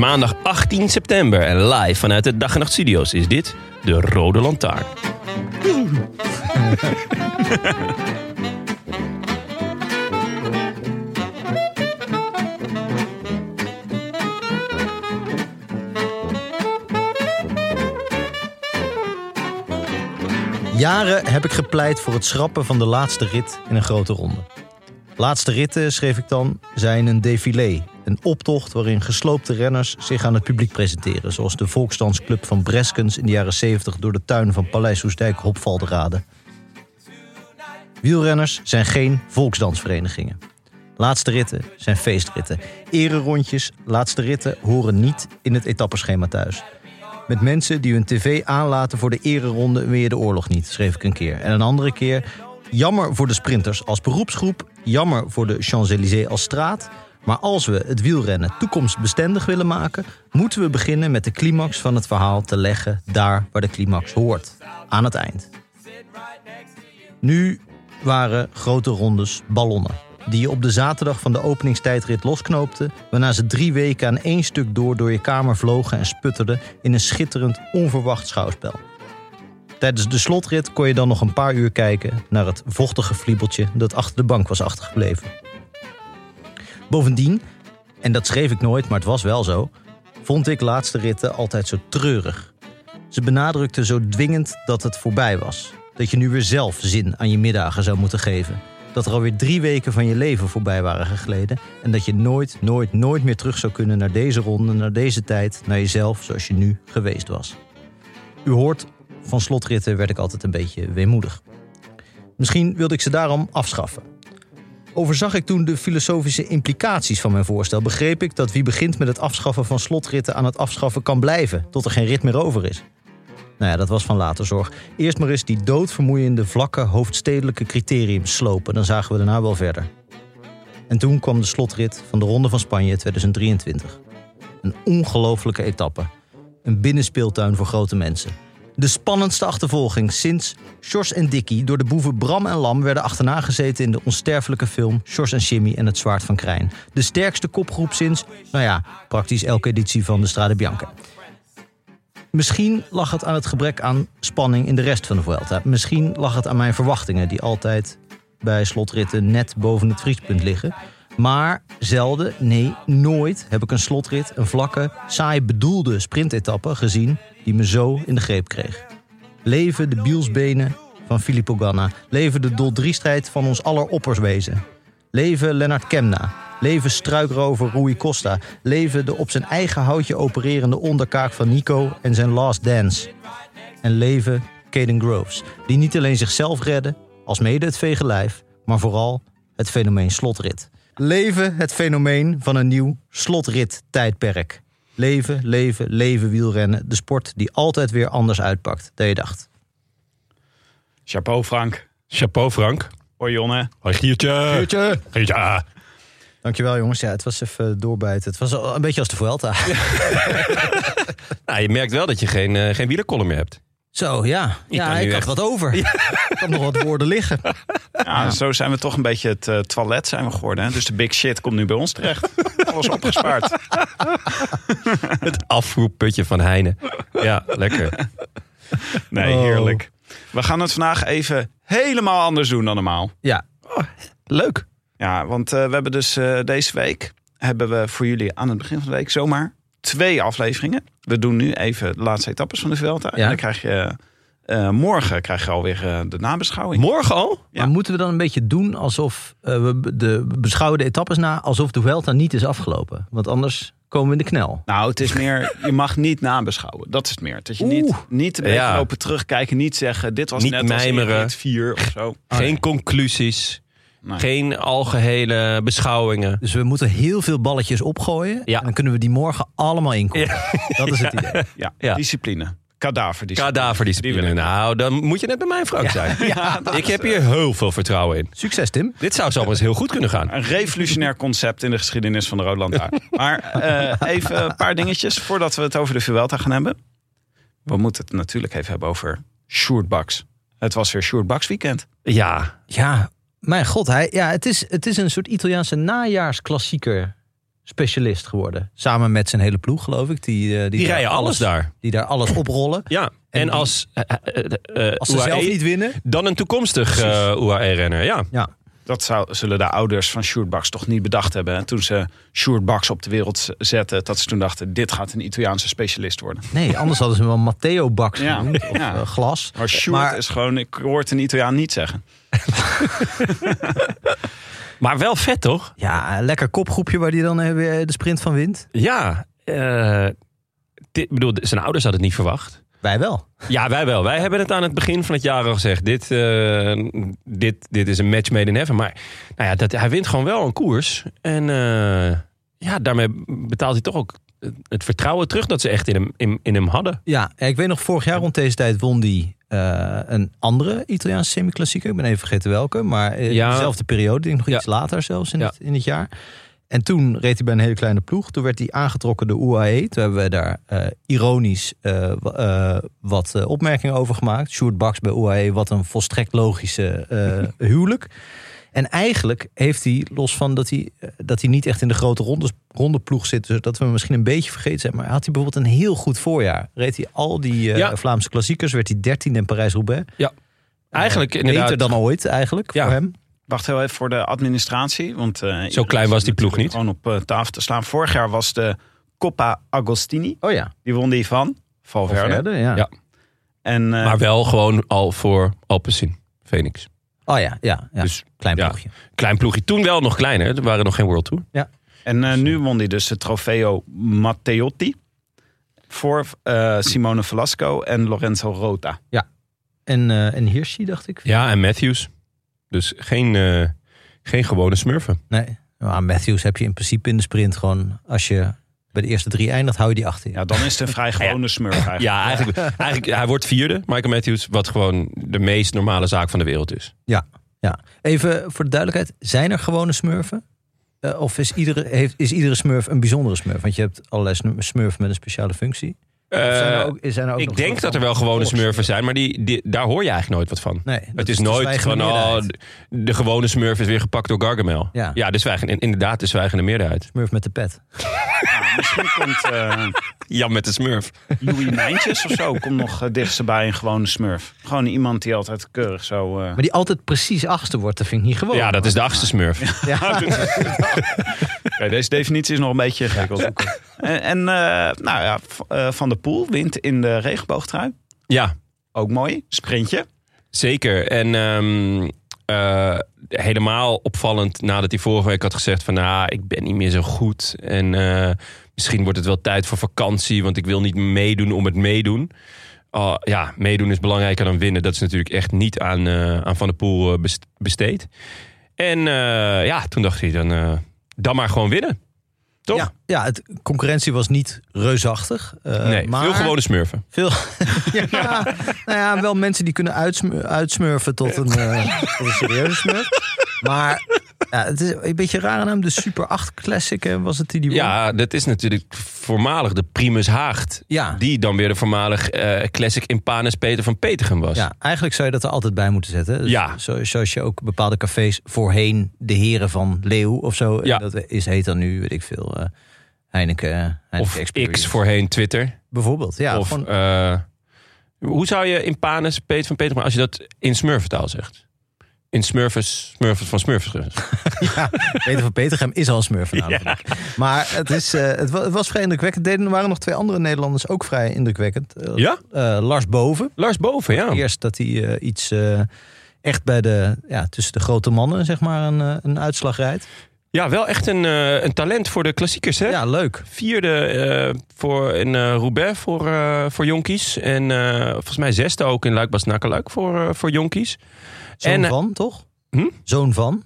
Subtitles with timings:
[0.00, 3.54] Maandag 18 september en live vanuit de Dag en Nacht Studio's is dit
[3.84, 4.84] de Rode Lantaarn.
[20.76, 24.40] Jaren heb ik gepleit voor het schrappen van de laatste rit in een grote ronde.
[25.16, 27.82] Laatste ritten, schreef ik dan, zijn een défilé.
[28.10, 31.32] Een optocht waarin gesloopte renners zich aan het publiek presenteren...
[31.32, 33.96] zoals de volksdansclub van Breskens in de jaren 70...
[33.96, 36.24] door de tuin van Paleis Hoesdijk Hopvalde raden.
[38.02, 40.38] Wielrenners zijn geen volksdansverenigingen.
[40.96, 42.60] Laatste ritten zijn feestritten.
[42.90, 46.62] Ererondjes, laatste ritten horen niet in het etappeschema thuis.
[47.28, 51.02] Met mensen die hun tv aanlaten voor de ereronde je de oorlog niet, schreef ik
[51.02, 51.40] een keer.
[51.40, 52.32] En een andere keer,
[52.70, 54.70] jammer voor de sprinters als beroepsgroep...
[54.84, 56.90] jammer voor de Champs-Élysées als straat...
[57.24, 60.04] maar als we het wielrennen toekomstbestendig willen maken...
[60.32, 63.02] moeten we beginnen met de climax van het verhaal te leggen...
[63.12, 64.56] daar waar de climax hoort,
[64.88, 65.48] aan het eind.
[67.18, 67.60] Nu
[68.02, 69.94] waren grote rondes ballonnen.
[70.28, 72.90] Die je op de zaterdag van de openingstijdrit losknoopte...
[73.10, 76.60] waarna ze drie weken aan één stuk door door je kamer vlogen en sputterden...
[76.82, 78.74] in een schitterend, onverwacht schouwspel.
[79.78, 82.24] Tijdens de slotrit kon je dan nog een paar uur kijken...
[82.28, 85.26] naar het vochtige vliebeltje dat achter de bank was achtergebleven.
[86.90, 87.40] Bovendien,
[88.00, 89.70] en dat schreef ik nooit, maar het was wel zo...
[90.22, 92.52] vond ik laatste ritten altijd zo treurig.
[93.08, 95.72] Ze benadrukten zo dwingend dat het voorbij was.
[95.94, 98.60] Dat je nu weer zelf zin aan je middagen zou moeten geven.
[98.92, 101.58] Dat er alweer drie weken van je leven voorbij waren gegleden.
[101.82, 105.22] En dat je nooit, nooit, nooit meer terug zou kunnen naar deze ronde, naar deze
[105.22, 107.56] tijd, naar jezelf zoals je nu geweest was.
[108.44, 108.86] U hoort,
[109.22, 111.42] van slotritten werd ik altijd een beetje weemoedig.
[112.36, 114.02] Misschien wilde ik ze daarom afschaffen.
[114.94, 119.08] Overzag ik toen de filosofische implicaties van mijn voorstel, begreep ik dat wie begint met
[119.08, 122.64] het afschaffen van slotritten aan het afschaffen kan blijven, tot er geen rit meer over
[122.64, 122.82] is.
[123.58, 124.72] Nou ja, dat was van later zorg.
[124.96, 128.74] Eerst maar eens die doodvermoeiende vlakke hoofdstedelijke criteriums slopen.
[128.74, 129.90] Dan zagen we daarna wel verder.
[130.88, 134.00] En toen kwam de slotrit van de Ronde van Spanje 2023.
[134.62, 136.06] Een ongelofelijke etappe.
[136.62, 138.30] Een binnenspeeltuin voor grote mensen.
[138.76, 143.40] De spannendste achtervolging sinds Sjors en Dickie door de boeven Bram en Lam werden achterna
[143.40, 146.72] gezeten in de onsterfelijke film Sjors en Jimmy en het Zwaard van Krijn.
[146.92, 150.92] De sterkste kopgroep sinds, nou ja, praktisch elke editie van de Strade Bianca.
[152.30, 155.60] Misschien lag het aan het gebrek aan spanning in de rest van de Vuelta.
[155.64, 157.98] Misschien lag het aan mijn verwachtingen, die altijd
[158.40, 160.74] bij slotritten net boven het vriespunt liggen.
[161.16, 167.54] Maar zelden, nee, nooit heb ik een slotrit, een vlakke, saai bedoelde sprintetappe gezien die
[167.54, 168.86] me zo in de greep kreeg.
[169.42, 170.76] Leven de bielsbenen
[171.06, 171.90] van Filippo Ganna.
[172.08, 174.62] Leven de dol 3-strijd van ons aller opperswezen.
[175.10, 176.32] Leven Lennart Kemna.
[176.60, 178.38] Leven struikrover Rui Costa.
[178.62, 183.10] Leven de op zijn eigen houtje opererende onderkaak van Nico en zijn Last Dance.
[183.80, 188.78] En leven Caden Groves, die niet alleen zichzelf redden, als mede het vege lijf, maar
[188.78, 189.22] vooral
[189.56, 190.70] het fenomeen slotrit.
[191.02, 194.62] Leven het fenomeen van een nieuw slotrit-tijdperk.
[194.94, 196.88] Leven, leven, leven wielrennen.
[196.88, 199.48] De sport die altijd weer anders uitpakt dan je dacht.
[201.04, 201.88] Chapeau Frank.
[202.08, 202.88] Chapeau Frank.
[203.16, 203.68] Hoi Jonne.
[203.78, 204.52] Hoi Giertje.
[204.54, 205.00] Giertje.
[205.10, 205.64] Giertje.
[206.42, 207.00] Dankjewel jongens.
[207.00, 208.30] Ja, het was even doorbijten.
[208.30, 209.54] Het was een beetje als de Vuelta.
[211.46, 213.60] Nou, je merkt wel dat je geen, uh, geen wielerkolom meer hebt.
[213.90, 214.56] Zo, ja.
[214.68, 215.74] Ja, kan ik had echt- wat over.
[216.28, 217.40] Ik had nog wat woorden liggen.
[217.92, 220.64] Ja, Zo zijn we toch een beetje het eh, toilet zijn we geworden.
[220.64, 220.70] Hè?
[220.70, 222.28] Dus de big shit komt nu bij ons terecht.
[222.72, 223.56] Alles opgespaard.
[225.20, 226.76] Het afvoerputje van Heine.
[227.12, 228.08] Ja, lekker.
[229.10, 229.40] Nee, Oh.
[229.42, 229.90] heerlijk.
[230.30, 233.10] We gaan het vandaag even helemaal anders doen dan normaal.
[233.20, 233.44] Ja,
[234.24, 234.66] Leuk.
[234.96, 237.12] Ja, want eh, we hebben dus eh, deze week...
[237.36, 240.84] hebben we voor jullie aan het begin van de week zomaar twee afleveringen.
[241.00, 243.12] We doen nu even de laatste etappes van de Vuelta.
[243.14, 243.22] Ja.
[243.22, 243.96] En dan krijg je...
[244.44, 246.82] eh, morgen krijg je alweer eh, de nabeschouwing.
[246.82, 247.38] Morgen al?
[247.50, 247.60] Ja.
[247.60, 251.16] Maar moeten we dan een beetje doen alsof eh, we de we beschouwen de etappes
[251.16, 253.06] na alsof de Vuelta niet is afgelopen?
[253.10, 254.62] Want anders komen we in de knel.
[254.64, 256.90] Nou, het is meer, je mag niet nabeschouwen.
[256.90, 257.40] Dat is het meer.
[257.42, 257.96] Dat je niet, Oeh.
[258.08, 258.76] niet een beetje Ja.
[258.76, 259.56] lopen terugkijken.
[259.56, 261.20] Niet zeggen, dit was Niet net als mijmeren.
[261.20, 262.14] rit 4 of zo.
[262.28, 263.62] Geen conclusies.
[264.02, 264.18] Nee.
[264.18, 266.36] Geen algehele beschouwingen.
[266.40, 268.42] Dus we moeten heel veel balletjes opgooien.
[268.44, 268.58] Ja.
[268.58, 270.28] En dan kunnen we die morgen allemaal inkomen.
[270.76, 271.42] Dat is het idee.
[271.56, 271.94] Ja, Ja.
[271.94, 272.54] discipline.
[272.78, 273.52] Kadaverdiscipline.
[273.58, 274.32] Kadaverdiscipline.
[274.32, 276.16] Nou, dan moet je net bij mij Frank zijn.
[276.76, 278.26] ik heb hier heel veel vertrouwen in.
[278.30, 278.94] Succes Tim.
[278.98, 280.32] Dit zou zomaar eens heel goed kunnen gaan.
[280.32, 283.00] Een revolutionair concept in de geschiedenis van de Lantaarn.
[283.10, 286.76] Maar eh, even een paar dingetjes voordat we het over de Vuelta gaan hebben.
[287.62, 290.24] We moeten het natuurlijk even hebben over Sjoerd Baks.
[290.58, 291.86] Het was weer Sjoerd Baks weekend.
[292.02, 293.86] Ja, Ja, mijn god.
[293.86, 297.14] Hij, ja, het, is, het is een soort Italiaanse najaarsklassieker
[297.64, 298.70] specialist geworden.
[298.74, 300.22] Samen met zijn hele ploeg, geloof ik.
[300.22, 301.72] Die, eh, die, die rijden alles daar.
[301.80, 302.82] Die daar alles oprollen.
[302.84, 304.04] Ja, en, die- als, eh,
[304.62, 305.92] eh, Als ze UAE zelf niet winnen.
[306.02, 308.04] dan een toekomstig eh, UAE-renner.
[308.04, 308.24] Ja.
[308.30, 308.48] Ja.
[308.84, 311.54] Dat zou, zullen de ouders van Sjoerd Baks toch niet bedacht hebben.
[311.54, 314.04] hè, Toen ze Sjoerd Baks op de wereld zetten.
[314.04, 316.42] Dat ze toen dachten, dit gaat een Italiaanse specialist worden.
[316.52, 318.68] Nee, anders hadden ze hem wel Matteo Baks Ja, genoemd.
[318.70, 319.04] Of ja.
[319.04, 319.52] Glas.
[319.58, 322.04] Maar Sjoerd Maar- is gewoon, ik hoor het een Italiaan niet zeggen.
[324.78, 325.72] Maar wel vet, toch?
[325.76, 328.68] Ja, een lekker kopgroepje waar hij dan eh, weer de sprint van wint.
[328.72, 329.26] Ja.
[329.44, 330.06] eh,
[330.92, 332.62] dit, ik bedoel, zijn ouders hadden het niet verwacht.
[332.80, 333.26] Wij wel.
[333.48, 334.02] Ja, wij wel.
[334.02, 335.84] Wij hebben het aan het begin van het jaar al gezegd.
[335.84, 336.84] Dit, eh,
[337.24, 338.74] dit, dit is een match made in heaven.
[338.74, 338.94] Maar
[339.36, 341.04] nou ja, dat, hij wint gewoon wel een koers.
[341.20, 342.18] En eh,
[342.58, 344.14] ja, daarmee betaalt hij toch ook
[344.68, 347.00] het vertrouwen terug dat ze echt in hem, in, in hem hadden.
[347.04, 351.30] Ja, ik weet nog, vorig jaar rond deze tijd won hij eh, een andere Italiaanse
[351.30, 351.90] semi-klassieker.
[351.90, 352.82] Ik ben even vergeten welke.
[352.82, 353.46] Maar Ja.
[353.46, 354.56] in dezelfde periode, ik denk nog Ja.
[354.56, 355.46] iets later zelfs in, Ja.
[355.46, 356.08] het, in het jaar.
[356.68, 358.30] En toen reed hij bij een hele kleine ploeg.
[358.30, 359.88] Toen werd hij aangetrokken door UAE.
[359.88, 361.72] Toen hebben we daar eh, ironisch
[362.20, 364.50] wa- wat opmerkingen over gemaakt.
[364.50, 367.06] Sjoerd Baks bij UAE, wat een volstrekt logische
[367.58, 368.06] huwelijk.
[368.72, 371.94] En eigenlijk heeft hij, los van dat hij, eh, dat hij niet echt in de
[371.94, 375.24] grote rondes, rondeploeg zit, dus dat we hem misschien een beetje vergeten zijn, maar had
[375.24, 376.68] hij bijvoorbeeld een heel goed voorjaar.
[376.74, 377.96] Reed hij al die eh, Ja.
[377.96, 380.04] Vlaamse klassiekers, werd hij 13 in Parijs-Roubaix.
[380.90, 381.62] Eigenlijk Eh, inderdaad.
[381.70, 382.84] Beter dan ooit eigenlijk Ja.
[382.84, 383.12] voor hem.
[383.44, 385.14] Wacht heel even voor de administratie.
[385.14, 386.70] Want, eh, Zo klein was die ploeg niet.
[386.70, 387.84] Gewoon op tafel te slaan.
[387.84, 388.76] Vorig jaar was de
[389.18, 390.36] Coppa Agostini.
[390.40, 392.20] Oh ja, Die won die van Valverde.
[392.20, 392.76] Valverde, ja.
[392.76, 392.88] Ja.
[393.62, 396.88] En eh, Maar wel gewoon al voor Alpecin, Phoenix.
[397.30, 398.02] Oh ja, ja, ja.
[398.02, 398.68] Dus klein ja.
[398.68, 398.88] ploegje.
[399.14, 399.64] klein ploegje.
[399.64, 400.56] Toen wel nog kleiner.
[400.56, 401.44] Er waren nog geen World Tour.
[402.04, 404.94] En eh, nu won hij dus de Trofeo Matteotti.
[405.88, 409.00] Voor eh, Simone Velasco en Lorenzo Rota.
[409.84, 411.20] En, eh en Hirschi, dacht ik.
[411.22, 412.08] Ja, en Matthews.
[412.68, 413.68] Dus geen, eh,
[414.22, 415.20] geen gewone smurfen.
[415.28, 418.54] Nee, maar Matthews heb je in principe in de sprint gewoon, als je
[418.92, 420.36] bij de eerste drie eindigt, hou je die achter je.
[420.36, 422.02] Ja, dan is het een vrij gewone smurf eigenlijk.
[422.02, 424.46] Ja, eigenlijk, eigenlijk hij wordt vierde, Michael Matthews.
[424.50, 426.94] Wat gewoon de meest normale zaak van de wereld is.
[427.04, 427.26] Ja.
[428.02, 430.44] Even voor de duidelijkheid, zijn er gewone smurfen?
[431.00, 433.60] Eh, of is iedere, heeft, is iedere smurf een bijzondere smurf?
[433.60, 435.96] Want je hebt allerlei smurfen met een speciale functie.
[436.30, 438.84] Zijn er Eh, ook, zijn er ook ik nog denk dat er wel gewone smurfen
[438.84, 440.80] zijn, maar die, die, daar hoor je eigenlijk nooit wat van.
[440.84, 444.88] Nee, het is nooit van, oh, de, de gewone smurf is weer gepakt door Gargamel.
[444.92, 445.10] Ja.
[445.14, 447.04] ja de zwijgende, inderdaad de zwijgende meerderheid.
[447.04, 447.80] Smurf met de pet.
[447.96, 449.86] Ja, misschien komt eh,
[450.32, 451.10] Jan met de smurf.
[451.40, 452.52] Louis Mijntjes of zo.
[452.52, 454.54] Komt nog uh, dichtstbij een gewone smurf.
[454.64, 456.38] Gewoon iemand die altijd keurig zo...
[456.40, 458.56] eh, Maar die altijd precies achtste wordt, dat vind ik niet gewoon.
[458.56, 459.86] Ja, dat is de achtste smurf.
[459.86, 460.18] Ja.
[461.88, 463.42] Deze definitie is nog een beetje ingewikkeld.
[463.96, 464.44] En, en eh,
[465.02, 465.38] nou ja,
[465.68, 467.92] eh, Van der Poel wint in de regenboogtrui.
[468.26, 468.54] Ja,
[468.92, 469.44] Ook mooi.
[469.48, 470.06] Sprintje.
[470.50, 471.08] Zeker.
[471.08, 472.08] En ehm,
[472.50, 475.94] eh, helemaal opvallend nadat hij vorige week had gezegd van...
[475.94, 477.54] nou, ik ben niet meer zo goed.
[477.60, 478.30] En eh,
[478.74, 480.42] misschien wordt het wel tijd voor vakantie...
[480.42, 482.30] want ik wil niet meedoen om het meedoen.
[482.90, 484.82] Oh, ja, meedoen is belangrijker dan winnen.
[484.82, 488.08] Dat is natuurlijk echt niet aan, eh, aan Van der Poel best- besteed.
[488.74, 488.98] En
[489.64, 490.80] ja, toen dacht hij dan,
[491.16, 491.98] dan maar gewoon winnen.
[492.70, 492.78] Toch?
[492.78, 495.54] Ja, ja het, concurrentie was niet reusachtig.
[495.62, 497.04] eh, nee, maar veel gewone smurfen.
[497.10, 497.30] Veel,
[498.10, 498.42] ja,
[498.86, 503.08] nou ja, wel mensen die kunnen uitsmu- uitsmurfen tot een, eh, tot een serieuze smurf.
[503.60, 504.02] Maar
[504.50, 505.80] ja, het is een beetje een rare naam.
[505.80, 507.78] De Super 8 Classic hè, was het die die won?
[507.78, 510.82] Ja, dat is natuurlijk voormalig de Primus Haagt.
[510.86, 511.16] Ja.
[511.18, 514.56] Die dan weer de voormalig eh, classic Impanus Peter van Petergem was.
[514.56, 516.38] Ja, eigenlijk zou je dat er altijd bij moeten zetten.
[516.38, 516.78] Dus Ja.
[516.78, 520.80] zo, zoals je ook bepaalde cafés voorheen de heren van Leeuw of zo.
[520.82, 520.98] Ja.
[520.98, 522.64] Dat is, heet dan nu, weet ik veel, eh
[523.28, 524.72] Heineken, Heineken Of Experience.
[524.82, 525.78] X voorheen Twitter.
[525.90, 526.58] Bijvoorbeeld, ja.
[526.58, 527.44] of, gewoon-
[528.18, 531.66] hoe zou je Impanus Peter van Petergem, als je dat in smurfentaal zegt?
[532.30, 534.14] In Smurfers, Smurfers van Smurfers.
[534.76, 534.90] Ja,
[535.24, 536.50] Peter van Petergem is al smurf.
[537.36, 539.46] Maar het, is, eh, het, wa- het was vrij indrukwekkend.
[539.46, 541.92] Er waren nog twee andere Nederlanders ook vrij indrukwekkend.
[542.02, 542.38] Eh, Ja?
[542.52, 543.50] eh, Lars Boven.
[543.54, 544.30] Lars Boven, ja.
[544.32, 545.52] Eerst dat hij iets
[546.40, 550.06] echt bij de, ja, tussen de grote mannen zeg maar een, een uitslag rijdt.
[550.50, 551.24] Ja, wel echt een,
[551.64, 552.88] een talent voor de klassiekers, hè?
[552.88, 553.42] Ja, leuk.
[553.44, 556.30] Vierde voor in eh, Roubaix voor,
[556.70, 557.38] voor jonkies.
[557.38, 557.70] En
[558.12, 560.98] volgens mij zesde ook in luik bastenaken luik voor, voor jonkies.
[561.60, 562.44] Zoon En, eh, van, toch?
[562.70, 562.88] Hm?
[563.04, 563.62] Zoon van.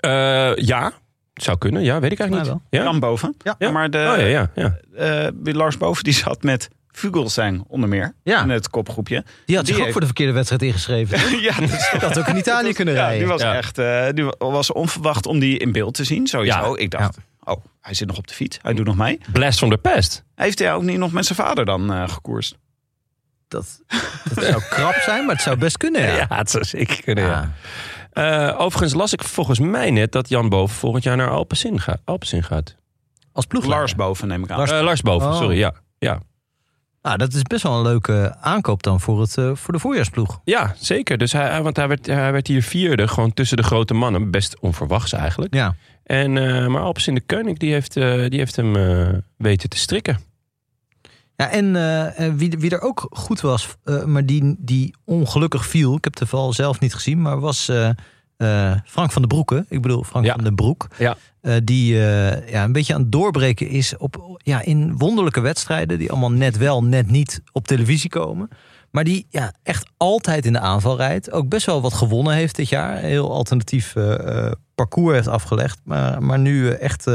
[0.00, 0.92] Eh, ja,
[1.34, 1.82] zou kunnen.
[1.82, 2.60] Ja, weet ik eigenlijk niet.
[2.70, 2.82] Ja?
[2.82, 3.36] Jan Boven.
[3.58, 3.70] Ja.
[3.70, 4.78] Maar de, Oh ja, ja, ja.
[4.94, 8.42] eh, Lars Boven die zat met Vugelsang onder meer Ja.
[8.42, 9.24] in het kopgroepje.
[9.46, 11.18] Die had zich ook heeft- voor de verkeerde wedstrijd ingeschreven.
[11.48, 11.54] ja,
[11.92, 13.18] dat had ook in Italië kunnen Ja, rijden.
[13.18, 13.54] die was Ja.
[13.54, 16.26] echt eh, die was onverwacht om die in beeld te zien.
[16.26, 16.58] Sowieso.
[16.58, 16.76] Ja.
[16.76, 18.58] Ik dacht, oh, hij zit nog op de fiets.
[18.62, 19.20] Hij doet nog mee.
[19.32, 20.24] Blast from the past.
[20.34, 22.58] Heeft hij ook niet nog met zijn vader dan eh gekoerst?
[23.50, 23.80] Dat,
[24.34, 26.00] dat zou krap zijn, maar het zou best kunnen.
[26.02, 26.14] Ja.
[26.28, 27.30] Ja, het zou zeker kunnen, ja.
[28.12, 28.48] Ja.
[28.50, 32.00] Eh, overigens las ik volgens mij net dat Jan Boven volgend jaar naar Alpecin gaat.
[32.04, 32.76] Alpecin gaat.
[33.32, 33.80] Als ploegleider.
[33.80, 34.58] Lars Boven neem ik aan.
[34.58, 35.36] Lars- Eh, Lars Boven, Oh.
[35.36, 35.72] sorry, ja.
[35.98, 36.20] ja.
[37.02, 40.40] Nou, dat is best wel een leuke aankoop dan voor, het, eh, voor de voorjaarsploeg.
[40.44, 41.18] Ja, zeker.
[41.18, 44.30] Dus hij, want hij werd, hij werd hier vierde, gewoon tussen de grote mannen.
[44.30, 45.54] Best onverwachts eigenlijk.
[45.54, 45.74] Ja.
[46.04, 50.18] En, eh, maar Alpecin de Koning, die heeft, die heeft hem eh, weten te strikken.
[51.40, 55.96] Ja, en eh, wie, wie er ook goed was, eh, maar die, die ongelukkig viel.
[55.96, 57.64] Ik heb de val zelf niet gezien, maar was
[58.84, 59.64] Frank van den Broeke.
[59.68, 60.34] Ik bedoel, Frank Ja.
[60.34, 60.88] van den Broek.
[60.98, 61.16] Ja.
[61.64, 65.98] Die ja, een beetje aan het doorbreken is op, ja, in wonderlijke wedstrijden.
[65.98, 68.48] Die allemaal net wel, net niet op televisie komen.
[68.90, 71.32] Maar die ja, echt altijd in de aanval rijdt.
[71.32, 72.96] Ook best wel wat gewonnen heeft dit jaar.
[72.96, 73.94] Een heel alternatief
[74.74, 75.80] parcours heeft afgelegd.
[75.84, 77.06] Maar, maar nu echt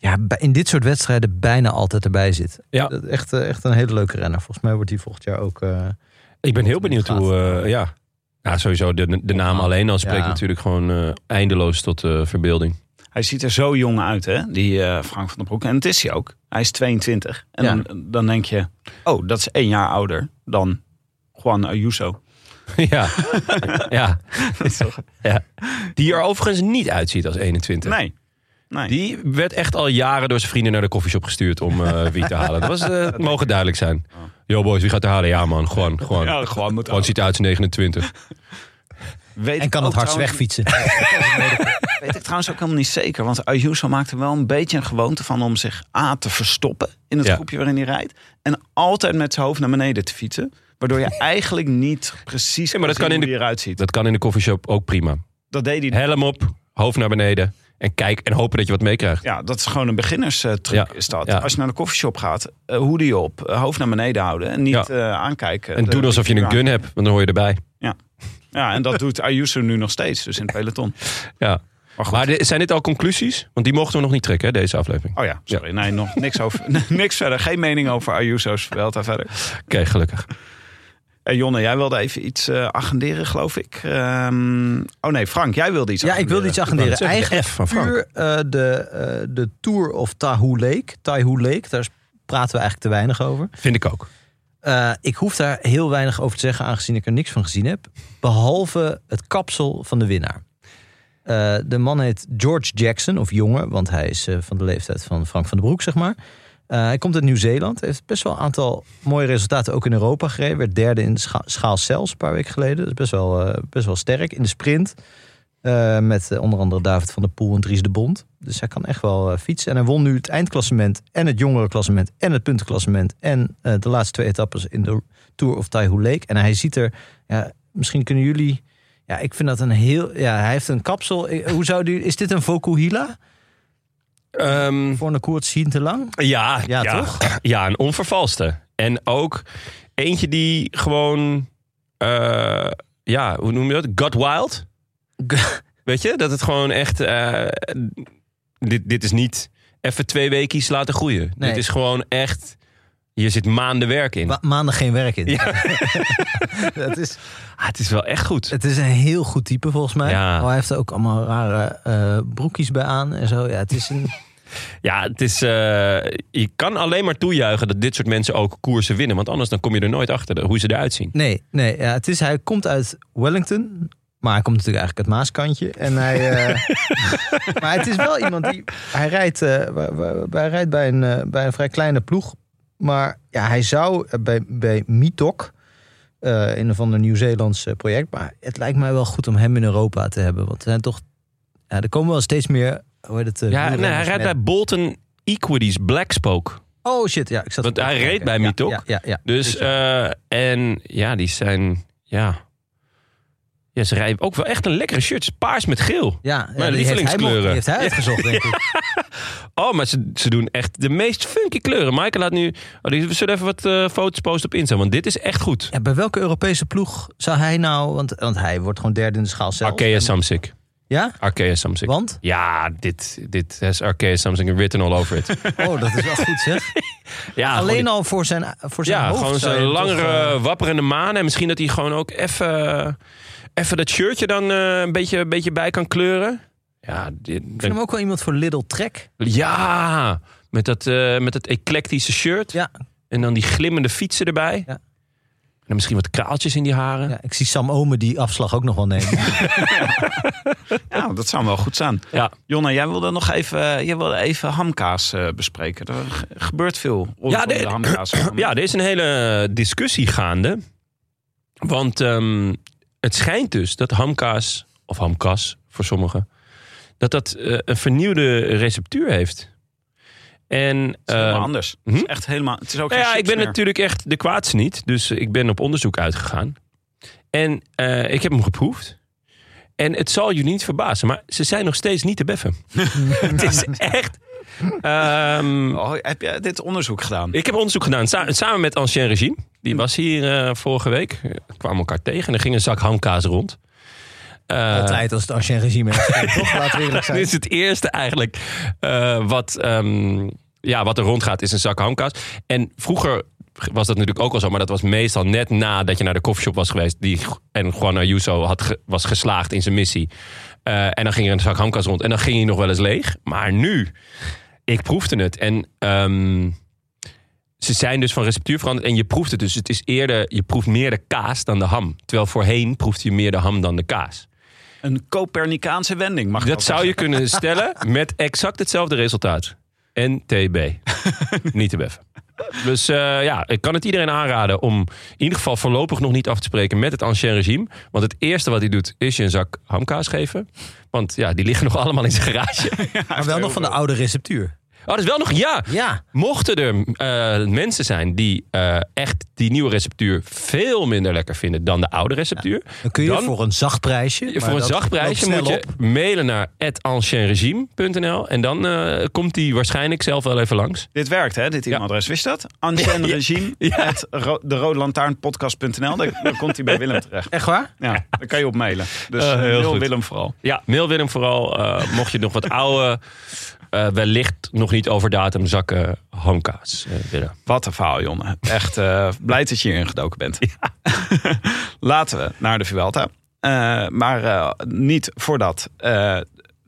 [0.00, 2.58] ja, in dit soort wedstrijden bijna altijd erbij zit.
[2.70, 2.88] Ja.
[2.88, 4.38] Echt, eh, echt een hele leuke renner.
[4.40, 5.62] Volgens mij wordt hij volgend jaar ook...
[5.62, 5.86] eh,
[6.40, 7.92] Ik ben heel benieuwd hoe, eh, ja.
[8.42, 10.26] Ja, sowieso, de, de naam alleen al spreekt Ja.
[10.28, 12.76] natuurlijk gewoon eindeloos tot verbeelding.
[13.10, 14.42] Hij ziet er zo jong uit, hè?
[14.50, 15.64] Die eh, Frank van den Broek.
[15.64, 16.34] En het is hij ook.
[16.48, 17.46] Hij is 22.
[17.50, 17.74] En Ja.
[17.76, 18.66] dan, dan denk je,
[19.04, 20.80] oh, dat is één jaar ouder dan
[21.42, 22.22] Juan Ayuso.
[22.76, 23.08] ja.
[23.90, 24.20] ja.
[25.22, 25.42] ja.
[25.94, 27.90] Die er overigens niet uitziet als 21.
[27.96, 28.14] Nee.
[28.70, 28.88] Nee.
[28.88, 32.26] Die werd echt al jaren door zijn vrienden naar de koffieshop gestuurd om eh wie
[32.26, 32.60] te halen.
[32.60, 34.06] Dat was, eh, het mogen duidelijk zijn.
[34.46, 35.28] Yo boys, wie gaat er halen?
[35.28, 36.00] Ja man, gewoon.
[36.02, 38.10] Gewoon, ja, gewoon moet gewoon ziet uit als 29.
[39.32, 40.64] Weet en ik kan het hardst trouwens- wegfietsen.
[42.00, 43.24] Weet ik trouwens ook helemaal niet zeker.
[43.24, 46.88] Want Ayuso maakt er wel een beetje een gewoonte van om zich A te verstoppen
[47.08, 47.34] in het Ja.
[47.34, 48.12] groepje waarin hij rijdt.
[48.42, 50.52] En altijd met zijn hoofd naar beneden te fietsen.
[50.78, 53.60] Waardoor je eigenlijk niet precies Ja, maar dat zien kan in hoe de- hij eruit
[53.60, 53.78] ziet.
[53.78, 55.16] Dat kan in de koffieshop ook prima.
[55.50, 56.00] Dat deed hij.
[56.00, 57.54] Helm op, hoofd naar beneden.
[57.80, 59.22] En kijk en hopen dat je wat meekrijgt.
[59.22, 60.88] Ja, dat is gewoon een beginnerstruc Ja.
[60.94, 61.26] is dat.
[61.26, 61.36] Ja.
[61.38, 64.62] Als je naar de koffieshop gaat, uh, hoodie op, eh, hoofd naar beneden houden en
[64.62, 64.84] niet Ja.
[64.88, 65.76] eh, aankijken.
[65.76, 67.56] En doen alsof je een gun hebt, want dan hoor je erbij.
[68.50, 70.94] Ja, en dat doet Ayuso nu nog steeds, dus in het peloton.
[71.38, 71.60] Ja.
[71.96, 72.08] Maar.
[72.10, 73.48] Maar de- zijn dit al conclusies?
[73.54, 75.18] Want die mochten we nog niet trekken, hè, deze aflevering.
[75.18, 75.70] Oh ja, sorry.
[75.70, 77.38] Nee, nog niks, over, niks verder.
[77.40, 79.26] Geen mening over Ayuso's Vuelta verder.
[79.64, 80.26] Oké, gelukkig.
[81.22, 83.80] Eh, Jonne, jij wilde even iets eh, agenderen, geloof ik.
[83.82, 86.98] Ehm, oh nee, Frank, jij wilde iets Ja, ik wilde iets agenderen.
[86.98, 87.86] Eigenlijk F van Frank.
[87.86, 90.94] puur eh, de, eh, de Tour of Tahoe Lake.
[91.02, 91.88] Tahoe Lake, daar
[92.26, 93.48] praten we eigenlijk te weinig over.
[93.52, 94.08] Vind ik ook.
[94.60, 97.66] Eh, ik hoef daar heel weinig over te zeggen, aangezien ik er niks van gezien
[97.66, 97.86] heb.
[98.20, 100.42] Behalve het kapsel van de winnaar.
[101.22, 105.04] Eh, de man heet George Jackson, of jongen, want hij is eh, van de leeftijd
[105.04, 106.14] van Frank van den Broek, zeg maar.
[106.70, 110.28] Eh, hij komt uit Nieuw-Zeeland, heeft best wel een aantal mooie resultaten ook in Europa
[110.28, 110.58] gereden.
[110.58, 112.76] Werd derde in de scha schaal zelfs een paar weken geleden.
[112.76, 114.94] Dat is best wel, eh, best wel sterk in de sprint.
[115.60, 118.26] Eh, met onder andere David van der Poel en Dries de Bond.
[118.38, 119.70] Dus hij kan echt wel fietsen.
[119.70, 123.14] En hij won nu het eindklassement en het jongerenklassement en het puntenklassement.
[123.20, 125.02] En de laatste twee etappes in de
[125.34, 126.26] Tour of Tahoe Lake.
[126.26, 126.92] En hij ziet er,
[127.26, 128.62] ja, misschien kunnen jullie...
[129.06, 130.18] Ja, ik vind dat een heel...
[130.18, 131.28] Ja, hij heeft een kapsel.
[131.30, 132.02] Hoe zou die...
[132.02, 133.18] Is dit een Vokuhila?
[134.30, 136.12] Ehm, Voor een koers zien te lang?
[136.22, 137.18] ja, Ja, ja, toch?
[137.42, 138.58] Ja, een onvervalste.
[138.74, 139.42] En ook
[139.94, 141.48] eentje die gewoon...
[141.96, 142.70] eh,
[143.02, 143.86] ja, hoe noem je dat?
[143.94, 144.64] Got wild.
[145.84, 146.16] Weet je?
[146.16, 147.00] Dat het gewoon echt...
[147.00, 147.46] eh,
[148.58, 151.32] dit, dit is niet even twee weekjes laten groeien.
[151.36, 151.48] Nee.
[151.48, 152.56] Dit is gewoon echt...
[153.14, 154.26] Hier zit maanden werk in.
[154.26, 155.26] Ma- maanden geen werk in.
[155.26, 155.44] Ja.
[156.86, 157.16] dat is,
[157.56, 158.50] Ah, het is wel echt goed.
[158.50, 160.10] het is een heel goed type volgens mij.
[160.10, 160.38] Ja.
[160.40, 163.48] Oh, hij heeft er ook allemaal rare eh, broekjes bij aan en zo.
[163.48, 164.06] Ja, het is een...
[164.80, 165.48] Ja, het is, eh,
[166.30, 169.16] je kan alleen maar toejuichen dat dit soort mensen ook koersen winnen.
[169.16, 171.08] Want anders dan kom je er nooit achter hoe ze eruit zien.
[171.12, 173.90] Nee, nee ja, het is, hij komt uit Wellington.
[174.18, 175.70] Maar hij komt natuurlijk eigenlijk uit Maaskantje.
[175.70, 176.60] En hij, eh,
[177.62, 178.64] maar het is wel iemand die...
[178.92, 182.34] Hij rijdt, hij rijdt bij, een, bij een vrij kleine ploeg.
[182.80, 185.52] Maar ja, hij zou eh, bij, bij Mitok...
[186.56, 188.06] In een van de Nieuw-Zeelands eh, project.
[188.10, 190.46] Maar het lijkt mij wel goed om hem in Europa te hebben.
[190.46, 191.00] Want er zijn toch.
[191.68, 192.80] Ja, er komen wel steeds meer.
[193.06, 193.50] Hoe heet het?
[193.50, 196.52] Ja, nee, hij rijdt bij Bolton Equities Black Spoke.
[196.82, 197.44] Oh shit, ja.
[197.44, 198.52] Ik zat Want hij reed bij Ja.
[198.56, 199.20] Ja, ja, ja.
[199.24, 202.48] Dus, eh, en ja, die zijn, ja...
[203.72, 205.30] Ja, ze rijden ook wel echt een lekkere shirt.
[205.38, 206.18] Paars met geel.
[206.22, 207.42] ja, ja, Mijn die heeft hij, lievelingskleuren.
[207.42, 208.58] die heeft hij uitgezocht, denk ik.
[209.54, 211.94] Oh, maar ze, ze doen echt de meest funky kleuren.
[211.94, 212.54] Michael laat nu...
[212.82, 215.40] Oh, die, we zullen even wat eh, foto's posten op Insta, want dit is echt
[215.40, 215.68] goed.
[215.70, 217.94] Ja, bij welke Europese ploeg zou hij nou...
[217.94, 219.70] Want, want hij wordt gewoon derde in de schaal zelf.
[219.70, 220.54] Arkea En- Samsic.
[220.86, 221.12] Ja?
[221.18, 221.88] Arkea Samsic.
[221.88, 222.18] Want?
[222.20, 225.28] Ja, dit, dit has Arkea Samsic written all over it.
[225.68, 226.62] Oh, dat is wel goed zeg.
[227.34, 229.84] Ja, gewoon Alleen al voor zijn, voor zijn Ja, hoofd gewoon zou zo'n je toch,
[229.84, 231.16] langere, eh, wapperende maan.
[231.16, 232.98] En misschien dat hij gewoon ook even,
[233.60, 236.40] even dat shirtje dan eh, een, beetje, een beetje bij kan kleuren.
[236.80, 239.10] Ja, dit, ik vind hem ook wel iemand voor Little Trek.
[239.16, 242.52] ja met, dat, eh, met dat eclectische shirt.
[242.52, 242.70] Ja.
[243.08, 244.62] En dan die glimmende fietsen erbij.
[244.66, 244.72] Ja.
[244.72, 247.08] En dan misschien wat kraaltjes in die haren.
[247.08, 249.08] Ja, ik zie Sam Omen die afslag ook nog wel nemen.
[250.88, 252.02] Ja, dat zou wel goed zijn.
[252.12, 252.30] Ja.
[252.46, 255.86] Jonna, jij wilde nog even, jij wilde even hamkaas eh, bespreken.
[255.86, 258.12] Er ge- gebeurt veel rondom Ja, de, de- hamkaas.
[258.34, 260.58] Ja, er is een hele discussie gaande.
[261.54, 262.52] Want ehm,
[263.00, 266.28] het schijnt dus dat hamkaas, of hamkas voor sommigen,
[266.98, 269.50] dat dat eh, een vernieuwde receptuur heeft.
[270.48, 271.74] En, Het is helemaal ehm, anders.
[271.84, 271.90] hm?
[271.92, 272.56] Het is echt helemaal.
[272.58, 273.46] Het is ook nou ja, ik ben meer.
[273.46, 274.82] natuurlijk echt de kwaadste niet.
[274.84, 276.54] Dus ik ben op onderzoek uitgegaan.
[277.30, 278.98] En eh, ik heb hem geproefd.
[279.76, 282.56] En het zal jullie niet verbazen, maar ze zijn nog steeds niet te beffen.
[283.20, 284.18] het is echt.
[284.80, 287.32] ehm, Oh, heb jij dit onderzoek gedaan?
[287.32, 289.36] ik heb onderzoek gedaan sa- samen met Ancien Regime.
[289.62, 291.18] Die was hier eh, vorige week.
[291.22, 293.58] We kwamen elkaar tegen en er ging een zak hamkaas rond.
[294.46, 296.34] Eh, Altijd als het regime heeft.
[296.34, 296.52] toch?
[296.54, 297.16] Laten we eerlijk zijn.
[297.18, 298.36] Dit is het eerste eigenlijk
[298.80, 300.28] eh, wat, ehm,
[300.60, 302.10] ja, wat er rondgaat, is een zak hamkaas.
[302.46, 303.22] En vroeger
[303.72, 306.20] was dat natuurlijk ook al zo, maar dat was meestal net nadat je naar de
[306.20, 306.96] koffieshop was geweest.
[307.00, 307.18] Die,
[307.52, 310.08] en Juan Ayuso had ge- was geslaagd in zijn missie.
[310.62, 312.78] En dan ging er een zak hamkaas rond en dan ging hij nog wel eens
[312.78, 313.16] leeg.
[313.22, 313.88] Maar nu,
[314.64, 315.68] ik proefde het en...
[315.78, 316.50] ehm,
[317.70, 319.54] ze zijn dus van receptuur veranderd en je proeft het dus.
[319.54, 321.96] Het is eerder, je proeft meer de kaas dan de ham.
[322.04, 324.28] Terwijl voorheen proefde je meer de ham dan de kaas.
[324.80, 329.56] Een Copernicaanse wending, mag ik Dat zou je kunnen stellen met exact hetzelfde resultaat.
[329.94, 330.70] NTB.
[331.52, 332.02] niet te beffen.
[332.64, 336.28] Dus eh, ja, ik kan het iedereen aanraden om in ieder geval voorlopig nog niet
[336.28, 337.66] af te spreken met het ancien regime.
[337.90, 340.48] Want het eerste wat hij doet is je een zak hamkaas geven.
[340.90, 342.70] Want ja, die liggen nog allemaal in zijn garage.
[343.08, 344.58] Maar wel nog van de oude receptuur.
[344.90, 345.64] Oh, dat is wel nog ja.
[345.70, 346.02] Ja.
[346.12, 346.74] Mochten er
[347.40, 351.90] eh, mensen zijn die eh, echt die nieuwe receptuur veel minder lekker vinden dan de
[351.90, 352.62] oude receptuur.
[352.82, 354.24] Dan kun je Dan- voor een zacht prijsje.
[354.24, 355.64] maar voor een zacht prijsje moet je op.
[355.78, 360.88] mailen naar etancienregime.nl en dan eh, komt hij waarschijnlijk zelf wel even langs.
[360.92, 361.48] Dit werkt, hè?
[361.50, 362.06] Dit e-mailadres.
[362.06, 362.46] Wist dat?
[362.58, 363.54] Ancien Regime.
[363.58, 363.92] Ja.
[364.10, 365.96] ro- de Rode Lantaarnpodcast.nl.
[365.96, 367.28] Daar, daar komt hij bij Willem terecht.
[367.28, 367.74] Echt waar?
[367.78, 368.86] Ja, daar kan je op mailen.
[369.08, 369.78] Dus heel mail goed.
[369.80, 370.34] Willem vooral.
[370.40, 371.58] Ja, mail Willem vooral.
[371.58, 372.98] eh, mocht je nog wat oude,
[373.70, 377.34] eh, wellicht nog niet over datum zakken hamkaas eh, willen.
[377.44, 378.36] Wat een verhaal, Jonne.
[378.40, 380.38] Echt eh, blij dat je hierin gedoken bent.
[381.80, 383.08] Laten we naar de Vuelta.
[383.40, 383.50] Eh,
[383.88, 385.70] maar eh, niet voordat.
[385.76, 386.20] eh,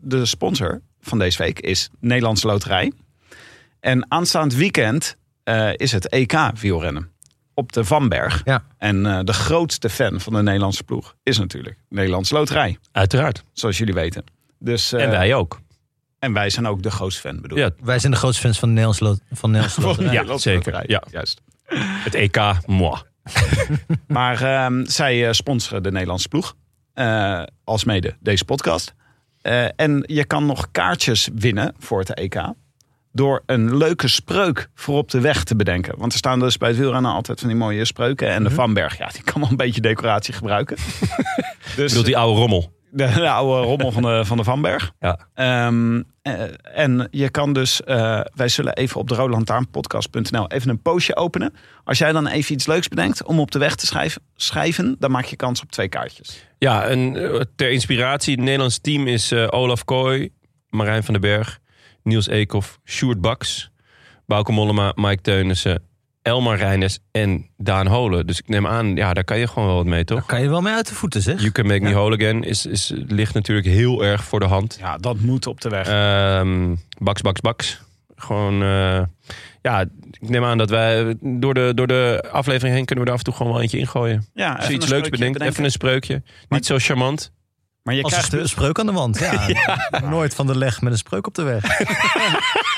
[0.05, 2.93] de sponsor van deze week is Nederlandse Loterij.
[3.81, 7.11] En aanstaand weekend eh, is het EK wielrennen.
[7.55, 8.43] Op de Vanberg.
[8.45, 8.63] Ja.
[8.79, 12.79] En eh, de grootste fan van de Nederlandse ploeg is natuurlijk Nederlandse Loterij.
[12.93, 13.45] Uiteraard.
[13.53, 14.25] Zoals jullie weten.
[14.59, 15.61] Dus, eh, en wij ook.
[16.23, 17.65] En wij zijn ook de grootste fan, bedoel ik.
[17.65, 20.13] Ja, Wij zijn de grootste fans van de Nederlandse, lo- van Nederlandse loterij.
[20.13, 20.91] Ja, zeker.
[20.91, 21.03] Ja.
[21.11, 21.41] Juist.
[22.05, 22.97] het EK, moi.
[24.07, 26.55] Maar ehm, zij eh, sponsoren de Nederlandse ploeg.
[26.95, 28.95] eh als mede deze podcast.
[29.43, 32.53] Eh, en je kan nog kaartjes winnen voor het EK.
[33.13, 35.95] Door een leuke spreuk voor op de weg te bedenken.
[35.99, 38.29] Want er staan dus bij het wielrennen altijd van die mooie spreuken.
[38.29, 40.77] En de Vanberg, ja, die kan wel een beetje decoratie gebruiken.
[41.77, 42.73] dus Bedoelt die oude rommel.
[42.93, 44.93] De, de oude rommel van de, van de Vanberg.
[45.01, 45.19] Ja.
[45.35, 50.83] Ehm, eh, en je kan dus, eh, wij zullen even op de roodlantaarnpodcast.nl even een
[50.83, 51.55] postje openen.
[51.85, 55.11] Als jij dan even iets leuks bedenkt om op de weg te schrijven, schrijven dan
[55.11, 56.47] maak je kans op twee kaartjes.
[56.59, 60.31] Ja, en eh, ter inspiratie, het Nederlands team is Olaf Kooi,
[60.69, 61.59] Marijn van den Berg,
[62.03, 63.71] Niels Eekhoff, Sjoerd Baks,
[64.27, 65.83] Bauke Mollema, Mike Teunissen,
[66.23, 68.27] Elmar Reines en Daan Holen.
[68.27, 70.27] Dus ik neem aan, ja, daar kan je gewoon wel wat mee, Daar toch?
[70.27, 71.39] kan je wel mee uit de voeten, zeg.
[71.39, 71.95] You Can Make Me Ja.
[71.95, 74.77] Whole Again is, is, ligt natuurlijk heel erg voor de hand.
[74.81, 75.87] Ja, dat moet op de weg.
[75.89, 77.81] Ehm baks, baks, baks.
[78.17, 79.01] Gewoon, eh,
[79.63, 79.81] ja,
[80.21, 83.23] ik neem aan dat wij door de, door de aflevering heen kunnen we er af
[83.23, 84.27] en toe gewoon wel eentje ingooien.
[84.35, 85.41] ja, Als je even iets een leuks bedenken.
[85.43, 86.23] even een spreukje.
[86.49, 87.33] Niet zo charmant.
[87.83, 88.51] Maar je Als een krijgt dus...
[88.51, 89.19] spreuk aan de wand.
[89.91, 90.01] Ja.
[90.09, 91.65] Nooit van de leg met een spreuk op de weg.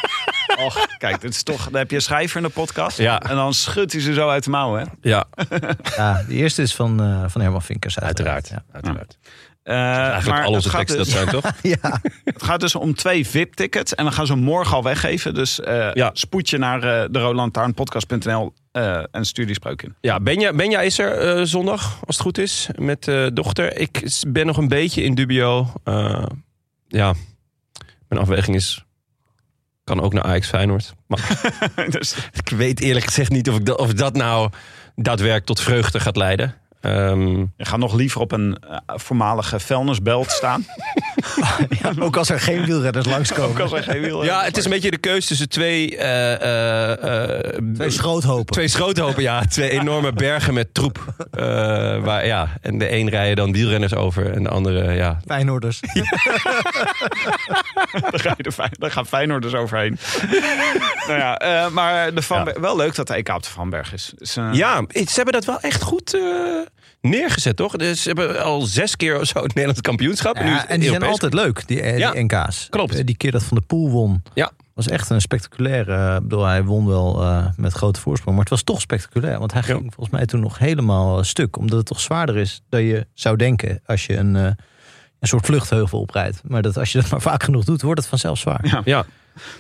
[0.65, 2.99] Och, kijk, dit is toch, dan heb je een schrijver in de podcast.
[2.99, 3.21] Ja.
[3.21, 4.81] En dan schudt hij ze zo uit de mouwen.
[4.81, 4.87] hè?
[5.11, 5.25] Ja,
[5.97, 7.99] Ja, de eerste is van, eh, van Herman Vinkers.
[7.99, 8.49] uiteraard.
[8.49, 8.63] Ja.
[8.73, 9.19] uiteraard.
[9.63, 11.53] Eh, Eigenlijk maar al onze het gaat teksten, dus- dat zijn toch?
[11.83, 12.01] ja.
[12.25, 13.95] Het gaat dus om twee VIP-tickets.
[13.95, 15.35] En we gaan ze morgen al weggeven.
[15.35, 16.11] Dus eh Ja.
[16.13, 19.95] spoed je naar eh, de rolandtaarnpodcast.nl eh en stuur die spreuk in.
[20.01, 23.77] Ja, Benja, Benja is er eh, zondag, als het goed is, met eh dochter.
[23.77, 25.73] Ik ben nog een beetje in dubio.
[25.85, 26.27] Eh,
[26.89, 27.15] ja,
[28.09, 28.84] mijn afweging is...
[29.85, 30.95] Kan ook naar Ajax Feyenoord.
[31.07, 31.41] Maar
[31.89, 34.51] dus, ik weet eerlijk gezegd niet of, ik dat, of dat nou
[34.97, 36.55] daadwerkelijk tot vreugde gaat leiden.
[36.85, 40.65] Ehm, je gaat nog liever op een eh, voormalige vuilnisbelt staan.
[41.83, 43.51] Ja, ook als er geen wielrenners langskomen.
[43.51, 45.97] Ook als er geen wiel ja, het is een beetje de keus tussen twee...
[45.97, 48.53] eh, eh, eh, Twee schroothopen.
[48.53, 49.45] Twee schroothopen, ja.
[49.45, 51.15] Twee enorme bergen met troep.
[51.31, 51.45] Eh,
[52.05, 55.21] waar, ja, en de een rijden dan wielrenners over en de andere, ja.
[55.27, 55.81] Feyenoorders.
[58.79, 59.99] Daar, gaan Feyenoorders overheen.
[61.07, 64.13] nou ja, eh, maar de Van wel leuk dat de EK op de Vanberg is.
[64.19, 66.21] Dus, Ja, ze hebben dat wel echt goed eh,
[67.01, 67.77] neergezet, toch?
[67.77, 70.35] Dus ze hebben al zes keer of zo het Nederlands kampioenschap.
[70.37, 72.67] en nu en die zijn altijd leuk, die, eh, Ja, NK's.
[72.71, 72.95] klopt.
[72.99, 74.23] Eh, Die keer dat Van de Poel won.
[74.35, 74.51] Ja.
[74.75, 75.95] was echt een spectaculaire.
[75.95, 78.35] eh, Ik bedoel, hij won wel eh, met grote voorsprong.
[78.37, 79.39] Maar het was toch spectaculair.
[79.39, 79.67] Want hij Ja.
[79.75, 81.57] ging volgens mij toen nog helemaal stuk.
[81.59, 83.81] Omdat het toch zwaarder is dan je zou denken.
[83.87, 84.43] Als je een, eh,
[85.21, 86.41] een soort vluchtheuvel oprijdt.
[86.45, 88.83] Maar dat, als je dat maar vaak genoeg doet, wordt het vanzelf zwaar.
[88.85, 89.05] Ja.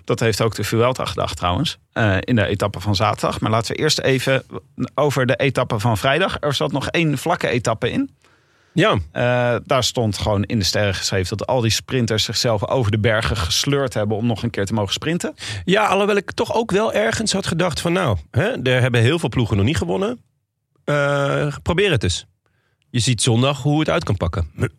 [0.04, 1.78] Dat heeft ook de Vuelta gedacht trouwens.
[1.92, 3.40] eh, in de etappe van zaterdag.
[3.40, 4.42] Maar laten we eerst even
[4.94, 6.36] over de etappe van vrijdag.
[6.40, 8.10] Er zat nog één vlakke etappe in.
[8.72, 8.98] ja.
[9.12, 12.98] Eh, daar stond gewoon in de sterren geschreven dat al die sprinters zichzelf over de
[12.98, 15.34] bergen gesleurd hebben om nog een keer te mogen sprinten.
[15.64, 17.92] ja, alhoewel ik toch ook wel ergens had gedacht van...
[17.92, 20.20] nou, hè, er hebben heel veel ploegen nog niet gewonnen.
[20.84, 22.26] Eh, probeer het eens.
[22.90, 24.50] Je ziet zondag hoe het uit kan pakken.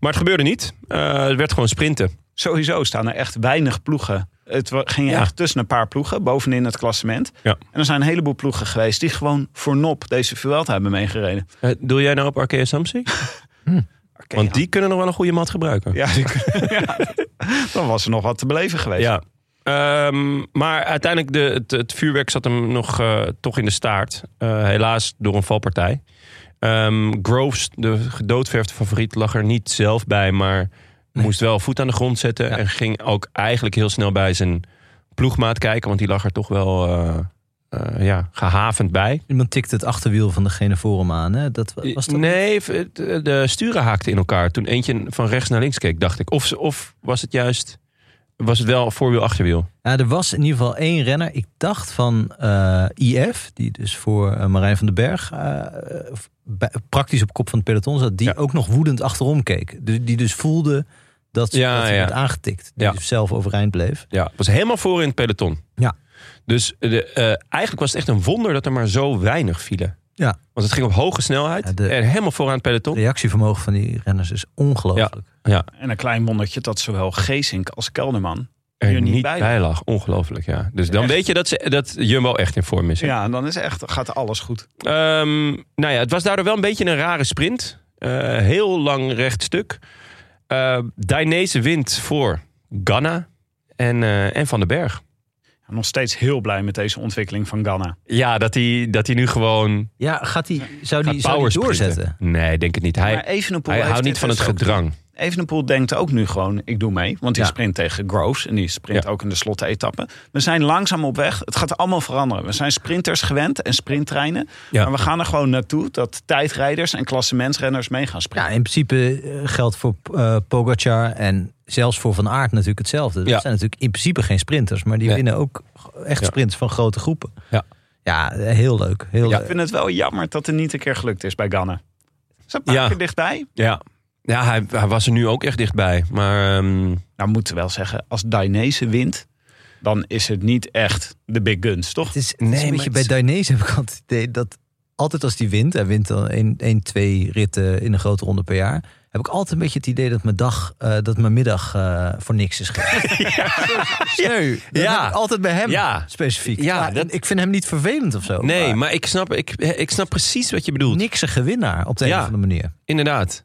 [0.00, 0.72] Maar het gebeurde niet.
[0.88, 2.10] Het werd gewoon sprinten.
[2.34, 4.28] Sowieso staan er echt weinig ploegen.
[4.44, 5.20] Het ging Ja.
[5.20, 7.32] echt tussen een paar ploegen bovenin het klassement.
[7.42, 7.50] Ja.
[7.70, 11.46] En er zijn een heleboel ploegen geweest die gewoon voor nop deze Vuelta hebben meegereden.
[11.60, 13.02] Eh, doe jij nou op Arkea Samsi?
[14.22, 15.94] Oké, Want die kunnen nog wel een goede mat gebruiken.
[15.94, 16.24] Ja, die-
[16.78, 16.98] ja,
[17.72, 19.02] dan was er nog wat te beleven geweest.
[19.02, 19.22] Ja.
[19.62, 24.22] Ehm, maar uiteindelijk, de, het, het vuurwerk zat hem nog eh, toch in de staart.
[24.38, 26.02] Eh, helaas door een valpartij.
[26.58, 30.68] Ehm, Groves, de gedoodverfde favoriet, lag er niet zelf bij, maar
[31.12, 32.48] moest wel voet aan de grond zetten.
[32.48, 32.56] Ja.
[32.56, 34.62] En ging ook eigenlijk heel snel bij zijn
[35.14, 37.18] ploegmaat kijken, want die lag er toch wel eh,
[37.68, 39.22] eh, ja, gehavend bij.
[39.26, 41.32] Iemand tikte het achterwiel van degene voor hem aan.
[41.32, 41.50] Hè?
[41.50, 42.84] Dat, was dat Nee, v-
[43.22, 46.30] de sturen haakten in elkaar toen eentje van rechts naar links keek, dacht ik.
[46.30, 47.78] Of, of was het juist,
[48.36, 49.68] was het wel voorwiel, achterwiel?
[49.82, 51.34] Ja, er was in ieder geval één renner.
[51.34, 55.66] Ik dacht van eh, IF, die dus voor eh, Marijn van den Berg eh,
[56.44, 58.34] bij- praktisch op kop van het peloton zat, die Ja.
[58.36, 59.78] ook nog woedend achterom keek.
[59.80, 60.84] Die, die dus voelde
[61.32, 61.98] dat, Ja, dat hij ja.
[61.98, 62.72] werd aangetikt.
[62.74, 62.92] Die Ja.
[62.92, 64.06] dus zelf overeind bleef.
[64.08, 65.60] Ja, was helemaal voor in het peloton.
[65.74, 65.94] Ja.
[66.44, 69.96] Dus de, eh, eigenlijk was het echt een wonder dat er maar zo weinig vielen.
[70.14, 70.36] Ja.
[70.52, 71.64] Want het ging op hoge snelheid.
[71.66, 73.02] Ja, de- en helemaal vooraan het Het peloton.
[73.02, 75.14] reactievermogen van die renners is ongelooflijk.
[75.42, 79.38] Ja, En een klein wondertje dat zowel Geesink als Kelderman er hier niet, niet bij,
[79.38, 79.82] bij lag.
[79.84, 80.70] Ongelooflijk, ja.
[80.72, 81.12] Dus dan Echt.
[81.12, 83.00] weet je dat, ze, dat Jumbo echt in vorm is.
[83.00, 83.06] hè?
[83.06, 84.66] Ja, en dan is echt, gaat alles goed.
[84.78, 87.80] Ehm, nou ja, het was daardoor wel een beetje een rare sprint.
[87.98, 89.78] Eh, heel lang rechtstuk.
[90.52, 92.40] Eh Dainese wint voor
[92.84, 93.28] Ganna
[93.76, 95.02] en, eh, en Van den Berg.
[95.66, 97.96] Nog steeds heel blij met deze ontwikkeling van Ganna.
[98.04, 101.50] Ja, dat hij, dat hij nu gewoon Ja, gaat die, zou die, gaat zou power
[101.50, 101.86] die sprinten.
[101.86, 102.16] doorzetten?
[102.18, 102.96] Nee, denk het niet.
[102.96, 103.22] Hij,
[103.62, 104.92] hij houdt niet van het dus ook gedrang.
[105.14, 107.16] Evenepoel denkt ook nu gewoon, ik doe mee.
[107.20, 107.50] Want die Ja.
[107.50, 108.46] sprint tegen Groves.
[108.46, 109.10] En die sprint Ja.
[109.10, 110.08] ook in de slotte-etappe.
[110.32, 111.38] We zijn langzaam op weg.
[111.44, 112.44] Het gaat allemaal veranderen.
[112.44, 114.48] We zijn sprinters gewend en sprinttreinen.
[114.70, 114.82] Ja.
[114.82, 118.52] Maar we gaan er gewoon naartoe dat tijdrijders en klassementsrenners mee gaan Ja, sprinten.
[118.52, 123.18] in principe eh, geldt voor eh Pogacar en zelfs voor Van Aert natuurlijk hetzelfde.
[123.18, 123.40] Dat Ja.
[123.40, 125.16] zijn natuurlijk in principe geen sprinters, maar die Nee.
[125.16, 125.62] winnen ook
[126.04, 126.26] echt Ja.
[126.26, 127.30] sprints van grote groepen.
[127.50, 127.62] Ja.
[128.02, 129.06] Ja, eh, heel leuk.
[129.10, 129.32] Heel Ja.
[129.32, 129.46] Ik leuk.
[129.46, 131.80] vind het wel jammer dat het niet een keer gelukt is bij Ganna.
[132.50, 132.88] Een paar Ja.
[132.88, 133.46] keer dichtbij.
[133.54, 133.80] Ja,
[134.22, 136.04] ja hij, hij was er nu ook echt dichtbij.
[136.10, 136.82] Maar ehm,
[137.16, 139.26] Nou, moeten we wel zeggen, als Dainese wint,
[139.80, 142.06] dan is het niet echt de big guns, toch?
[142.06, 144.58] Het is, het Nee, is een beetje bij Dainese heb ik altijd het idee dat
[144.94, 148.56] altijd als die wint, hij wint dan 1, 2 ritten in een grote ronde per
[148.56, 151.74] jaar, heb ik altijd een beetje het idee dat mijn dag, eh, dat mijn middag
[151.74, 153.14] eh, voor niks is geweest.
[154.16, 154.58] Sneu.
[154.70, 155.00] Dat Ja.
[155.02, 156.04] heb ik altijd bij hem Ja.
[156.06, 156.60] specifiek.
[156.62, 158.42] Ja, dat- Ik vind hem niet vervelend of zo.
[158.42, 160.96] nee, maar ik snap, ik, ik snap precies wat je bedoelt.
[160.96, 162.12] niks een gewinnaar op de Ja.
[162.14, 162.72] een of andere manier.
[162.84, 163.44] Inderdaad.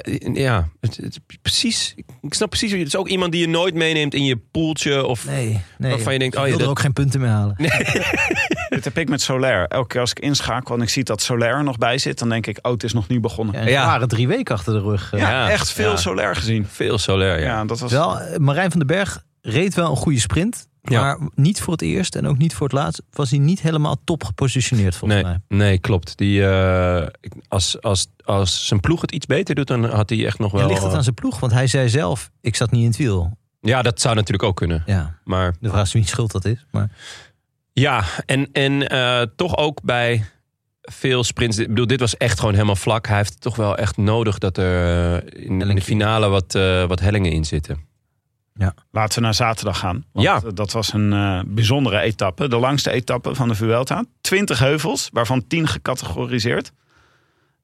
[0.00, 1.94] Eh, ja, het, het- precies.
[2.22, 2.72] Ik snap precies.
[2.72, 5.06] Het is ook iemand die je nooit meeneemt in je poeltje.
[5.06, 5.90] Of, Nee, nee.
[5.90, 7.56] Waarvan je denkt, Ik oh ja, wil er ook geen punten meer halen.
[8.68, 9.66] Dit heb ik met Soler.
[9.68, 12.28] Elke keer als ik inschakel en ik zie dat Soler er nog bij zit, dan
[12.28, 13.54] denk ik, oh, het is nog niet begonnen.
[13.54, 13.80] Ja, Ja, en Ja.
[13.82, 15.12] er waren drie weken achter de rug.
[15.12, 15.48] eh.
[15.50, 15.96] echt veel ja.
[15.96, 16.66] Soler gezien.
[16.66, 17.64] Veel Soler, Ja, ja.
[17.64, 17.90] dat was...
[17.92, 20.66] Wel, eh, Marijn van den Berg reed wel een goede sprint.
[20.82, 21.00] Ja.
[21.00, 23.96] Maar niet voor het eerst en ook niet voor het laatst was hij niet helemaal
[24.04, 25.58] top gepositioneerd volgens Nee, mij.
[25.58, 26.16] nee, klopt.
[26.18, 27.06] Die, eh,
[27.48, 30.58] als, als, als zijn ploeg het iets beter doet, dan had hij echt nog Ja,
[30.58, 30.68] wel...
[30.68, 31.40] ligt het aan zijn ploeg?
[31.40, 33.36] Want hij zei zelf, ik zat niet in het wiel.
[33.60, 34.82] Ja, dat zou natuurlijk ook kunnen.
[34.86, 36.66] Ja, Maar de vraag is wie schuld dat is.
[36.70, 36.90] Maar
[37.72, 40.24] ja, en, en eh, toch ook bij
[40.82, 41.58] veel sprints.
[41.58, 43.06] Ik bedoel, dit was echt gewoon helemaal vlak.
[43.06, 46.84] Hij heeft toch wel echt nodig dat er eh, in, in de finale wat, eh,
[46.84, 47.90] wat hellingen in zitten.
[48.90, 50.04] Laten we naar zaterdag gaan.
[50.12, 50.40] Want Ja.
[50.54, 52.48] dat was een eh, bijzondere etappe.
[52.48, 54.04] De langste etappe van de Vuelta.
[54.20, 56.72] 20 heuvels, waarvan 10 gecategoriseerd.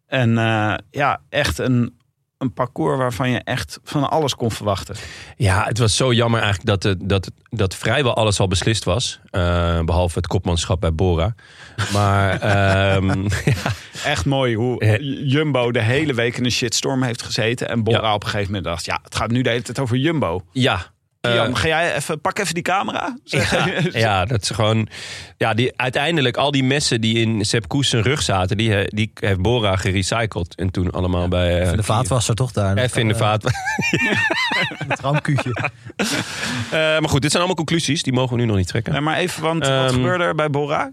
[0.07, 1.98] En eh, ja, echt een,
[2.39, 4.97] een parcours waarvan je echt van alles kon verwachten.
[5.37, 9.21] Ja, het was zo jammer eigenlijk dat, het, dat, dat vrijwel alles al beslist was.
[9.31, 11.35] Eh, behalve het kopmanschap bij Bora.
[11.93, 13.27] Maar ehm,
[14.05, 14.99] Echt mooi hoe.
[15.27, 17.69] Jumbo de hele week in een shitstorm heeft gezeten.
[17.69, 18.15] En Bora Ja.
[18.15, 20.41] op een gegeven moment dacht, ja, het gaat nu de hele tijd over Jumbo.
[20.53, 20.87] ja.
[21.29, 23.17] Eh, Jan, ga jij even, pak even die camera.
[23.25, 23.51] Zeg-
[23.93, 24.89] Ja, ja, dat is gewoon.
[25.37, 28.85] Ja, die, uiteindelijk al die messen die in Sepp Koes zijn rug zaten, die, he-
[28.87, 30.55] die heeft Bora gerecycled.
[30.55, 31.61] En toen allemaal bij.
[31.63, 32.77] eh, de vaatwasser toch daar?
[32.77, 33.43] Even in de vaat.
[34.89, 35.57] Het ramkuutje.
[35.97, 38.03] Eh, maar goed, dit zijn allemaal conclusies.
[38.03, 38.93] Die mogen we nu nog niet trekken.
[38.93, 39.93] Nee, maar even, want wat Ehm.
[39.95, 40.91] gebeurde er bij Bora?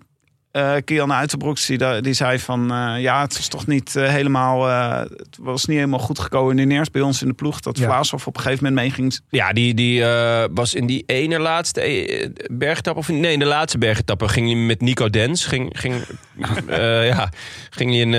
[0.56, 2.72] Eh Kian Uiterbroeks die, die zei van...
[2.72, 4.68] eh, ja, het was toch niet eh, helemaal...
[4.70, 7.60] eh, het was niet helemaal goed gecoördineerd bij ons in de ploeg...
[7.60, 7.86] dat Ja.
[7.86, 9.20] Vlaashoff op een gegeven moment meeging.
[9.30, 13.00] Ja, die, die eh, was in die ene laatste bergetappe.
[13.00, 15.46] Of in- nee, in de laatste bergetappe ging hij met Nico Dens.
[15.46, 15.96] Ging, ging,
[16.68, 17.30] eh, ja,
[17.70, 18.14] ging hij een,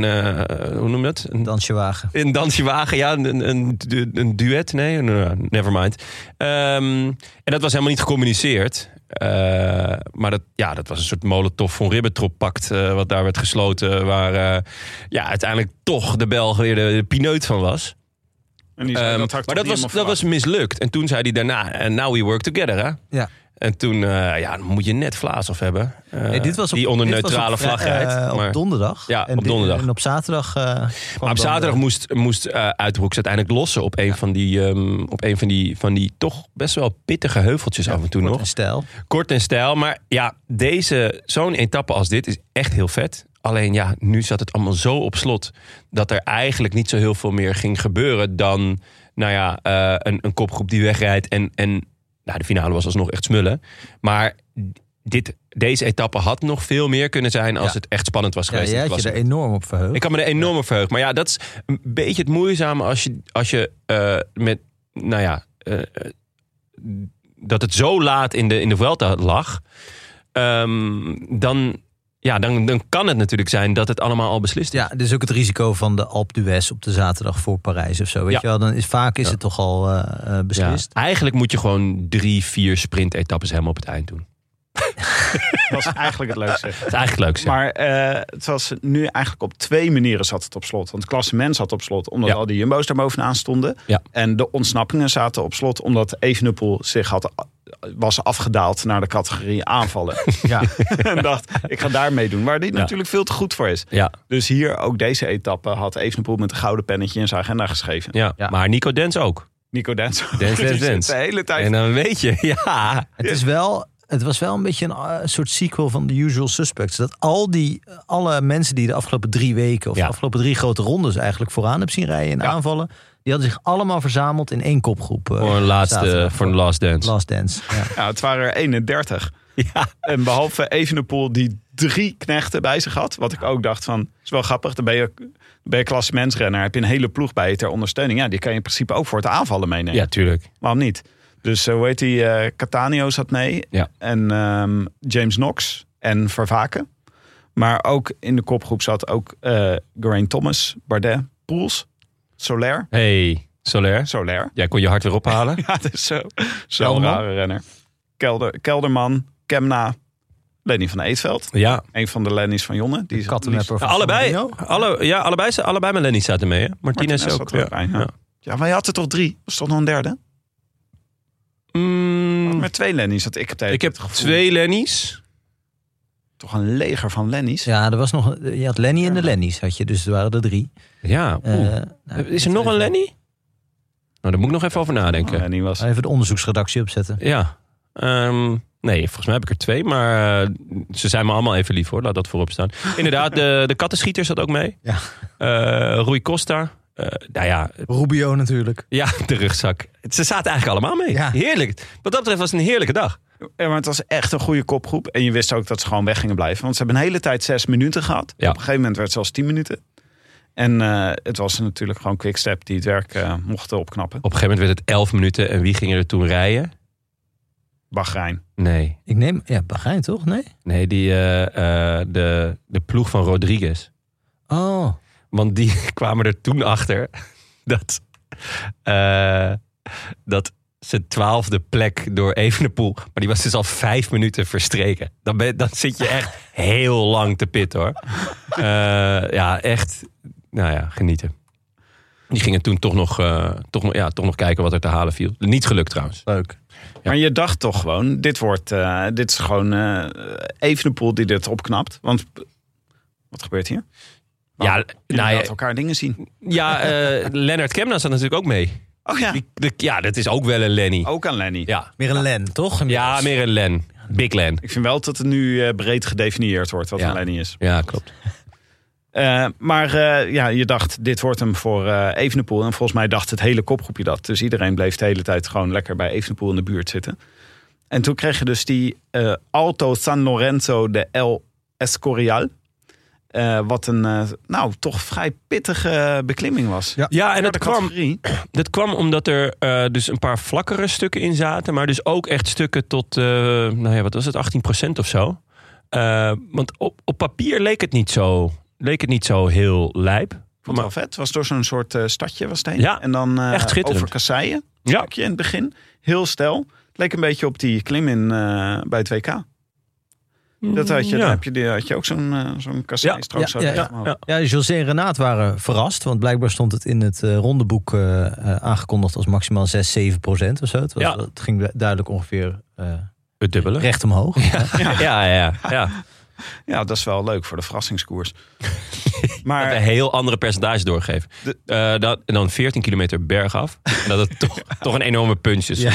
[0.00, 1.26] een eh, hoe noem je dat?
[1.28, 2.08] Een Dansje wagen.
[2.12, 3.76] Een dansje wagen, ja, een, een,
[4.12, 4.72] een duet.
[4.72, 5.02] Nee,
[5.48, 6.02] never mind.
[6.36, 7.06] Ehm,
[7.44, 8.90] en dat was helemaal niet gecommuniceerd.
[9.12, 12.70] Eh, maar dat, ja, dat was een soort molotov von Ribbentrop-pact...
[12.70, 14.06] eh, wat daar werd gesloten...
[14.06, 14.62] waar eh,
[15.08, 17.94] ja, uiteindelijk toch de Belg weer de pineut van was.
[18.76, 20.78] En die zei, Ehm, dat maar dat was, dat was mislukt.
[20.78, 21.72] En toen zei hij daarna...
[21.72, 22.90] en now we work together, hè?
[23.18, 23.28] Ja.
[23.58, 25.94] En toen, eh, ja, dan moet je net Vlaashoff hebben.
[26.10, 28.12] Eh, Nee, dit was op, die onder neutrale vlag rijdt.
[28.12, 29.04] eh, maar, op donderdag.
[29.06, 29.80] Ja, en op dit- donderdag.
[29.80, 30.56] En op zaterdag.
[30.56, 30.88] eh, kwam
[31.20, 35.24] maar op zaterdag de- moest, moest Uiterbroeks uiteindelijk lossen op een, van, die, ehm, op
[35.24, 38.40] een van, die, van die toch best wel pittige heuveltjes af en toe kort nog.
[38.40, 38.84] en stijl.
[39.06, 39.74] Kort en stijl.
[39.74, 43.26] Maar ja, deze, zo'n etappe als dit is echt heel vet.
[43.42, 45.50] Alleen ja, nu zat het allemaal zo op slot.
[45.90, 48.80] Dat er eigenlijk niet zo heel veel meer ging gebeuren dan
[49.14, 51.28] nou ja, eh, een, een kopgroep die wegrijdt.
[51.28, 51.70] En, en
[52.24, 53.60] nou, de finale was alsnog echt smullen.
[54.00, 54.34] Maar
[55.02, 57.72] dit, deze etappe had nog veel meer kunnen zijn als Ja.
[57.72, 58.72] het echt spannend was Ja, geweest.
[58.72, 59.94] jij Het had je was- er enorm op verheugd.
[59.94, 60.92] ik kan me er enorm op verheugen.
[60.92, 64.58] Maar ja, dat is een beetje het moeizame als je, als je eh, met,
[64.92, 65.78] nou ja, eh,
[67.36, 69.60] dat het zo laat in de, in de Vuelta lag.
[70.32, 71.76] Ehm, dan,
[72.24, 74.80] ja, dan, dan kan het natuurlijk zijn dat het allemaal al beslist is.
[74.80, 78.08] Ja, dus ook het risico van de Alpe d'Huez op de zaterdag voor Parijs of
[78.08, 78.24] zo.
[78.24, 78.38] Weet Ja.
[78.42, 79.30] je wel, dan is vaak is Ja.
[79.30, 80.42] het toch al eh, eh, Ja.
[80.44, 80.92] beslist.
[80.92, 84.26] Eigenlijk moet je gewoon drie, vier sprintetappes helemaal op het eind doen.
[85.70, 86.66] Dat was eigenlijk het leukste.
[86.66, 87.36] Dat is eigenlijk leuk.
[87.36, 87.46] zeg.
[87.46, 90.90] Maar eh, het was nu eigenlijk op twee manieren zat het op slot.
[90.90, 92.34] Want het klassement zat op slot omdat Ja.
[92.36, 93.76] al die jumbo's daar bovenaan stonden.
[93.86, 94.02] Ja.
[94.10, 97.32] En de ontsnappingen zaten op slot omdat Evenepoel zich had,
[97.96, 100.16] was afgedaald naar de categorie aanvallen.
[100.42, 100.62] Ja.
[100.96, 102.44] en dacht, ik ga daarmee doen.
[102.44, 102.78] Waar die Ja.
[102.78, 103.84] natuurlijk veel te goed voor is.
[103.88, 107.66] ja, Dus hier ook deze etappe had Evenepoel met een gouden pennetje in zijn agenda
[107.66, 108.10] geschreven.
[108.16, 108.32] ja.
[108.36, 108.48] Ja.
[108.48, 109.50] maar Nico Dens ook.
[109.70, 110.24] Nico Dens.
[110.38, 111.06] Dens, Dens, Dens.
[111.06, 111.66] De hele tijd.
[111.66, 113.06] En dan weet je, ja.
[113.16, 116.48] Het, is wel, het was wel een beetje een eh, soort sequel van The Usual
[116.48, 116.96] Suspects.
[116.96, 119.90] Dat al die, alle mensen die de afgelopen drie weken...
[119.90, 120.02] of Ja.
[120.02, 122.52] de afgelopen drie grote rondes eigenlijk vooraan hebben zien rijden en Ja.
[122.52, 122.88] aanvallen...
[123.22, 125.30] die hadden zich allemaal verzameld in één kopgroep.
[125.30, 126.32] eh, Voor een laatste, zaterdag.
[126.32, 127.08] voor een last dance.
[127.10, 127.60] Last Dance.
[127.70, 127.82] Ja.
[128.02, 129.32] Ja, het waren er 31.
[129.54, 129.86] Ja.
[130.00, 133.14] En behalve Evenepoel die drie knechten bij zich had.
[133.16, 134.74] Wat ik ook dacht van, is wel grappig.
[134.74, 135.12] Dan ben je,
[135.62, 136.60] ben je klassementsrenner.
[136.62, 138.18] Heb je een hele ploeg bij je ter ondersteuning.
[138.18, 140.00] Ja, die kan je in principe ook voor het aanvallen meenemen.
[140.00, 140.50] Ja, tuurlijk.
[140.60, 141.02] Waarom niet?
[141.42, 142.24] Dus eh, hoe heet die?
[142.24, 143.62] eh Catania zat mee.
[143.70, 143.88] Ja.
[143.98, 146.88] En ehm, James Knox en Vervaken.
[147.52, 151.86] Maar ook in de kopgroep zat ook eh Geraint Thomas, Bardet, Poels,
[152.36, 152.86] Soler.
[152.90, 154.06] Hey, Soler.
[154.06, 154.50] Soler.
[154.54, 155.56] Jij kon je hart weer ophalen.
[155.66, 156.20] Ja, dat is zo,
[156.66, 157.62] zo'n rare renner.
[158.16, 159.94] Kelder, Kelderman, Kemna,
[160.62, 161.48] Lenny van Eetveld.
[161.52, 163.04] Ja, Een van de Lenny's van Jonne.
[163.06, 163.28] Die is
[163.78, 166.60] allebei, alle, ja, allebei, allebei met Lenny zaten mee.
[166.60, 166.68] Hè?
[166.80, 167.48] Martinez, Martinez ook.
[167.48, 168.08] zat er ook bij, ja.
[168.40, 169.38] Ja, maar je had er toch drie?
[169.44, 170.18] Was toch nog een derde?
[171.72, 173.24] Mm, Met twee Lenny's.
[173.24, 175.22] Dat ik heb, ik heb twee Lenny's.
[176.36, 177.64] Toch een leger van Lenny's.
[177.64, 180.30] Ja, er was nog, je had Lenny en de Lenny's, had je, dus er waren
[180.30, 180.70] er drie.
[181.02, 181.54] Ja, Eh,
[182.04, 182.98] nou, Is er nog een Lenny?
[184.20, 185.38] Nou, daar moet ik nog even over nadenken.
[185.38, 185.80] Lenny was...
[185.80, 187.16] Even de onderzoeksredactie opzetten.
[187.20, 187.58] Ja.
[187.92, 189.84] Ehm, nee, volgens mij heb ik er twee.
[189.84, 190.48] Maar eh,
[190.90, 192.02] ze zijn me allemaal even lief hoor.
[192.02, 192.68] Laat dat voorop staan.
[192.96, 194.78] Inderdaad, de, de kattenschieter zat ook mee.
[194.82, 194.98] Ja.
[195.38, 195.48] Eh,
[196.04, 196.70] Rui Costa.
[197.02, 198.86] Eh, nou ja, Rubio natuurlijk.
[198.88, 199.88] ja, de rugzak.
[200.10, 201.14] Ze zaten eigenlijk allemaal mee.
[201.14, 201.30] Ja.
[201.30, 201.86] Heerlijk.
[202.02, 203.18] Wat dat betreft was het een heerlijke dag.
[203.56, 205.06] Ja, maar het was echt een goede kopgroep.
[205.06, 206.62] En je wist ook dat ze gewoon weg gingen blijven.
[206.62, 208.34] Want ze hebben een hele tijd zes minuten gehad.
[208.36, 208.48] Ja.
[208.48, 209.80] Op een gegeven moment werd het zelfs tien minuten.
[210.54, 214.18] En eh, het was natuurlijk gewoon Quickstep die het werk eh, mochten opknappen.
[214.18, 215.48] Op een gegeven moment werd het 11 minuten.
[215.48, 216.72] En wie ging er toen rijden?
[217.92, 218.42] Bahrein.
[218.54, 218.98] Nee.
[219.04, 220.24] Ik neem, ja, Bahrein toch?
[220.24, 220.44] Nee?
[220.62, 223.90] Nee, die, eh, eh, de, de ploeg van Rodriguez.
[224.46, 224.94] Oh,
[225.32, 227.08] Want die kwamen er toen achter
[227.64, 228.00] dat,
[228.82, 229.52] eh,
[230.24, 232.92] dat zijn twaalfde plek door Evenepoel...
[232.94, 235.10] maar die was dus al vijf minuten verstreken.
[235.22, 237.92] Dan, ben, dan zit je echt heel lang te pitten hoor.
[238.48, 240.02] Eh, ja, echt.
[240.50, 241.34] Nou ja, genieten.
[242.28, 244.88] Die gingen toen toch nog, eh, toch, nog- ja, toch nog kijken wat er te
[244.88, 245.34] halen viel.
[245.38, 246.22] Niet gelukt trouwens.
[246.24, 246.58] leuk.
[247.02, 250.06] Maar je dacht toch gewoon, dit, wordt, eh, dit is gewoon eh
[250.58, 251.98] Evenepoel die dit opknapt.
[252.02, 252.24] Want
[253.28, 253.84] wat gebeurt hier?
[254.62, 254.74] Ja,
[255.06, 256.28] nou ja, laten elkaar dingen zien.
[256.38, 258.72] ja eh, Lennart Kemna zat natuurlijk ook mee.
[259.04, 261.04] Oh ja, Die, de, ja, dat is ook wel een Lenny.
[261.06, 261.62] ook aan Lenny.
[261.66, 262.82] Ja, Meer een Len, toch?
[262.86, 263.84] ja meer een Len.
[264.08, 264.56] Big Len.
[264.60, 267.08] Ik vind wel dat het nu eh, breed gedefinieerd wordt wat Ja.
[267.08, 267.56] een Lenny is.
[267.58, 268.12] Ja, klopt.
[269.10, 272.64] Eh, maar eh, ja, je dacht, dit wordt hem voor eh Evenepoel.
[272.64, 274.24] En volgens mij dacht het hele kopgroepje dat.
[274.26, 277.18] Dus iedereen bleef de hele tijd gewoon lekker bij Evenepoel in de buurt zitten.
[277.88, 281.44] En toen kreeg je dus die eh, Alto San Lorenzo de El
[281.76, 282.48] Escorial.
[283.32, 286.92] Eh, wat een, eh, nou, toch vrij pittige beklimming was.
[286.96, 287.06] Ja.
[287.08, 287.90] Ja, en dat kwam,
[288.50, 291.74] dat kwam omdat er eh, dus een paar vlakkere stukken in zaten.
[291.74, 295.40] Maar dus ook echt stukken tot, eh, nou ja, wat was het, 18% of zo.
[295.88, 300.40] Eh, want op, op papier leek het niet zo, leek het niet zo heel lijp.
[300.62, 301.04] Vond het wel vet.
[301.04, 302.80] Het was door zo'n soort eh, stadje was het heen.
[302.80, 303.94] Ja, en dan eh, echt schitterend.
[303.94, 304.62] over kasseien.
[304.82, 304.98] Ja.
[304.98, 305.74] Stukje in het begin.
[306.00, 306.56] Heel stel.
[306.88, 309.42] Het leek een beetje op die klim in, eh, bij het WK.
[310.64, 311.28] Dat had je, Ja.
[311.28, 312.84] heb je, die- had je ook zo'n eh zo'n.
[312.86, 314.06] Ja, zo ja, ja, omhoog.
[314.06, 314.16] ja.
[314.20, 316.02] Ja, José en Renaat waren verrast.
[316.04, 320.62] Want blijkbaar stond het in het eh, rondeboek eh, aangekondigd als maximaal 6, 7 procent
[320.62, 320.80] of zo.
[320.80, 321.16] Het, was, Ja.
[321.16, 322.86] het ging duidelijk ongeveer eh,
[323.38, 323.78] Het dubbele.
[323.78, 324.36] recht omhoog.
[324.78, 325.52] Ja, ja, ja.
[325.70, 325.88] ja.
[326.66, 328.32] Ja, dat is wel leuk voor de verrassingskoers.
[329.20, 331.28] Dat maar een heel andere percentage doorgeven.
[331.44, 333.78] De- Eh, dat, en dan 14 kilometer bergaf.
[333.82, 335.80] En dat het toch, toch een enorme punch is.
[335.80, 335.92] Ja.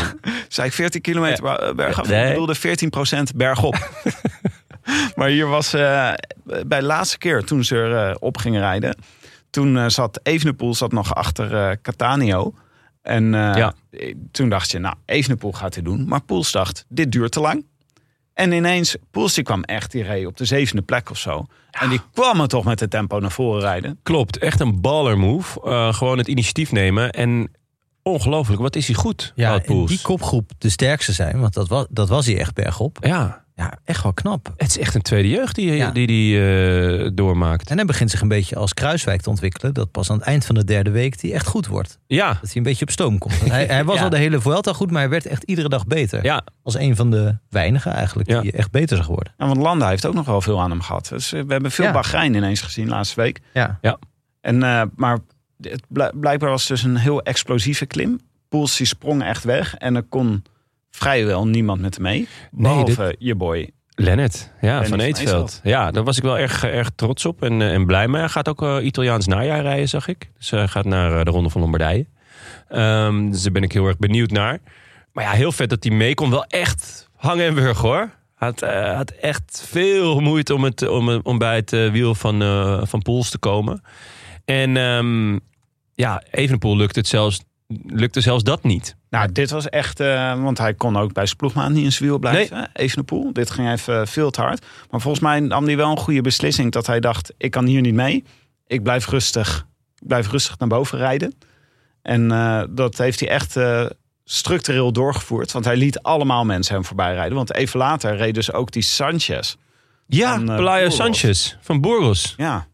[0.48, 2.08] zei ik 14 kilometer bergaf?
[2.08, 2.24] Nee.
[2.24, 2.56] Ik bedoelde
[3.32, 3.90] 14% bergop.
[5.16, 8.98] maar hier was eh, bij de laatste keer toen ze er eh, op gingen rijden.
[9.50, 12.46] Toen eh, zat Evenepoel zat nog achter eh Catania.
[13.02, 13.74] En eh, Ja.
[14.32, 16.08] toen dacht je, nou, Evenepoel gaat dit doen.
[16.08, 17.66] Maar Poels dacht, dit duurt te lang.
[18.34, 21.46] En ineens, Poels die kwam echt, die reed op de zevende plek of zo.
[21.72, 24.00] En die kwam er toch met het tempo naar voren rijden.
[24.04, 25.62] Klopt, echt een baller move.
[25.64, 27.12] Eh, gewoon het initiatief nemen.
[27.12, 27.52] En
[28.04, 29.90] ongelooflijk, wat is hij goed, Ja, Poels.
[29.90, 31.40] die kopgroep de sterkste zijn.
[31.40, 32.98] Want dat was, dat was hij echt bergop.
[33.02, 34.54] Ja, Ja, echt wel knap.
[34.58, 35.92] het is echt een tweede jeugd die Ja.
[35.92, 37.70] die, die eh, doormaakt.
[37.70, 39.74] En hij begint zich een beetje als Kruiswijk te ontwikkelen.
[39.74, 42.00] Dat pas aan het eind van de derde week die echt goed wordt.
[42.08, 43.52] Ja, Dat hij een beetje op stoom komt.
[43.52, 44.04] Hij, hij was Ja.
[44.04, 46.24] al de hele Vuelta goed, maar hij werd echt iedere dag beter.
[46.24, 48.42] ja, Als een van de weinigen eigenlijk Ja.
[48.42, 49.34] die echt beter is geworden.
[49.38, 51.08] En want Landa heeft ook nog wel veel aan hem gehad.
[51.10, 51.92] Dus eh, we hebben veel Ja.
[51.92, 53.40] Bahrein ineens gezien laatste week.
[53.54, 53.80] Ja.
[54.42, 55.18] En, eh, maar
[55.62, 58.20] het bl- blijkbaar was het dus een heel explosieve klim.
[58.50, 59.76] Poels die sprong echt weg.
[59.76, 60.44] En er kon
[60.98, 62.28] vrijwel niemand met hem mee.
[62.52, 63.70] Behalve je boy.
[63.90, 65.60] Lennart, ja, van Eetveld.
[65.64, 68.20] Ja, daar was ik wel erg, erg trots op en, eh, en blij mee.
[68.20, 70.30] Hij gaat ook eh, Italiaans najaar rijden, zag ik.
[70.38, 72.06] Dus hij gaat naar eh, de Ronde van Lombardije.
[72.70, 74.60] Ehm, dus daar ben ik heel erg benieuwd naar.
[75.14, 76.30] Maar ja, heel vet dat hij mee kon.
[76.30, 78.10] Wel echt hangen en wurgen hoor.
[78.36, 82.16] Hij had, eh, had echt veel moeite om, het, om, om bij het eh, wiel
[82.16, 83.82] van, eh van Poels te komen.
[84.46, 85.40] En ehm,
[85.96, 87.40] ja, Evenepoel lukt het zelfs,
[87.86, 88.96] lukte zelfs dat niet.
[89.10, 90.00] Nou, dit was echt...
[90.00, 92.70] eh, want hij kon ook bij zijn ploegmaat niet in zijn wiel blijven.
[92.74, 93.34] Evenepoel.
[93.34, 94.66] Dit ging even veel te hard.
[94.92, 96.72] Maar volgens mij nam hij wel een goede beslissing.
[96.72, 98.24] Dat hij dacht, ik kan hier niet mee.
[98.68, 99.68] Ik blijf rustig,
[100.00, 101.36] ik blijf rustig naar boven rijden.
[102.02, 103.86] En eh, dat heeft hij echt eh,
[104.24, 105.52] structureel doorgevoerd.
[105.52, 107.36] Want hij liet allemaal mensen hem voorbij rijden.
[107.36, 109.56] Want even later reed dus ook die Sanchez.
[110.08, 110.96] Ja, Van, Burgos.
[110.96, 112.34] Sanchez van Burgos.
[112.38, 112.68] Ja,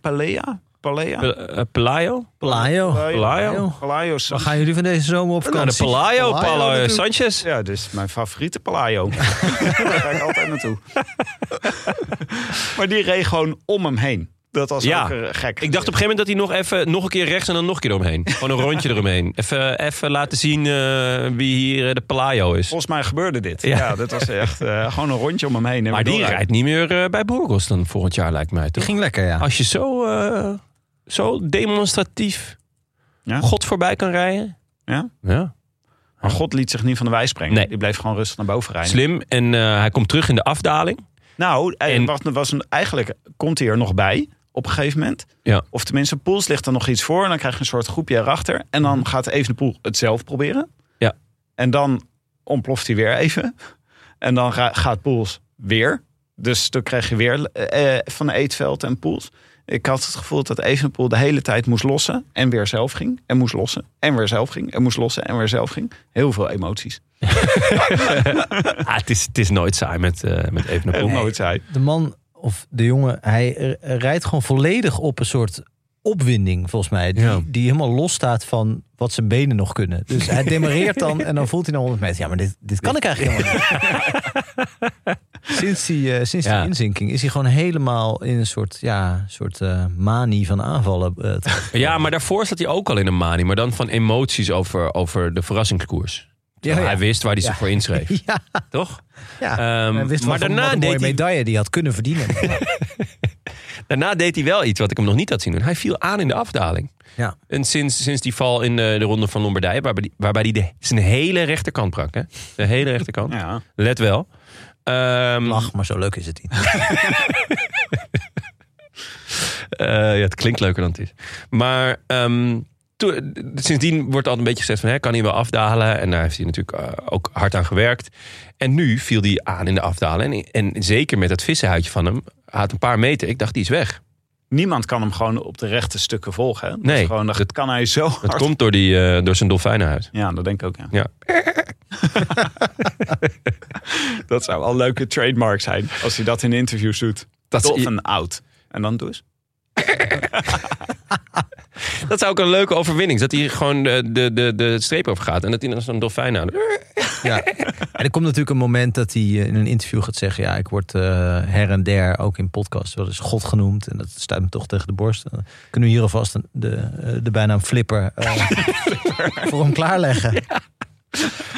[0.00, 0.60] Palea?
[0.80, 1.18] Palea?
[1.18, 2.24] Pe- eh, Pelayo?
[2.38, 2.92] Pelayo.
[2.92, 3.72] Pelayo?
[3.80, 5.84] Palayo Waar gaan jullie van deze zomer op Nou, de vakantie?
[5.84, 6.92] Pelayo, Pelayo natuurlijk.
[6.92, 7.42] Sanchez.
[7.42, 9.08] Ja, dit is mijn favoriete Palayo.
[9.10, 9.20] Daar
[10.00, 10.78] ga ik altijd naartoe.
[12.76, 14.28] maar die reed gewoon om hem heen.
[14.52, 15.02] Dat was Ja.
[15.02, 15.60] ook eh, gek.
[15.60, 17.54] Ik dacht op een gegeven moment dat hij nog even nog een keer rechts en
[17.54, 18.22] dan nog een keer eromheen.
[18.30, 19.32] Gewoon een rondje eromheen.
[19.36, 22.68] Even, even laten zien eh, wie hier de Pelayo is.
[22.68, 23.62] Volgens mij gebeurde dit.
[23.62, 23.76] Ja.
[23.76, 25.86] Ja, dat was echt eh, gewoon een rondje om hem heen.
[25.86, 28.84] en Maar die rijdt niet meer bij Burgos dan volgend jaar lijkt mij Die toch?
[28.84, 29.36] ging lekker, ja.
[29.38, 30.50] Als je zo, eh,
[31.12, 32.56] zo demonstratief
[33.22, 33.40] Ja.
[33.40, 34.56] God voorbij kan rijden.
[34.84, 35.08] Ja?
[35.22, 35.54] Ja.
[36.20, 37.54] Maar God liet zich niet van de wijs brengen.
[37.54, 37.68] Nee.
[37.68, 38.90] Die bleef gewoon rustig naar boven rijden.
[38.90, 39.20] Slim.
[39.28, 41.06] En eh, hij komt terug in de afdaling.
[41.36, 44.98] Nou, En- en was, was een, eigenlijk komt hij er nog bij op een gegeven
[44.98, 45.26] moment.
[45.42, 45.62] Ja.
[45.70, 47.22] Of tenminste, Poels ligt er nog iets voor.
[47.22, 48.62] En dan krijg je een soort groepje erachter.
[48.70, 50.70] En dan gaat Evenepoel het zelf proberen.
[50.98, 51.12] Ja.
[51.54, 52.02] En dan
[52.44, 53.56] ontploft hij weer even.
[54.18, 56.02] En dan ga- gaat Poels weer.
[56.36, 59.30] Dus toen kreeg je weer eh, van Eetveld en Poels.
[59.70, 62.24] Ik had het gevoel dat Evenepoel de hele tijd moest lossen.
[62.32, 63.20] En weer zelf ging.
[63.26, 63.84] En moest lossen.
[63.98, 64.72] En weer zelf ging.
[64.72, 65.24] En moest lossen.
[65.24, 65.92] En weer zelf ging.
[66.10, 67.00] Heel veel emoties.
[68.84, 71.08] Ah, het, is, het is nooit saai met, eh met Evenepoel.
[71.08, 71.62] Nooit zei.
[71.72, 75.62] De man of de jongen, hij rijdt gewoon volledig op een soort
[76.02, 77.12] opwinding, volgens mij.
[77.12, 77.40] Die, Ja.
[77.46, 80.02] die helemaal losstaat van wat zijn benen nog kunnen.
[80.06, 82.20] Dus hij demareert dan en dan voelt hij na 100 meter...
[82.20, 85.18] ja, maar dit, dit kan ik eigenlijk helemaal niet.
[85.58, 86.58] Sinds die, eh, sinds Ja.
[86.60, 91.14] die inzinking is hij gewoon helemaal in een soort, ja, soort eh, manie van aanvallen.
[91.16, 91.36] eh,
[91.72, 93.44] Ja, maar daarvoor zat hij ook al in een manie.
[93.44, 96.28] Maar dan van emoties over, over de verrassingskoers.
[96.60, 96.76] Ja.
[96.76, 98.10] Hij wist waar hij zich voor inschreef.
[98.70, 99.00] Toch?
[99.40, 99.86] ja.
[99.86, 102.26] Ehm, maar daarna een mooie deed, hij, medaille die had kunnen verdienen.
[103.86, 105.62] daarna deed hij wel iets wat ik hem nog niet had zien doen.
[105.62, 106.90] Hij viel aan in de afdaling.
[107.16, 107.34] Ja.
[107.48, 109.80] En sinds, sinds die val in de, de ronde van Lombardije...
[109.80, 112.14] waarbij hij waarbij die de, zijn hele rechterkant brak.
[112.14, 112.22] Hè?
[112.56, 113.32] De hele rechterkant.
[113.32, 113.62] Ja.
[113.74, 114.28] Let wel.
[114.82, 116.52] Ehm, Lach, maar zo leuk is het niet.
[119.70, 121.12] Eh, ja, het klinkt leuker dan het is.
[121.50, 122.58] Maar ehm,
[122.96, 124.88] toen- sindsdien wordt altijd een beetje gezegd van...
[124.90, 126.00] Hè, kan hij wel afdalen?
[126.00, 128.08] En daar heeft hij natuurlijk eh, ook hard aan gewerkt.
[128.60, 130.32] En nu viel hij aan in de afdalen.
[130.32, 130.44] En,
[130.74, 132.22] en zeker met dat vissenhuidje van hem...
[132.44, 133.28] had een paar meter.
[133.28, 134.02] Ik dacht, die is weg.
[134.48, 136.68] Niemand kan hem gewoon op de rechte stukken volgen.
[136.68, 136.74] Hè?
[136.74, 138.36] Dat Nee, gewoon, dat, dat- kan hij zo Dat hard.
[138.42, 140.08] komt door, die, eh, door zijn dolfijnenhuid.
[140.12, 140.76] Ja, dat denk ik ook.
[140.76, 140.86] Ja.
[140.90, 141.06] Ja.
[144.26, 145.88] Dat zou een leuke trademark zijn.
[146.02, 147.26] Als hij dat in interviews doet.
[147.48, 148.42] Dat, Dolphin out.
[148.68, 149.22] En dan doe eens.
[152.10, 153.20] dat zou ook een leuke overwinning.
[153.20, 155.44] Dat hij gewoon de, de, de, de streep over gaat.
[155.44, 156.48] En dat hij dan zo'n dolfijn aan.
[157.22, 157.42] Ja.
[157.42, 160.44] En er komt natuurlijk een moment dat hij eh, in een interview gaat zeggen...
[160.44, 161.00] ja, ik word eh,
[161.46, 163.86] her en der, ook in podcasts, wel eens God genoemd.
[163.88, 165.30] En dat stuit me toch tegen de borst.
[165.30, 168.12] Dan kunnen we hier alvast een- de, eh, de bijnaam Flipper
[169.50, 170.44] voor hem klaarleggen.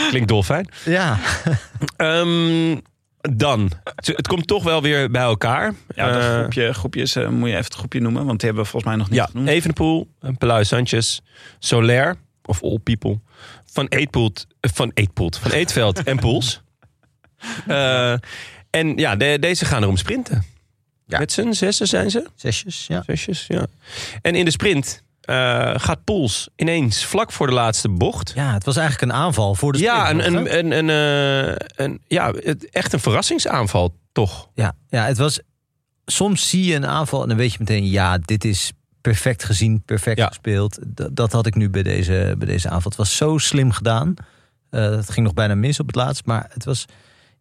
[0.09, 0.69] Klinkt dolfijn.
[0.85, 1.19] Ja,
[1.97, 2.77] Ehm,
[3.31, 3.71] dan.
[3.95, 5.75] Het komt toch wel weer bij elkaar.
[5.95, 8.25] Ja, dat Eh, groepje, groepjes eh, moet je even het groepje noemen.
[8.27, 9.49] Want die hebben we volgens mij nog niet Ja, genoemd.
[9.49, 10.09] Evenepoel,
[10.39, 11.19] Pelui Sanchez,
[11.59, 13.21] Soler of All People,
[13.65, 16.61] Van Eetpoelt, eh, van Eetpoelt, van Eetveld en Poels.
[17.67, 18.13] Eh,
[18.71, 20.43] en ja, de- deze gaan erom sprinten.
[21.07, 21.19] Ja.
[21.19, 23.03] Met z'n zessen zijn ze, zesjes, ja.
[23.07, 23.67] zesjes, ja.
[24.23, 28.33] En in de sprint eh, gaat Poels ineens vlak voor de laatste bocht.
[28.35, 32.01] Ja, het was eigenlijk een aanval voor de Ja, een, een, een, een, eh, een,
[32.07, 34.49] ja, het- echt een verrassingsaanval, toch?
[34.55, 35.41] Ja, ja, het was...
[36.05, 37.87] Soms zie je een aanval en dan weet je meteen...
[37.87, 40.27] ja, dit is perfect gezien, perfect Ja.
[40.27, 40.79] gespeeld.
[40.87, 42.91] Dat, dat had ik nu bij deze, bij deze aanval.
[42.91, 44.15] Het was zo slim gedaan.
[44.71, 46.25] Eh, het ging nog bijna mis op het laatst.
[46.27, 46.85] Maar het was...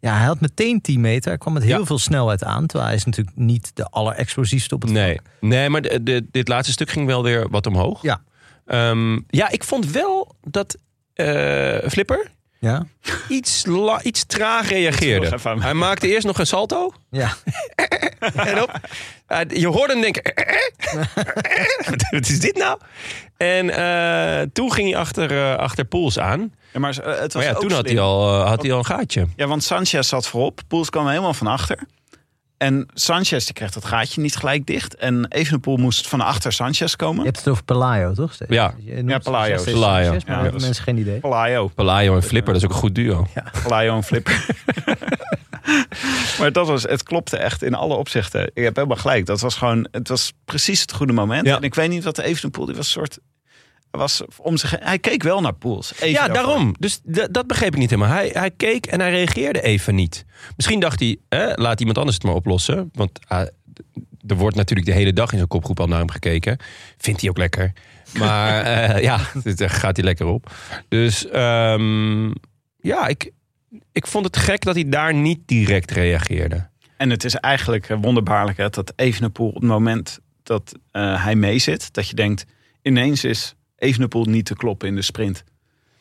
[0.02, 1.30] Ja, hij had meteen 10 meter.
[1.30, 1.86] Hij kwam met heel Ja.
[1.86, 2.66] veel snelheid aan.
[2.68, 5.28] Terwijl hij is natuurlijk niet de allerexplosiefste op het Nee, vlak.
[5.52, 8.02] nee maar de, de- dit laatste stuk ging wel weer wat omhoog.
[8.02, 8.22] Ja.
[8.66, 10.78] Ehm, ja, ik vond wel dat
[11.14, 12.32] eh, Flipper
[12.62, 12.86] Ja?
[13.30, 15.38] iets, la- iets traag reageerde.
[15.60, 16.94] Hij maakte eerst nog een salto.
[17.10, 17.34] Ja.
[18.36, 18.80] En op,
[19.28, 20.34] eh, je hoorde hem denken...
[22.12, 22.80] Wat is dit nou?
[23.38, 26.54] En eh, toen ging hij achter, eh, achter Poels aan.
[26.74, 27.96] Ja, maar eh, het was Maar ja, ook toen had slim.
[27.98, 29.28] hij, al, eh, had hij al een gaatje.
[29.36, 30.62] Ja, want Sanchez zat voorop.
[30.68, 31.80] Poels kwam helemaal van achter.
[32.62, 34.96] En Sanchez die kreeg dat gaatje niet gelijk dicht.
[34.96, 37.20] En Evenepoel moest van achter Sanchez komen.
[37.20, 38.34] Je hebt het over Pelayo, toch?
[38.34, 38.54] steeds?
[38.54, 38.74] Ja.
[39.06, 39.58] Ja, Pelayo.
[39.58, 40.04] steeds Pelayo.
[40.04, 41.20] Sanchez, Maar Ja, hebben mensen geen idee.
[41.20, 41.68] Palaio.
[41.68, 43.28] Pelayo en Flipper, dat is ook een goed duo.
[43.64, 44.46] Palaio en Flipper.
[46.40, 48.52] maar dat was, het klopte echt in alle opzichten.
[48.54, 49.26] Ik heb helemaal gelijk.
[49.26, 51.46] Dat was gewoon, het was precies het goede moment.
[51.46, 51.56] Ja.
[51.56, 53.20] En ik weet niet wat de Evenepoel, die was een soort...
[53.92, 55.94] Was om zich, hij keek wel naar Poels.
[55.94, 56.36] Even Ja, daarvoor.
[56.36, 56.76] daarom.
[56.80, 57.00] Dus
[57.32, 58.14] dat begreep ik niet helemaal.
[58.14, 60.26] Hij, hij keek en hij reageerde even niet.
[60.56, 62.90] Misschien dacht hij, hè, laat iemand anders het maar oplossen.
[62.94, 63.40] Want ah,
[64.28, 66.58] er wordt natuurlijk de hele dag in zijn kopgroep al naar hem gekeken.
[66.98, 67.74] Vindt hij ook lekker.
[68.20, 69.20] Maar eh, ja,
[69.56, 70.52] daar gaat hij lekker op.
[70.88, 72.28] Dus ehm,
[72.80, 73.32] ja, ik,
[73.92, 76.70] ik vond het gek dat hij daar niet direct reageerde.
[76.98, 81.36] En het is eigenlijk eh, wonderbaarlijk hè, dat Evenepoel op het moment dat eh, hij
[81.36, 82.46] meezit, dat je denkt,
[82.82, 85.44] ineens is Evenepoel niet te kloppen in de sprint.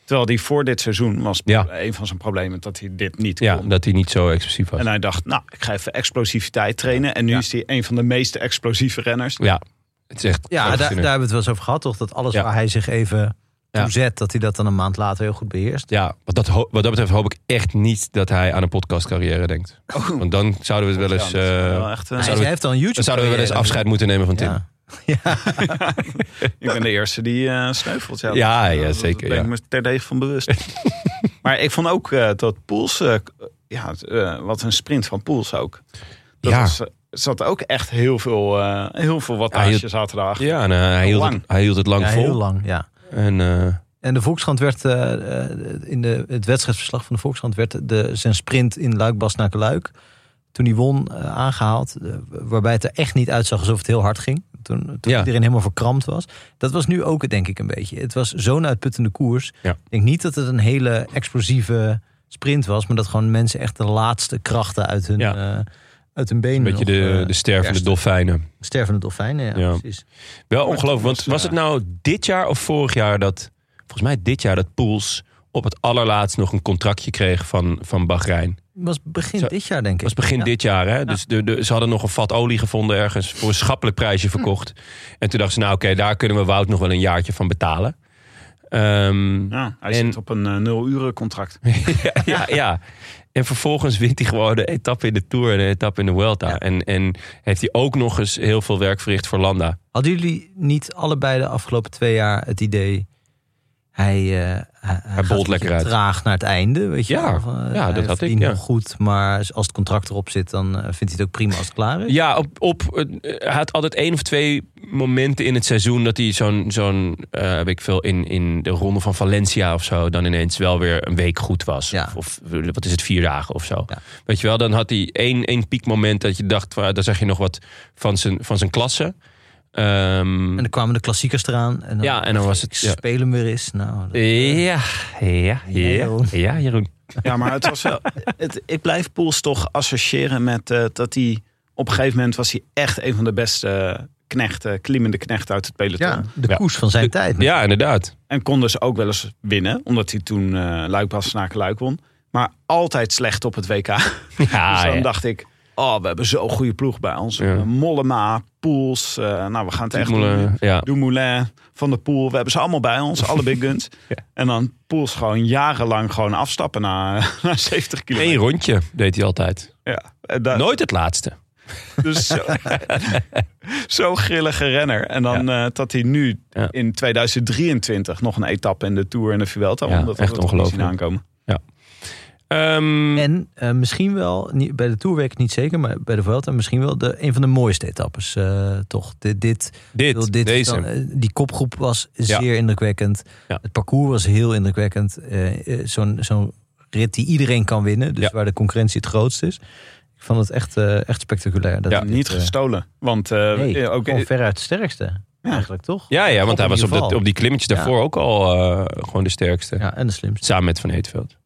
[0.05, 1.67] Terwijl die voor dit seizoen was Ja.
[1.71, 3.69] een van zijn problemen dat hij dit niet Ja, kon.
[3.69, 4.81] dat hij niet zo explosief was.
[4.81, 7.15] En hij dacht, nou, ik ga even explosiviteit trainen.
[7.15, 7.39] En nu Ja.
[7.39, 9.37] is hij een van de meest explosieve renners.
[9.43, 9.61] Ja,
[10.07, 10.47] het is echt...
[10.49, 11.97] Ja, daar, daar hebben we het wel eens over gehad, toch?
[11.97, 12.43] Dat alles Ja.
[12.43, 13.37] waar hij zich even
[13.71, 13.83] Ja.
[13.83, 15.91] toe zet, dat hij dat dan een maand later heel goed beheerst.
[15.91, 19.47] Ja, wat dat, wat dat betreft hoop ik echt niet dat hij aan een podcastcarrière
[19.47, 19.81] denkt.
[20.19, 21.33] Want dan zouden we het wel eens...
[21.33, 21.41] Eh,
[21.79, 22.95] wel echt, eh, Hij, zouden we- heeft al een YouTube.
[22.95, 24.65] dan zouden we wel eens afscheid moeten nemen van Tim.
[25.07, 25.17] Ja.
[26.59, 28.21] Ik ben de eerste die eh sneuvelt.
[28.21, 30.53] Ja, Ja, dat- ja, dat zeker, ben ik me terdege van bewust.
[31.43, 33.01] maar ik vond ook eh, dat Poels...
[33.01, 33.15] eh,
[33.69, 33.95] ja,
[34.43, 35.81] wat een sprint van Poels ook.
[36.41, 36.61] Dat Ja.
[36.61, 36.81] was,
[37.11, 40.47] zat ook echt heel veel, eh heel veel wattage zaten erachter.
[40.47, 41.33] Ja, en hij, hield Lang.
[41.35, 42.23] het, hij hield het lang Ja, vol.
[42.23, 42.89] heel lang, ja.
[43.11, 43.67] En eh,
[44.01, 44.85] En de Volkskrant werd
[45.85, 49.91] in de, het wedstrijdverslag van de Volkskrant werd de, zijn sprint in Luik naar Luik.
[50.53, 51.95] Toen hij won, eh, aangehaald.
[52.03, 54.43] eh, waarbij het er echt niet uitzag alsof het heel hard ging.
[54.63, 55.19] Toen, toen Ja.
[55.19, 56.25] iedereen helemaal verkrampt was.
[56.59, 58.01] Dat was nu ook, denk ik, een beetje.
[58.01, 59.53] Het was zo'n uitputtende koers.
[59.63, 59.71] Ja.
[59.71, 62.87] Ik denk niet dat het een hele explosieve sprint was.
[62.87, 65.35] Maar dat gewoon mensen echt de laatste krachten uit hun, Ja.
[65.59, 65.65] eh,
[66.15, 68.45] uit hun benen Een beetje nog, de, eh, de stervende dolfijnen.
[68.61, 69.77] Stervende dolfijnen, ja, Ja.
[69.79, 70.05] precies.
[70.49, 71.03] Wel ongelooflijk.
[71.05, 73.51] Want was, was het nou dit jaar of vorig jaar dat...
[73.77, 78.07] Volgens mij dit jaar dat Poels op het allerlaatst nog een contractje kreeg van, van
[78.07, 78.59] Bahrein.
[78.81, 80.03] Het was begin Zo- dit jaar, denk ik.
[80.03, 80.45] Was begin Ja.
[80.45, 80.89] dit jaar.
[80.89, 81.05] Hè?
[81.05, 84.31] Dus de, de, ze hadden nog een vat olie gevonden ergens voor een schappelijk prijsje
[84.31, 84.73] verkocht.
[85.19, 87.49] En toen dachten ze, nou oké, daar kunnen we Wout nog wel een jaartje van
[87.49, 87.97] betalen.
[88.69, 91.59] Ehm, Ja, hij En- zit op een eh, nul-uren contract.
[92.03, 92.81] ja, ja, ja.
[93.33, 96.13] En vervolgens wint hij gewoon de etappe in de Tour en de etappe in de
[96.13, 96.49] Vuelta.
[96.49, 96.59] Ja.
[96.59, 99.79] En, en heeft hij ook nog eens heel veel werk verricht voor Landa.
[99.91, 103.09] Hadden jullie niet allebei de afgelopen twee jaar het idee...
[103.91, 105.87] Hij, eh hij, hij bolt lekker uit.
[105.87, 107.41] traag naar het einde, weet je Ja, wel?
[107.41, 108.49] Van, eh, ja, dat had ik, ja.
[108.49, 110.51] nog goed, maar als het contract erop zit...
[110.51, 112.13] dan eh, vindt hij het ook prima als het klaar is.
[112.13, 112.83] Ja, op, op,
[113.23, 117.69] hij had altijd één of twee momenten in het seizoen dat hij zo'n, zo'n heb
[117.69, 121.17] ik veel, in, in de ronde van Valencia of zo, dan ineens wel weer een
[121.17, 121.91] week goed was.
[121.91, 122.13] Ja.
[122.15, 123.85] Of, of wat is het, vier dagen of zo.
[123.87, 123.99] Ja.
[124.25, 127.25] Weet je wel, dan had hij één, één piekmoment dat je dacht, daar zeg je
[127.25, 127.59] nog wat
[127.95, 129.15] van zijn, van zijn klasse.
[129.71, 131.83] Ehm, En dan kwamen de klassiekers eraan.
[131.83, 132.91] En dan, Ja, en dan was het- ik ja.
[132.91, 133.71] Spelen weer eens.
[133.71, 134.79] Nou, dat- ja,
[135.21, 136.27] ja, ja, Jeroen.
[136.31, 136.89] ja, Jeroen.
[137.23, 138.01] Ja, maar het was wel,
[138.37, 141.39] het, ik blijf Poels toch associëren met eh, dat hij
[141.75, 143.97] op een gegeven moment was hij echt een van de beste
[144.27, 146.07] knechten, klimmende knechten uit het peloton.
[146.09, 146.57] ja, de Ja.
[146.57, 147.37] koers van zijn De- tijd.
[147.39, 148.17] Ja, inderdaad.
[148.27, 151.99] En kon dus ook wel eens winnen, omdat hij toen eh Luik Bastenaken Luik won.
[152.31, 153.87] Maar altijd slecht op het WK.
[153.87, 153.97] Ja,
[154.75, 155.01] dus dan ja.
[155.03, 157.37] dacht ik, oh, we hebben zo'n goede ploeg bij ons.
[157.37, 157.55] Ja.
[157.65, 160.19] Mollema, Poels, eh, nou we gaan het echt doen.
[160.19, 160.81] Moulin, ja.
[160.81, 162.29] Dumoulin, Van der Poel.
[162.29, 163.89] We hebben ze allemaal bij ons, alle big guns.
[164.09, 164.17] Ja.
[164.35, 167.13] En dan Poels gewoon jarenlang gewoon afstappen na,
[167.43, 168.37] na 70 Eén kilometer.
[168.41, 169.75] rondje deed hij altijd.
[169.85, 170.03] Ja.
[170.57, 171.33] Nooit het laatste.
[172.03, 172.39] Dus zo,
[173.87, 175.07] zo'n grillige renner.
[175.07, 176.69] En dan eh, dat hij nu Ja.
[176.71, 179.87] in 2023 nog een etappe in de Tour en de Vuelta.
[179.87, 180.05] Ja, won.
[180.05, 180.83] dat echt ongelooflijk.
[180.83, 181.25] aankomen.
[182.51, 185.97] Ehm, En eh, misschien wel, niet, bij de Tour weet ik het niet zeker, maar
[186.05, 188.37] bij de Vuelta misschien wel de, een van de mooiste etappes.
[188.37, 190.71] eh, toch, dit, dit, dit, dit deze.
[190.71, 192.41] dan, eh, die kopgroep was Ja.
[192.41, 193.23] zeer indrukwekkend.
[193.49, 193.59] Ja.
[193.63, 195.19] Het parcours was heel indrukwekkend.
[195.85, 196.53] Zo'n zo'n
[196.91, 198.31] rit die iedereen kan winnen, dus Ja.
[198.33, 199.57] waar de concurrentie het grootst is.
[200.17, 201.81] Ik vond het echt, eh, echt spectaculair.
[201.83, 202.87] Dat Ja, Niet gestolen.
[202.99, 205.13] Want eh, Nee, ook, gewoon veruit de sterkste.
[205.43, 206.07] Eigenlijk toch?
[206.09, 207.09] Ja, ja, want hij was op, geval.
[207.17, 207.75] op die klimmetjes Ja.
[207.75, 209.77] daarvoor ook al eh, gewoon de sterkste.
[209.79, 210.45] Ja, en de slimste.
[210.47, 211.37] Samen met Van Eetveld.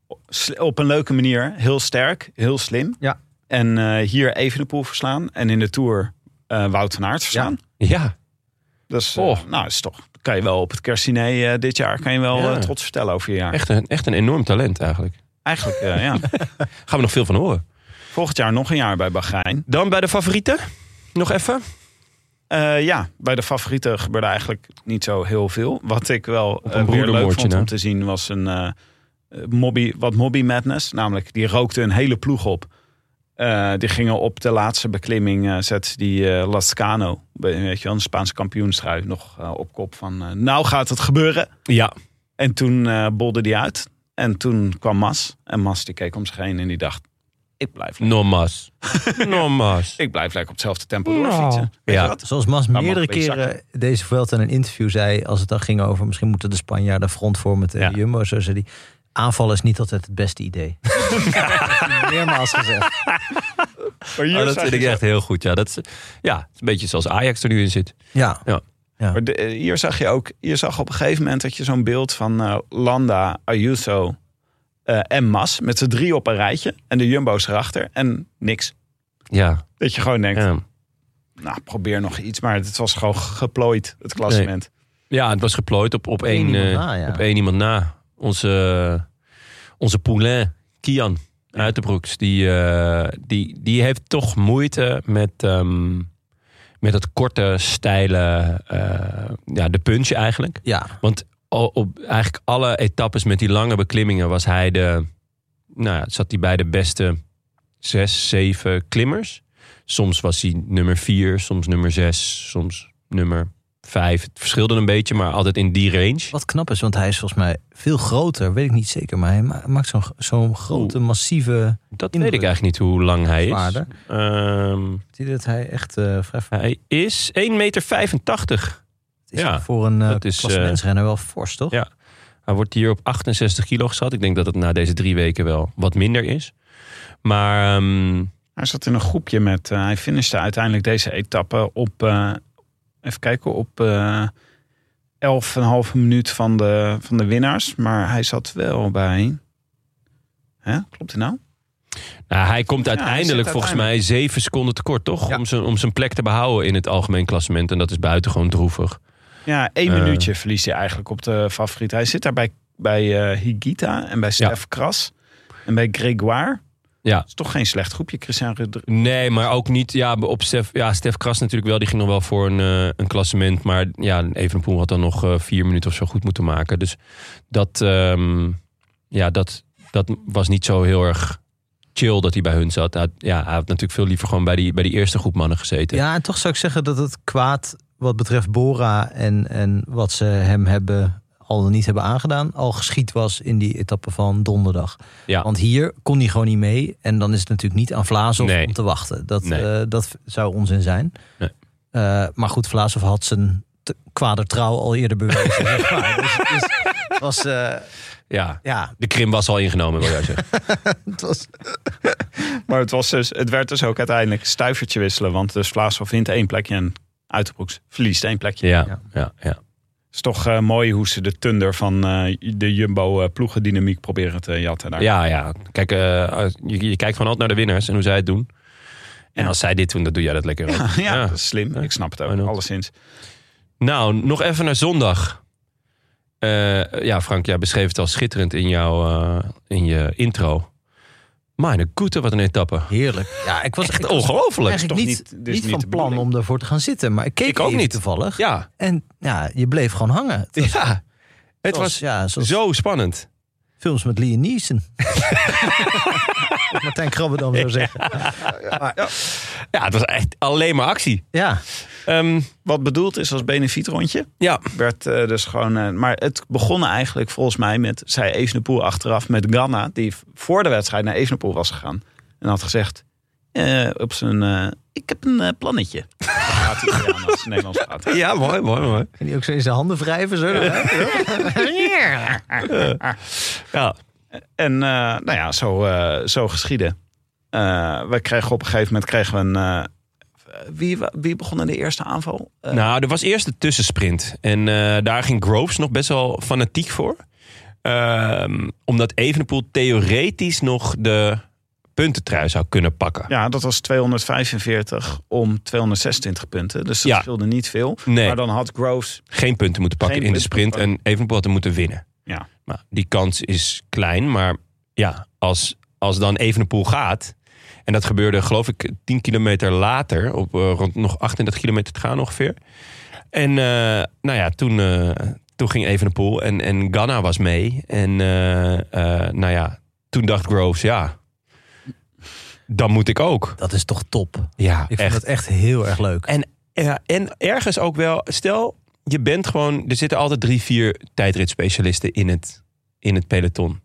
[0.58, 1.52] Op een leuke manier.
[1.56, 2.96] Heel sterk, heel slim.
[3.00, 3.20] Ja.
[3.46, 5.30] En eh, hier even de poel verslaan.
[5.32, 6.12] En in de Tour
[6.46, 7.56] eh Wout van Aert verslaan.
[7.76, 8.16] Ja,
[8.86, 9.38] Dus eh, Oh.
[9.48, 12.38] nou, is toch, kan je wel op het kerstdiner eh, dit jaar kan je wel
[12.38, 12.58] Ja.
[12.58, 13.52] trots vertellen over je jaar.
[13.52, 15.14] echt een, echt een enorm talent eigenlijk.
[15.42, 16.16] Eigenlijk, ja.
[16.84, 17.66] Gaan we nog veel van horen.
[18.10, 19.62] Volgend jaar nog een jaar bij Bahrein.
[19.66, 20.56] Dan bij de favorieten.
[21.12, 21.60] Nog even.
[22.82, 25.80] Ja, bij de favorieten gebeurde eigenlijk niet zo heel veel.
[25.82, 28.74] Wat ik wel een eh, weer leuk vond om te zien was een
[29.48, 30.92] mobby, wat mobby madness.
[30.92, 32.66] Namelijk, die rookte een hele ploeg op.
[33.34, 37.92] Eh, die gingen op de laatste beklimming, eh zette die eh Lascano, weet je wel,
[37.92, 41.48] een Spaanse kampioenstrui, nog eh, op kop van, eh, nou gaat het gebeuren.
[41.62, 41.92] Ja.
[42.36, 43.86] En toen eh bolde die uit.
[44.14, 45.36] En toen kwam Mas.
[45.44, 47.02] En Mas die keek om zich heen en die dacht,
[47.56, 48.70] ik blijf, lekker- Normas.
[49.28, 49.94] Normas.
[49.96, 51.22] ik blijf lekker op hetzelfde tempo Nou.
[51.24, 51.72] doorfietsen.
[51.84, 52.16] Weet Ja.
[52.22, 55.22] Zoals Mas meerdere keren deze Vuelta in een interview zei...
[55.22, 57.96] als het dan ging over misschien moeten de Spanjaarden frontvormen tegen Ja.
[57.96, 58.24] Jumbo.
[58.24, 58.72] Zo zei hij,
[59.14, 60.78] aanvallen is niet altijd het beste idee.
[62.10, 63.02] Meermaals gezegd.
[64.16, 65.42] Maar hier Oh, dat vind je ik echt heel goed.
[65.42, 65.74] Ja, dat is,
[66.22, 67.94] ja, het is een beetje zoals Ajax er nu in zit.
[68.12, 68.40] Ja,
[68.98, 71.64] Maar de- eh, hier zag je ook, je zag op een gegeven moment dat je
[71.64, 74.14] zo'n beeld van eh, Landa, Ayuso
[74.82, 78.74] eh, en Mas met z'n drie op een rijtje en de Jumbo's erachter en niks.
[79.22, 79.66] Ja.
[79.76, 80.56] Dat je gewoon denkt, Ja,
[81.34, 84.70] nou probeer nog iets, maar het was gewoon geplooid, het klassement.
[85.08, 87.08] ja het was geplooid op, op, één één, iemand eh, na, ja.
[87.08, 87.94] op één iemand na.
[88.24, 89.06] Onze,
[89.78, 91.18] onze poulain, Kian
[91.50, 95.96] Uiterbroeks, die, eh, die, die heeft toch moeite met, ehm,
[96.80, 100.58] met het korte, steile, eh, ja, de punch eigenlijk.
[100.62, 100.86] ja.
[101.00, 105.06] Want op eigenlijk alle etappes met die lange beklimmingen was hij de.
[105.74, 107.16] Nou, ja, zat hij bij de beste
[107.78, 109.42] zes, zeven klimmers.
[109.84, 113.52] Soms was hij nummer vier, soms nummer zes, soms nummer
[113.84, 114.22] vijf.
[114.22, 116.20] Het verschilde een beetje, maar altijd in die range.
[116.30, 118.52] Wat knap is, want hij is volgens mij veel groter.
[118.54, 121.76] Weet ik niet zeker, maar hij ma- maakt zo'n zo'n grote, massieve...
[121.90, 122.30] Dat Indruk.
[122.32, 123.48] weet ik eigenlijk niet hoe lang hij is.
[123.50, 123.86] Zwaarder.
[124.08, 126.58] Ehm, idee dat hij echt eh vrij...
[126.60, 127.82] hij is 1,85 meter.
[127.84, 128.82] Het
[129.30, 131.70] is Ja, voor een uh, dat is, klassementsrenner wel fors, toch?
[131.70, 131.88] ja.
[132.44, 134.12] Hij wordt hier op 68 kilo geschat.
[134.12, 136.52] Ik denk dat het na deze drie weken wel wat minder is.
[137.22, 138.24] Maar ehm,
[138.54, 139.70] Hij zat in een groepje met.
[139.70, 142.02] eh, hij finishte uiteindelijk deze etappe op.
[142.02, 142.30] eh,
[143.04, 144.26] even kijken, op eh
[145.86, 147.74] 11,5 minuut van de, van de winnaars.
[147.74, 149.38] Maar hij zat wel bij.
[150.60, 150.78] Hè?
[150.90, 151.38] Klopt het nou?
[152.28, 155.28] nou, hij komt uiteindelijk volgens mij zeven seconden tekort, toch?
[155.28, 155.36] Ja.
[155.36, 157.70] Om, zijn, om zijn plek te behouden in het algemeen klassement.
[157.70, 159.00] En dat is buitengewoon droevig.
[159.44, 160.02] Ja, één Eh.
[160.02, 161.90] minuutje verliest hij eigenlijk op de favoriet.
[161.90, 165.12] Hij zit daar bij, bij eh, Higita en bij Stef Kras
[165.66, 166.60] en bij Grégoire.
[167.10, 167.18] Ja.
[167.18, 169.92] Dat is toch geen slecht groepje, Christian Rudr- Nee, maar ook niet.
[169.92, 171.78] Ja, op Stef, ja, Stef Kras natuurlijk wel.
[171.78, 173.62] Die ging nog wel voor een, eh, een klassement.
[173.62, 176.78] Maar ja, Evenepoel had dan nog eh, vier minuten of zo goed moeten maken.
[176.78, 176.96] Dus
[177.48, 178.50] dat, ehm,
[179.08, 181.40] ja, dat, dat was niet zo heel erg
[181.92, 182.94] chill dat hij bij hun zat.
[182.94, 185.58] Hij, ja, hij had natuurlijk veel liever gewoon bij die, bij die eerste groep mannen
[185.58, 185.96] gezeten.
[185.96, 190.12] Ja, en toch zou ik zeggen dat het kwaad wat betreft Bora en, en wat
[190.12, 194.42] ze hem hebben al dan niet hebben aangedaan, al geschied was in die etappe van
[194.42, 194.96] donderdag.
[195.26, 195.42] Ja.
[195.42, 196.96] Want hier kon hij gewoon niet mee.
[197.00, 198.66] En dan is het natuurlijk niet aan Vlaasov Nee.
[198.66, 199.26] om te wachten.
[199.26, 199.78] Dat, Nee.
[199.80, 201.12] eh, dat zou onzin zijn.
[201.38, 201.50] Nee.
[201.90, 203.64] Eh, maar goed, Vlaasov had zijn
[204.12, 205.50] kwadertrouw al eerder bewezen.
[205.66, 206.16] zeg maar.
[206.20, 206.36] Dus,
[207.08, 207.74] dus was, eh,
[208.28, 208.60] ja.
[208.62, 210.44] ja, De krim was al ingenomen, wil jij zeggen.
[211.10, 211.46] het was
[212.66, 215.32] Maar het, was dus, het werd dus ook uiteindelijk stuivertje wisselen.
[215.32, 216.92] Want dus Vlaasov wint één plekje en
[217.26, 218.66] Uiterbroeks verliest één plekje.
[218.68, 219.00] Ja, Ja.
[219.12, 219.58] ja, ja.
[220.14, 224.60] Het is toch eh, mooi hoe ze de tunder van eh, de Jumbo-ploegendynamiek proberen te
[224.60, 224.90] jatten.
[224.90, 225.02] Daar.
[225.02, 225.52] Ja, ja.
[225.72, 225.98] Kijk, eh,
[226.66, 228.48] je, je kijkt gewoon altijd naar de winnaars en hoe zij het doen.
[229.32, 229.48] En Ja.
[229.48, 230.88] als zij dit doen, dan doe jij dat lekker ook.
[230.96, 231.26] ja, Ja.
[231.26, 231.76] dat is slim.
[231.76, 232.90] Ik snap het ook, alleszins.
[233.78, 235.42] Nou, nog even naar zondag.
[236.38, 240.70] Eh, ja, Frank, jij beschreef het al schitterend in, jouw, eh, in je intro.
[241.54, 242.80] Mijn goede, wat een etappe.
[242.88, 243.42] heerlijk.
[243.46, 244.68] Ja, ik was Echt ik was ongelooflijk.
[244.68, 247.14] eigenlijk toch niet, niet van plan om ervoor te gaan zitten.
[247.14, 247.90] Maar ik keek Ik ook niet.
[247.90, 248.36] toevallig.
[248.36, 250.48] Ja, En ja, je bleef gewoon hangen.
[250.50, 251.02] Het was, ja.
[251.60, 253.28] Het zoals- was ja, zoals zo spannend.
[253.78, 254.82] films met Liam Neeson.
[256.72, 258.00] Wat Martijn Krabbe dan zou zeggen.
[259.70, 261.24] Ja, het was echt alleen maar actie.
[261.30, 261.60] Ja,
[262.06, 264.26] Ehm, Wat bedoeld is als benefietrondje.
[264.38, 265.76] ja, Werd eh, dus gewoon.
[265.76, 268.02] eh, maar het begon eigenlijk volgens mij met.
[268.06, 269.90] Zei Evenepoel achteraf met Ganna.
[269.92, 272.02] Die voor de wedstrijd naar Evenepoel was gegaan.
[272.38, 273.04] En had gezegd.
[273.52, 274.42] eh, op zijn.
[274.42, 276.04] eh, ik heb een plannetje.
[276.24, 276.74] Hij
[277.26, 277.84] als Nederlands
[278.14, 279.04] ja, mooi, mooi, mooi.
[279.18, 280.38] en die ook zo in zijn handen wrijven.
[280.38, 280.46] Zo,
[283.72, 283.94] Ja,
[284.54, 284.88] En eh,
[285.18, 286.98] nou ja, zo, eh, zo geschieden.
[287.50, 289.88] Eh, we kregen op een gegeven moment kregen we een.
[290.72, 292.50] Wie, wie begon in de eerste aanval?
[292.60, 294.36] Eh, Nou, er was eerst de tussensprint.
[294.40, 297.16] En eh, daar ging Groves nog best wel fanatiek voor.
[297.82, 301.38] Ehm, omdat Evenepoel theoretisch nog de
[301.94, 303.24] puntentrui zou kunnen pakken.
[303.28, 306.84] ja, dat was 245 om 226 punten.
[306.84, 307.20] Dus dat Ja.
[307.20, 307.98] scheelde niet veel.
[308.04, 308.26] Nee.
[308.26, 309.22] Maar dan had Groves.
[309.24, 310.76] Geen punten moeten pakken in de sprint.
[310.76, 312.06] En Evenepoel had hem moeten winnen.
[312.24, 312.48] Ja.
[312.64, 314.30] Nou, die kans is klein.
[314.30, 314.56] Maar
[314.94, 317.34] ja, als, als dan Evenepoel gaat...
[317.84, 320.34] En dat gebeurde geloof ik 10 kilometer later.
[320.34, 322.54] Op eh, rond nog 38 kilometer te gaan ongeveer.
[323.30, 325.10] En eh, nou ja, toen, eh,
[325.56, 327.82] toen ging Evenepoel en, en Ganna was mee.
[327.86, 328.16] En
[329.36, 329.78] nou ja,
[330.08, 331.16] toen dacht Groves, ja,
[332.66, 333.54] dan moet ik ook.
[333.56, 334.48] Dat is toch top.
[334.56, 335.14] Ja, Ik echt.
[335.14, 336.26] het echt heel erg leuk.
[336.26, 341.00] En, ja, en ergens ook wel, stel je bent gewoon, er zitten altijd drie, vier
[341.14, 342.62] tijdritspecialisten in het,
[342.98, 343.82] in het peloton.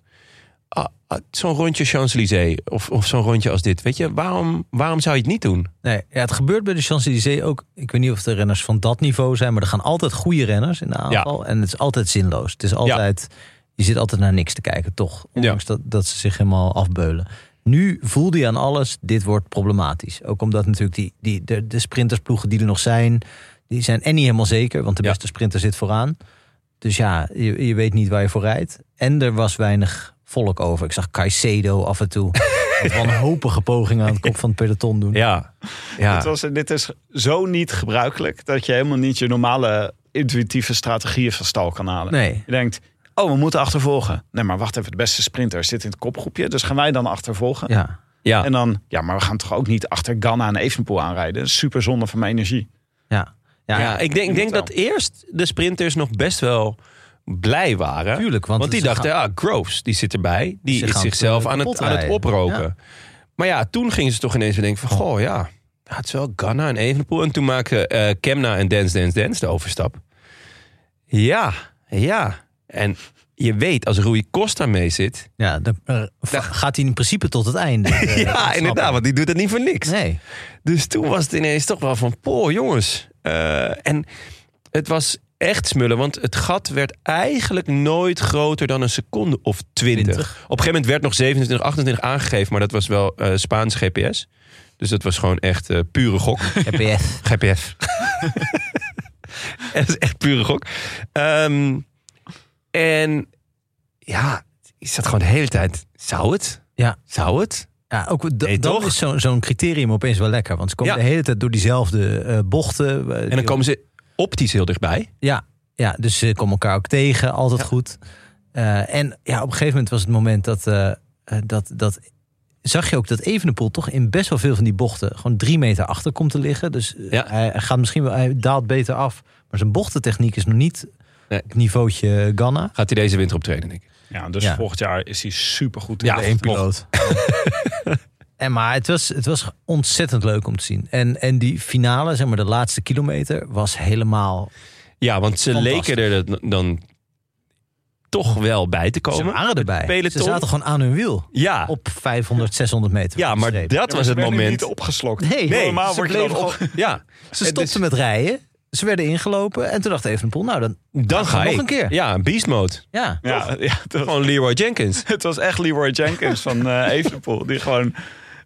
[0.69, 4.99] Ah, ah, zo'n rondje Champs-Élysées of, of zo'n rondje als dit, weet je, waarom, waarom
[4.99, 5.67] zou je het niet doen?
[5.81, 7.63] Nee, ja, het gebeurt bij de Champs-Élysées ook.
[7.75, 10.43] Ik weet niet of de renners van dat niveau zijn, maar er gaan altijd goede
[10.43, 11.45] renners in de aanval.
[11.45, 12.51] En het is altijd zinloos.
[12.51, 13.27] Het is altijd,
[13.75, 15.25] je zit altijd naar niks te kijken, toch?
[15.33, 17.27] Ondanks dat, dat ze zich helemaal afbeulen.
[17.63, 20.23] Nu voelde je aan alles, dit wordt problematisch.
[20.23, 23.21] Ook omdat natuurlijk die, die, de, de sprintersploegen die er nog zijn,
[23.67, 26.17] die zijn en niet helemaal zeker, want de beste sprinter zit vooraan.
[26.77, 28.79] Dus ja, je, je weet niet waar je voor rijdt.
[28.95, 30.85] En er was weinig volk over.
[30.85, 32.31] Ik zag Caicedo af en toe
[32.83, 35.13] met wanhopige pogingen aan het kop van het peloton doen.
[35.13, 35.53] Ja,
[35.97, 36.15] ja.
[36.15, 41.31] Het was, dit is zo niet gebruikelijk dat je helemaal niet je normale intuïtieve strategieën
[41.31, 42.13] van stal kan halen.
[42.13, 42.79] Nee, Je denkt,
[43.13, 44.23] oh, we moeten achtervolgen.
[44.31, 46.47] Nee, maar wacht even, de beste sprinter zit in het kopgroepje.
[46.47, 47.67] Dus gaan wij dan achtervolgen?
[47.73, 47.99] ja.
[48.21, 48.45] ja.
[48.45, 51.49] En dan, ja, maar we gaan toch ook niet achter Ganna en Evenepoel aanrijden?
[51.49, 52.69] Super zonde van mijn energie.
[53.07, 53.33] Ja,
[53.65, 56.77] ja, Ja, ik denk, ik denk dat eerst de sprinters nog best wel
[57.39, 58.17] blij waren.
[58.17, 58.45] tuurlijk.
[58.45, 60.57] Want, Want die dachten, gaan- ah, Groves, die zit erbij.
[60.61, 62.61] Die is zichzelf aan eh, het, aan het oproken.
[62.61, 62.75] Ja.
[63.35, 64.97] Maar ja, toen gingen ze toch ineens denken van...
[64.97, 65.49] Goh, ja,
[65.83, 67.23] het is wel Ganna en Evenepoel.
[67.23, 69.97] En toen maakten eh Kemna en Dance Dance Dance de overstap.
[71.05, 71.53] Ja,
[71.87, 72.45] ja.
[72.67, 72.97] En
[73.35, 75.29] je weet, als Rui Costa mee zit...
[75.35, 77.89] ja, dan eh, gaat hij in principe tot het einde.
[78.25, 79.89] ja, inderdaad, want die doet het niet voor niks.
[79.89, 80.19] Nee,
[80.63, 83.07] Dus toen was het ineens toch wel van, poh jongens.
[83.81, 84.05] En
[84.71, 85.97] het was echt smullen.
[85.97, 90.03] Want het gat werd eigenlijk nooit groter dan een seconde of 20.
[90.03, 90.29] 20.
[90.29, 92.47] Op een gegeven moment werd nog 27, 28 aangegeven.
[92.51, 94.27] Maar dat was wel eh Spaans GPS.
[94.77, 96.39] Dus dat was gewoon echt eh, pure gok.
[96.65, 97.03] GPS.
[97.23, 97.75] GPS.
[99.73, 100.65] dat is echt pure gok.
[101.11, 101.77] Ehm,
[102.71, 103.27] en
[103.99, 104.43] ja,
[104.77, 105.85] is dat gewoon de hele tijd...
[105.95, 106.61] Zou het?
[106.75, 106.97] Ja.
[107.05, 107.67] Zou het?
[107.87, 108.85] Ja, ook Nee, dan toch?
[108.85, 110.57] is zo'n criterium opeens wel lekker.
[110.57, 111.01] Want ze komen Ja.
[111.01, 113.11] de hele tijd door diezelfde eh, bochten.
[113.21, 113.79] En dan komen ze
[114.19, 115.09] optisch heel dichtbij.
[115.19, 115.45] Ja,
[115.75, 117.65] ja, dus ze komen elkaar ook tegen, altijd Ja.
[117.65, 117.97] goed.
[118.51, 120.95] Eh, en ja, op een gegeven moment was het moment dat, eh, eh,
[121.45, 121.99] dat, dat...
[122.61, 125.15] Zag je ook dat Evenepoel toch in best wel veel van die bochten...
[125.15, 126.71] gewoon drie meter achter komt te liggen.
[126.71, 127.25] Dus Ja.
[127.27, 129.21] hij, hij gaat misschien wel, hij daalt beter af.
[129.49, 130.87] Maar zijn bochtentechniek is nog niet
[131.29, 131.43] Nee.
[131.43, 132.69] op niveautje Ganna.
[132.73, 133.89] Gaat hij deze winter optreden, denk ik.
[134.07, 134.55] Ja, dus Ja.
[134.55, 136.01] volgend jaar is hij supergoed.
[136.01, 136.85] Ja, in de één ploeg.
[138.39, 140.87] En maar het was, het was ontzettend leuk om te zien.
[140.89, 144.51] En, en die finale, zeg maar de laatste kilometer, was helemaal...
[144.97, 146.79] Ja, want ze leken er dan-
[148.09, 149.33] toch wel bij te Ze komen.
[149.33, 149.85] waren erbij.
[149.85, 150.11] peloton.
[150.11, 151.27] Ze zaten gewoon aan hun wiel.
[151.31, 153.19] Ja, Op 500, 600 meter.
[153.19, 154.49] ja maar dat was het moment.
[154.49, 155.29] niet opgeslokt.
[155.29, 158.39] Nee, Nee, normaal ze word je op- Ja, Ze En stopten dus- met rijden.
[158.71, 159.71] Ze werden ingelopen.
[159.71, 160.75] En toen dacht Evenepoel, nou dan...
[160.91, 161.59] dan ga nog ik.
[161.59, 161.93] een keer.
[161.93, 162.73] Ja, beast mode.
[162.91, 165.01] Ja, Ja, ja was, Gewoon Leroy Jenkins.
[165.05, 167.45] het was echt Leroy Jenkins van eh Evenepoel.
[167.45, 167.95] Die gewoon...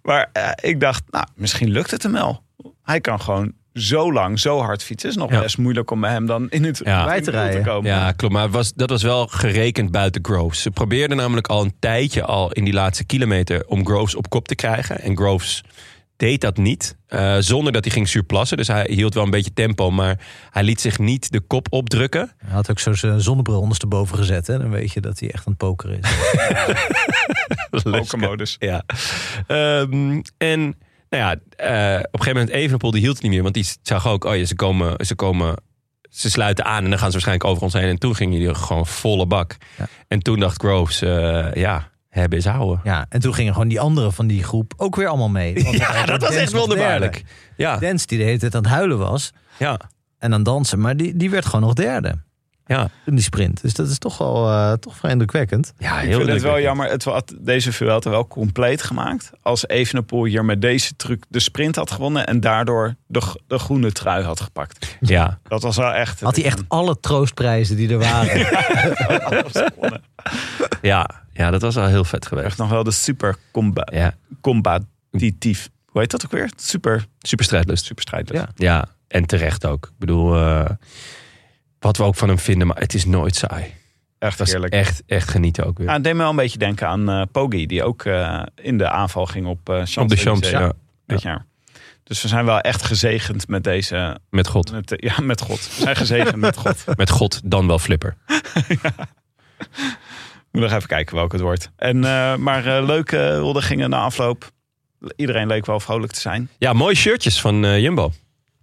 [0.03, 2.43] Maar eh, ik dacht, nou, misschien lukt het hem wel.
[2.83, 5.09] Hij kan gewoon zo lang, zo hard fietsen.
[5.09, 5.39] Het is nog Ja.
[5.41, 7.05] best moeilijk om bij hem dan in het Ja.
[7.05, 7.63] Bij te rijden.
[7.63, 7.89] komen.
[7.91, 8.33] Ja, klopt.
[8.33, 10.61] Maar was, dat was wel gerekend buiten Groves.
[10.61, 14.47] Ze probeerden namelijk al een tijdje al in die laatste kilometer om Groves op kop
[14.47, 14.99] te krijgen.
[15.01, 15.63] En Groves
[16.17, 16.97] deed dat niet.
[17.07, 18.57] eh, zonder dat hij ging surplassen.
[18.57, 19.91] Dus hij hield wel een beetje tempo.
[19.91, 22.31] Maar hij liet zich niet de kop opdrukken.
[22.37, 24.47] hij had ook zo zijn zonnebril ondersteboven gezet.
[24.47, 24.57] Hè?
[24.57, 27.81] Dan weet je dat hij echt aan het pokeren is.
[27.91, 28.55] Pokermodus.
[28.59, 28.83] Ja.
[29.47, 30.59] Ehm, en
[31.09, 33.41] nou ja, eh, op een gegeven moment Evenepoel die hield het niet meer.
[33.43, 35.55] Want die zag ook, oh ja, ze komen, ze komen,
[36.09, 37.83] ze sluiten aan en dan gaan ze waarschijnlijk over ons heen.
[37.89, 39.57] En toen ging hij gewoon volle bak.
[39.77, 39.87] Ja.
[40.07, 42.79] En toen dacht Groves, eh, ja, hebben is houden.
[42.83, 45.63] Ja, en toen gingen gewoon die anderen van die groep ook weer allemaal mee.
[45.63, 47.23] Want Ja, dat was echt wonderbaarlijk.
[47.55, 47.77] Ja.
[47.77, 49.31] Dens die de hele tijd aan het huilen was.
[49.57, 49.79] ja,
[50.17, 50.79] En aan het dansen.
[50.79, 52.15] Maar die, die werd gewoon nog derde.
[52.65, 52.89] ja.
[53.05, 53.61] In die sprint.
[53.61, 55.73] Dus dat is toch wel eh, toch vrij indrukwekkend.
[55.77, 56.89] Ja, Ik heel vind het wel jammer.
[56.89, 59.31] Het had deze Vuelta wel compleet gemaakt.
[59.41, 62.27] Als Evenepoel hier met deze truc de sprint had gewonnen.
[62.27, 64.97] En daardoor de, de groene trui had gepakt.
[64.99, 66.21] Ja, Dat was wel echt...
[66.21, 68.39] Had hij echt alle troostprijzen die er waren.
[70.81, 72.47] ja, ja, dat was al heel vet geweest.
[72.47, 75.69] Echt nog wel de super comba Ja, combatief.
[75.85, 76.51] Hoe heet dat ook weer?
[76.55, 77.85] Super, super strijdlust.
[77.85, 78.43] super strijdlust.
[78.43, 78.49] Ja.
[78.55, 79.85] Ja, en terecht ook.
[79.85, 80.69] Ik bedoel, eh,
[81.79, 83.73] wat we ook van hem vinden, maar het is nooit saai.
[84.19, 84.73] Echt heerlijk.
[84.73, 85.87] echt, echt genieten ook weer.
[85.87, 87.65] Ja, het deed me wel een beetje denken aan Poggi.
[87.65, 90.71] Die ook eh, in de aanval ging op Op de Champs, ja.
[91.05, 91.45] dit jaar.
[92.03, 94.17] Dus we zijn wel echt gezegend met deze...
[94.29, 94.71] Met God.
[94.71, 95.75] Met, ja, met God.
[95.75, 96.83] We zijn gezegend met God.
[96.95, 98.15] Met God, dan wel flipper.
[100.53, 101.71] Moet nog even kijken welke het wordt.
[101.75, 104.51] En, eh, maar eh, leuke huldigingen na afloop.
[105.15, 106.49] Iedereen leek wel vrolijk te zijn.
[106.57, 108.11] Ja, mooie shirtjes van eh, Jumbo.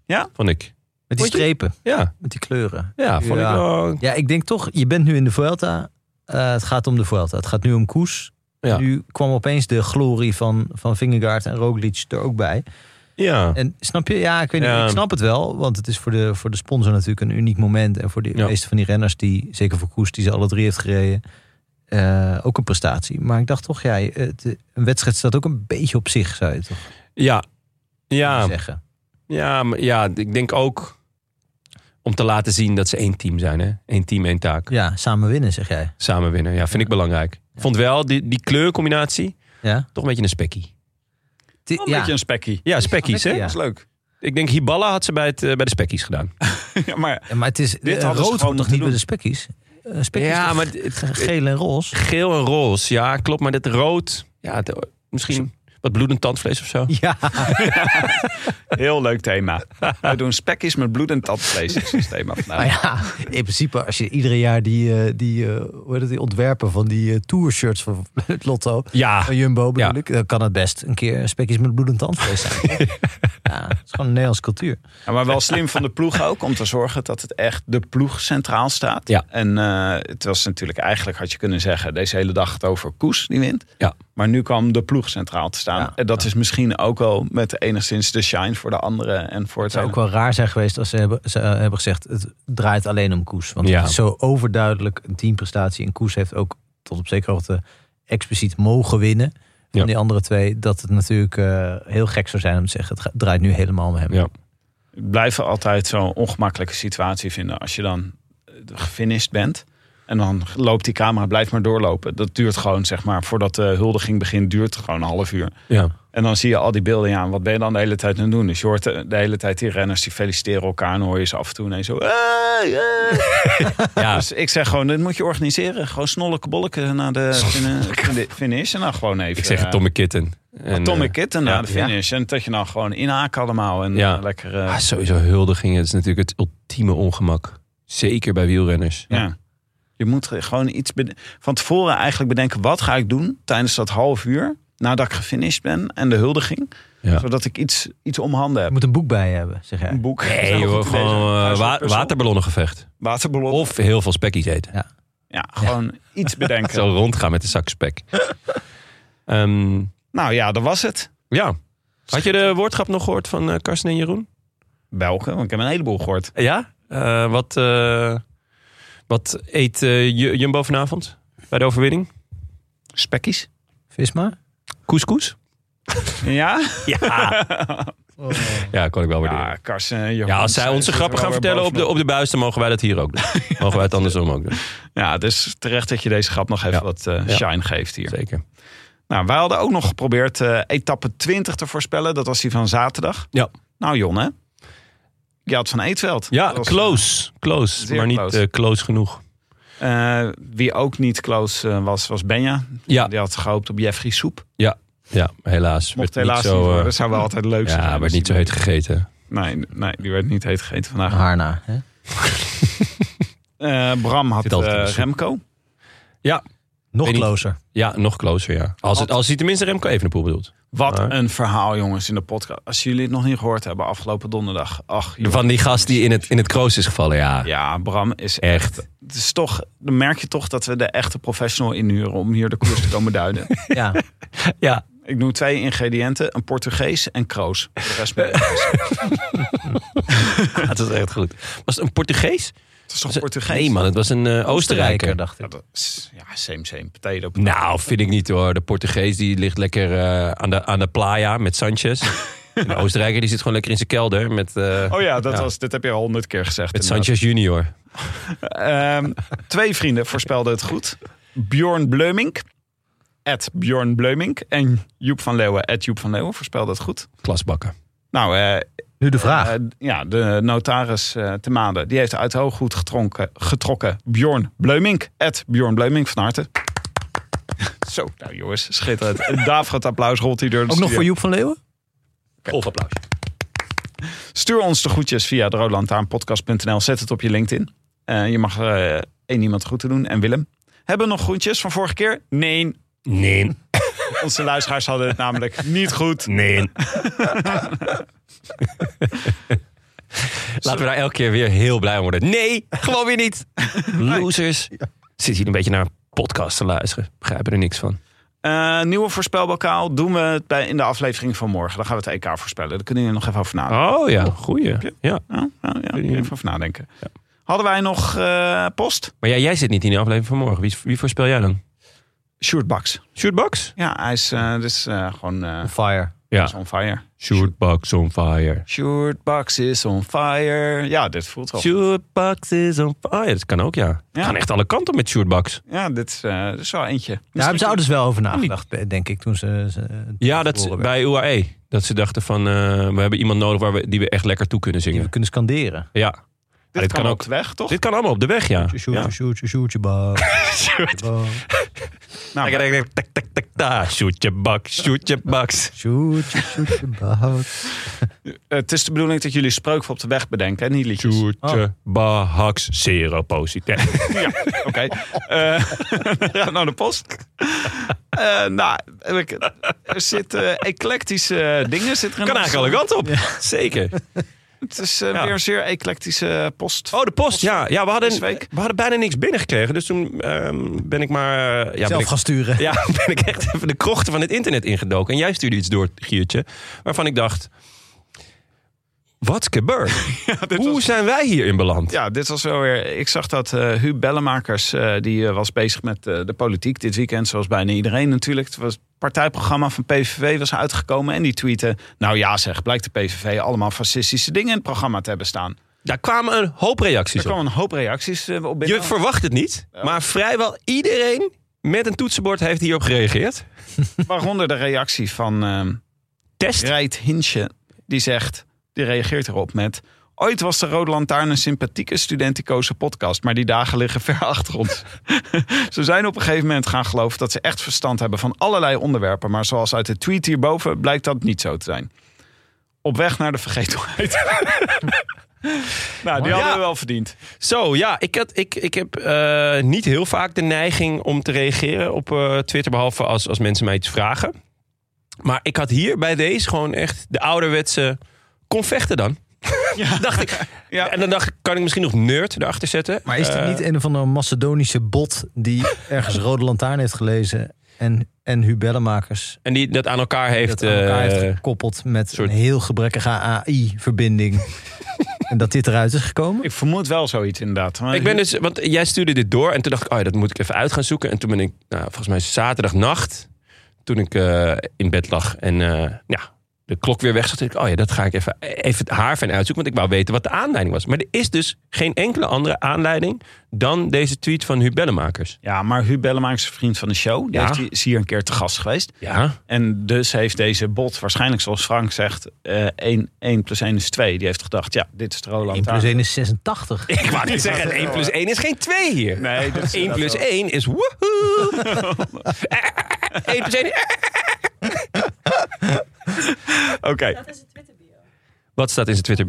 [0.06, 0.28] Ja?
[0.32, 0.74] Vond ik.
[1.08, 1.74] Met die strepen.
[1.82, 2.92] Ja, Met die kleuren.
[2.96, 3.50] ja vond Ja.
[3.50, 3.96] ik wel.
[4.00, 5.88] Ja, ik denk toch, je bent nu in de Vuelta.
[6.24, 7.36] Eh, het gaat om de Vuelta.
[7.36, 8.30] Het gaat nu om koers.
[8.60, 8.78] Ja.
[8.78, 12.62] Nu kwam opeens de glorie van, van Vingegaard en Roglic er ook bij.
[13.14, 13.52] Ja.
[13.54, 14.14] En snap je?
[14.14, 14.70] Ja, ik weet niet.
[14.70, 14.84] Ja.
[14.84, 15.56] Ik snap het wel.
[15.56, 17.98] Want het is voor de, voor de sponsor natuurlijk een uniek moment.
[17.98, 18.46] En voor de Ja.
[18.46, 21.22] meeste van die renners, die, zeker voor Koes, die ze alle drie heeft gereden.
[21.90, 23.20] Eh, ook een prestatie.
[23.20, 26.54] Maar ik dacht toch, ja, het, een wedstrijd staat ook een beetje op zich, zou
[26.54, 26.78] je toch
[27.14, 27.44] Ja.
[28.08, 28.46] Ja.
[28.46, 28.82] zeggen.
[29.26, 30.98] Ja, maar ja, ik denk ook
[32.02, 33.60] om te laten zien dat ze één team zijn.
[33.60, 33.72] Hè?
[33.86, 34.70] Eén team, één taak.
[34.70, 35.92] Ja, samen winnen, zeg jij.
[35.96, 36.52] Samen winnen.
[36.52, 37.40] Ja, vind ik belangrijk.
[37.54, 40.74] Vond wel die, die kleurcombinatie Ja, toch een beetje een spekkie.
[41.64, 41.96] Een ja.
[41.98, 42.60] beetje een spekkie.
[42.62, 43.30] Ja, spekkies hè?
[43.30, 43.38] Ja.
[43.38, 43.86] Dat is leuk.
[44.20, 46.32] Ik denk Hiballa had ze bij, het, eh, bij de spekkies gedaan.
[46.86, 48.90] Ja, maar Ja, maar het is Dit eh, rood wordt toch niet bij doen.
[48.90, 49.48] de spekkies?
[49.82, 51.96] Eh, Ja, maar het- geel en roze.
[51.96, 53.40] Geel en roze, ja, klopt.
[53.40, 56.84] Maar dit rood, ja, het- misschien wat bloedend tandvlees of zo.
[56.86, 57.16] Ja,
[58.68, 59.62] heel leuk thema.
[60.00, 61.74] We doen spekjes met bloed en tandvlees.
[61.76, 62.82] is het thema vandaag.
[62.82, 63.00] ja,
[63.30, 66.70] in principe als je iedere jaar die, eh, die, eh, hoe heet het, die ontwerpen
[66.70, 69.98] van die eh, tourshirts van het Lotto, Ja, van Jumbo bedoel Ja.
[69.98, 72.60] ik, dan kan het best een keer spekjes met bloed en tandvlees zijn.
[73.42, 74.78] ja, het is gewoon een Nederlandse cultuur.
[75.06, 77.80] Ja, maar wel slim van de ploeg ook om te zorgen dat het echt de
[77.80, 79.08] ploeg centraal staat.
[79.08, 79.24] Ja.
[79.28, 82.90] En eh, het was natuurlijk eigenlijk, had je kunnen zeggen, deze hele dag het over
[82.96, 83.64] Koes die wint.
[83.78, 83.94] Ja.
[84.14, 85.69] Maar nu kwam de ploeg centraal te staan.
[85.78, 85.92] Ja.
[85.94, 89.62] En dat is misschien ook wel met enigszins de shine voor de anderen en voor
[89.62, 92.06] Het het zou ook wel raar zijn geweest als ze hebben, ze eh, hebben gezegd...
[92.08, 93.52] het draait alleen om Koes.
[93.52, 93.80] Want Ja.
[93.80, 95.86] het is zo overduidelijk een teamprestatie.
[95.86, 97.62] En Koes heeft ook tot op zekere hoogte
[98.04, 99.32] expliciet mogen winnen...
[99.70, 99.86] van Ja.
[99.86, 100.58] die andere twee.
[100.58, 102.96] Dat het natuurlijk eh, heel gek zou zijn om te zeggen...
[103.02, 104.12] het draait nu helemaal om hem.
[104.12, 104.26] Ja.
[104.92, 108.12] Ik blijf altijd zo'n ongemakkelijke situatie vinden als je dan
[108.74, 109.64] gefinished bent.
[110.10, 112.16] En dan loopt die camera, blijft maar doorlopen.
[112.16, 115.48] Dat duurt gewoon, zeg maar, voordat de huldiging begint, duurt het gewoon een half uur.
[115.66, 115.88] Ja.
[116.10, 117.10] En dan zie je al die beelden.
[117.10, 118.46] Ja, wat ben je dan de hele tijd aan het doen?
[118.46, 120.94] Dus je hoort de, de hele tijd die renners die feliciteren elkaar.
[120.94, 121.96] En hoor je ze af en toe ineens zo.
[121.98, 123.70] "Hey, hey."
[124.04, 124.14] Ja.
[124.14, 125.86] Dus ik zeg gewoon, dit moet je organiseren.
[125.86, 128.74] Gewoon snolleke bolleke naar de fin- fin- finish.
[128.74, 129.38] En dan gewoon even.
[129.38, 130.32] Ik zeg eh, Atomic Kitten.
[130.64, 131.60] En, Atomic eh, Kitten naar ja.
[131.60, 132.12] de finish.
[132.12, 133.84] En dat je dan gewoon inhaken allemaal.
[133.84, 134.16] En Ja.
[134.16, 134.54] eh, lekker...
[134.58, 135.76] eh, Ah, sowieso huldigingen.
[135.76, 137.52] Het is natuurlijk het ultieme ongemak.
[137.84, 139.04] Zeker bij wielrenners.
[139.08, 139.36] ja.
[140.00, 140.92] Je moet gewoon iets
[141.38, 142.60] van tevoren eigenlijk bedenken.
[142.60, 144.56] Wat ga ik doen tijdens dat half uur?
[144.76, 145.86] Nadat ik gefinished ben.
[145.88, 146.70] En de huldiging.
[147.00, 147.18] Ja.
[147.18, 148.70] Zodat ik iets, iets om handen Je heb.
[148.72, 149.90] moet een boek bij je hebben, zeg jij.
[149.90, 150.24] Een boek.
[150.28, 151.96] Nee joh, gewoon eh, wa puzzel.
[151.96, 152.86] waterballonnengevecht.
[152.98, 153.50] Waterballon.
[153.52, 154.86] Of heel veel spekkies eten.
[155.28, 156.74] Ja, gewoon iets bedenken.
[156.80, 158.00] Zo rondgaan met een zak spek.
[159.24, 159.82] Ehm,
[160.12, 161.10] Nou ja, dat was het.
[161.28, 161.54] ja.
[162.06, 164.28] Had je de woordgrap nog gehoord van eh Karsten en Jeroen?
[164.88, 165.30] Welke?
[165.30, 166.30] Want ik heb een heleboel gehoord.
[166.34, 166.72] Ja?
[166.88, 168.14] Eh, wat, eh,
[169.10, 172.08] wat eet eh, Ju- Jumbo vanavond bij de overwinning?
[172.94, 173.48] Spekkies?
[173.88, 174.32] Visma?
[174.86, 175.36] Couscous?
[176.24, 176.60] Ja?
[176.86, 177.46] Ja.
[178.72, 179.46] ja, kon ik wel waarderen.
[179.46, 180.14] Ja, Karsten.
[180.14, 182.68] Ja, als zij onze grappen gaan vertellen op de, op de buis, dan mogen wij
[182.68, 183.24] dat hier ook doen.
[183.60, 184.58] mogen wij het andersom ook doen.
[184.94, 186.82] Ja, dus terecht dat je deze grap nog even Ja.
[186.82, 187.34] wat eh, Ja.
[187.36, 188.08] shine geeft hier.
[188.08, 188.44] Zeker.
[189.08, 192.14] Nou, wij hadden ook nog geprobeerd eh, etappe 20 te voorspellen.
[192.14, 193.26] Dat was die van zaterdag.
[193.30, 193.48] Ja.
[193.78, 194.28] Nou, Jon, hè?
[195.44, 196.26] Je had van Eetveld.
[196.30, 197.30] Ja, was, close.
[197.38, 198.40] Close, zeer maar niet close.
[198.40, 199.20] eh, close genoeg.
[199.78, 202.64] eh, wie ook niet close eh, was, was Benja.
[202.84, 203.08] Ja.
[203.08, 204.44] Die had gehoopt op Jeffrey Soep.
[205.12, 205.94] Ja, helaas.
[205.94, 206.78] Mocht Werd helaas niet zo, worden.
[206.78, 207.82] eh, Dat zou wel altijd leuk zijn.
[207.82, 209.08] ja, werd niet zo heet gegeten.
[209.28, 211.12] Nee, nee, die werd niet heet gegeten vandaag.
[211.12, 211.62] Haarna.
[211.64, 211.78] Hè?
[213.56, 214.94] Eh, Bram had de eh.
[214.94, 215.38] Remco.
[216.92, 217.24] Nog Weet niet.
[217.24, 217.56] closer.
[217.72, 218.74] Ja, nog closer, ja.
[218.80, 220.52] Als, het, als hij tenminste Remco Evenepoel bedoelt.
[220.70, 222.60] Wat een verhaal, jongens, in de podcast.
[222.64, 224.82] Als jullie het nog niet gehoord hebben afgelopen donderdag.
[224.86, 225.34] Ach, jongens.
[225.34, 227.44] Van die gast die in het, in het kroos is gevallen, ja.
[227.44, 228.76] Ja, Bram is Echt.
[228.76, 232.48] Het is toch, dan merk je toch dat we de echte professional inhuren om hier
[232.48, 233.46] de koers te komen duiden.
[233.66, 233.94] Ja.
[234.58, 237.68] Ja, Ik noem twee ingrediënten: een Portugees en kroos.
[237.72, 238.32] De rest ben
[240.68, 241.34] dat is echt goed.
[241.64, 242.52] Was het een Portugees?
[242.92, 243.56] Het is toch Portugees?
[243.58, 245.16] Nee man, het was een eh, Oostenrijker.
[245.16, 245.50] dacht Ja, ik.
[245.50, 246.84] dat is- ja, same, same.
[246.90, 247.58] Potato, potato.
[247.60, 248.54] Nou, vind ik niet hoor.
[248.54, 252.02] De Portugees die ligt lekker eh, aan, de, aan de playa met Sanchez.
[252.54, 255.32] En de Oostenrijker die zit gewoon lekker in zijn kelder met, eh, Oh ja, dat
[255.32, 255.40] Ja.
[255.42, 256.72] Was, dit heb je al honderd keer gezegd.
[256.72, 257.04] met inderdaad.
[257.06, 257.72] Sanchez junior.
[258.40, 259.12] Ehm,
[259.46, 260.98] twee vrienden voorspelden het goed.
[261.32, 262.40] Bjorn Bleumink,
[263.22, 264.40] at Bjorn Bleumink.
[264.48, 267.08] En Joep van Leeuwen, at Joep van Leeuwen, voorspelde het goed.
[267.20, 267.74] Klasbakken.
[268.10, 268.60] Nou, eh,
[269.00, 269.48] Nu de vraag.
[269.48, 275.08] Eh, ja, de notaris eh te Made, die heeft uit hooggoed getronken, getrokken Bjorn Bleumink.
[275.16, 276.48] Ed Bjorn Bleumink, van harte.
[277.92, 279.28] Zo, nou jongens, schitterend.
[279.28, 281.56] Een daverend applaus rolt hier door de Ook nog voor Joep van Leeuwen?
[282.42, 282.90] Golf applaus.
[284.32, 286.80] Stuur ons de groetjes via de roodlantaarnpodcast.nl.
[286.80, 287.74] Zet het op je LinkedIn.
[288.04, 290.06] Eh, je mag eh één iemand groeten doen.
[290.06, 290.48] En Willem.
[290.84, 292.22] Hebben we nog groetjes van vorige keer?
[292.28, 292.76] Nee.
[293.02, 293.56] Nee,
[294.24, 296.26] Onze luisteraars hadden het namelijk niet goed.
[296.26, 296.70] nee.
[300.58, 302.30] Laten we daar elke keer weer heel blij om worden.
[302.30, 303.46] Nee, gewoon weer niet.
[303.98, 304.68] Losers.
[305.16, 307.08] Zit hier een beetje naar een podcast te luisteren.
[307.18, 307.98] Begrijpen er niks van.
[308.40, 311.76] Eh, nieuwe voorspelbokaal doen we het bij, in de aflevering van morgen.
[311.76, 312.70] Dan gaan we het EK voorspellen.
[312.70, 313.98] Daar kunnen jullie nog even over nadenken.
[313.98, 314.68] Oh ja, goeie.
[314.68, 314.78] Ja.
[315.00, 316.88] Ja, ja, ja, even over nadenken.
[317.44, 319.14] Hadden wij nog eh, post?
[319.20, 320.60] Maar ja, jij zit niet in de aflevering van morgen.
[320.60, 321.60] Wie, wie voorspel jij dan?
[322.44, 323.00] Sjoerd Baks.
[323.14, 323.72] Sjoerd Baks?
[323.76, 326.10] Ja, hij is eh, dus eh, gewoon eh, Fire.
[326.30, 326.44] Ja.
[326.44, 327.00] is on fire.
[327.58, 329.14] Baks on fire.
[329.24, 330.88] Baks is on fire.
[330.88, 331.98] Ja, dit voelt wel.
[332.12, 333.32] Baks is on fire.
[333.32, 333.86] Dat kan ook, ja.
[333.86, 333.98] Ja.
[334.12, 335.60] Het gaan echt alle kanten met Baks.
[335.70, 337.12] Ja, dit is, eh, dit is wel eentje.
[337.32, 339.66] Daar hebben ze ouders wel over nagedacht, denk ik, toen ze...
[339.70, 339.86] ze
[340.18, 341.46] Ja, dat ze, bij UAE.
[341.68, 342.54] Dat ze dachten van, eh,
[342.88, 345.10] we hebben iemand nodig waar we, die we echt lekker toe kunnen Die we zingen.
[345.10, 345.88] kunnen scanderen.
[345.92, 346.10] Ja.
[346.72, 347.68] Dit, dit kan, kan ook weg, toch?
[347.68, 348.68] Dit kan allemaal op de weg, ja.
[349.10, 350.12] Shootje, shootje, ba.
[351.02, 351.20] Ba.
[352.34, 353.90] Nou, Tak, tak, tak, tak, tak, tak.
[353.90, 355.70] Sjoerdje Baks, Sjoerdje Baks.
[355.74, 357.18] Shootje, shootje, ba.
[358.22, 360.74] eh, het is de bedoeling dat jullie spreukjes op de weg bedenken, hè?
[360.74, 361.14] niet liedjes.
[361.14, 364.12] Sjoerdje Baks, zero positief.
[364.12, 364.32] Ja,
[364.64, 364.86] oké.
[365.28, 365.64] Eh,
[366.32, 367.16] ja, nou de post.
[368.10, 368.78] Eh, nou,
[369.84, 371.96] er zitten eclectische dingen.
[371.96, 373.08] Zit er Kan eigenlijk alle kanten op.
[373.40, 373.88] Zeker.
[374.60, 375.22] Het is eh, Ja.
[375.24, 376.90] weer een zeer eclectische post.
[376.94, 377.40] Oh, de post.
[377.40, 379.74] Ja, ja we, hadden, we hadden bijna niks binnengekregen.
[379.74, 381.60] Dus toen ehm, ben ik maar...
[381.60, 382.58] eh, ja, ben Zelf ik, gaan sturen.
[382.58, 382.72] ja,
[383.06, 385.12] ben ik echt even de krochten van het internet ingedoken.
[385.14, 386.44] En jij stuurde iets door, Giertje.
[386.82, 387.48] Waarvan ik dacht...
[389.18, 389.92] Wat gebeurt?
[390.56, 391.90] Hoe zijn wij hierin beland?
[391.90, 392.96] Ja, dit was wel weer.
[392.98, 396.96] Ik zag dat eh Huub Bellemakers, eh, die was bezig met eh, de politiek dit
[396.96, 398.46] weekend, zoals bijna iedereen natuurlijk.
[398.46, 401.76] Het was partijprogramma van PVV was uitgekomen en die tweette.
[401.98, 405.56] Nou ja, zeg, blijkt de PVV allemaal fascistische dingen in het programma te hebben staan.
[405.82, 407.32] Daar kwamen een hoop reacties Er op.
[407.32, 408.76] kwamen een hoop reacties eh, op binnen.
[408.76, 413.44] Je verwacht het niet, maar vrijwel iedereen met een toetsenbord heeft hierop gereageerd.
[414.06, 415.72] Waaronder de reactie van ehm
[416.36, 416.62] Test.
[416.62, 417.50] Rijt Hinsje.
[417.86, 419.80] Die zegt, die reageert erop met...
[420.22, 423.22] Ooit was de Rode Lantaarn een sympathieke studenticoze podcast...
[423.22, 424.82] maar die dagen liggen ver achter ons.
[425.70, 427.18] ze zijn op een gegeven moment gaan geloven...
[427.18, 429.30] dat ze echt verstand hebben van allerlei onderwerpen...
[429.30, 431.92] maar zoals uit de tweet hierboven blijkt dat niet zo te zijn.
[432.82, 434.12] Op weg naar de vergetelheid.
[436.04, 436.34] nou, die Ja.
[436.34, 437.16] hadden we wel verdiend.
[437.38, 441.32] Zo, ja, ik, had, ik, ik heb eh, niet heel vaak de neiging om te
[441.32, 444.42] reageren op eh, Twitter, behalve als, als mensen mij iets vragen.
[445.20, 447.98] Maar ik had hier bij deze gewoon echt de ouderwetse
[448.48, 449.16] convechten dan.
[450.00, 450.38] dacht ik.
[450.70, 450.90] Ja.
[450.90, 453.00] En dan dacht ik, kan ik misschien nog nerd erachter zetten.
[453.04, 456.94] Maar is dit Eh, niet een of andere Macedonische bot die ergens Rode Lantaarn heeft
[456.94, 460.58] gelezen en, en Hubellenmakers En die dat aan elkaar heeft.
[460.60, 464.42] dat aan elkaar eh, heeft gekoppeld met soort- een heel gebrekkige AI-verbinding.
[465.30, 466.44] en dat dit eruit is gekomen?
[466.44, 467.80] Ik vermoed wel zoiets inderdaad.
[467.80, 470.04] Maar Ik ben dus, want jij stuurde dit door en toen dacht ik, oh ja,
[470.04, 471.10] dat moet ik even uit gaan zoeken.
[471.10, 473.28] En toen ben ik, nou, volgens mij zaterdagnacht,
[473.84, 476.20] toen ik eh, in bed lag en eh, ja,
[476.70, 478.88] de klok weer weg zat, dacht ik, oh ja, dat ga ik even, even het
[478.88, 480.86] haar van uitzoeken, want ik wou weten wat de aanleiding was.
[480.86, 485.38] Maar er is dus geen enkele andere aanleiding dan deze tweet van Hubellenmakers.
[485.40, 487.24] Ja, maar Huub Bellemakers is een vriend van de show.
[487.30, 487.46] Die Ja.
[487.46, 488.92] heeft hier- is hier een keer te gast geweest.
[488.98, 493.76] Ja, En dus heeft deze bot waarschijnlijk, zoals Frank zegt, eh 1, 1 plus 1
[493.76, 494.18] is 2.
[494.18, 496.86] Die heeft gedacht, ja, dit is de Roland 1 plus 1 is 86.
[496.88, 499.20] ik wou niet zeggen, 1 plus 1 is geen 2 hier.
[499.20, 501.94] Nee, dat is 1 plus inderdaad 1 is woehoe.
[503.24, 503.72] 1 plus 1
[506.80, 507.94] Oké, Dat is een Twitter bio.
[508.54, 509.26] Wat staat in zijn Twitter?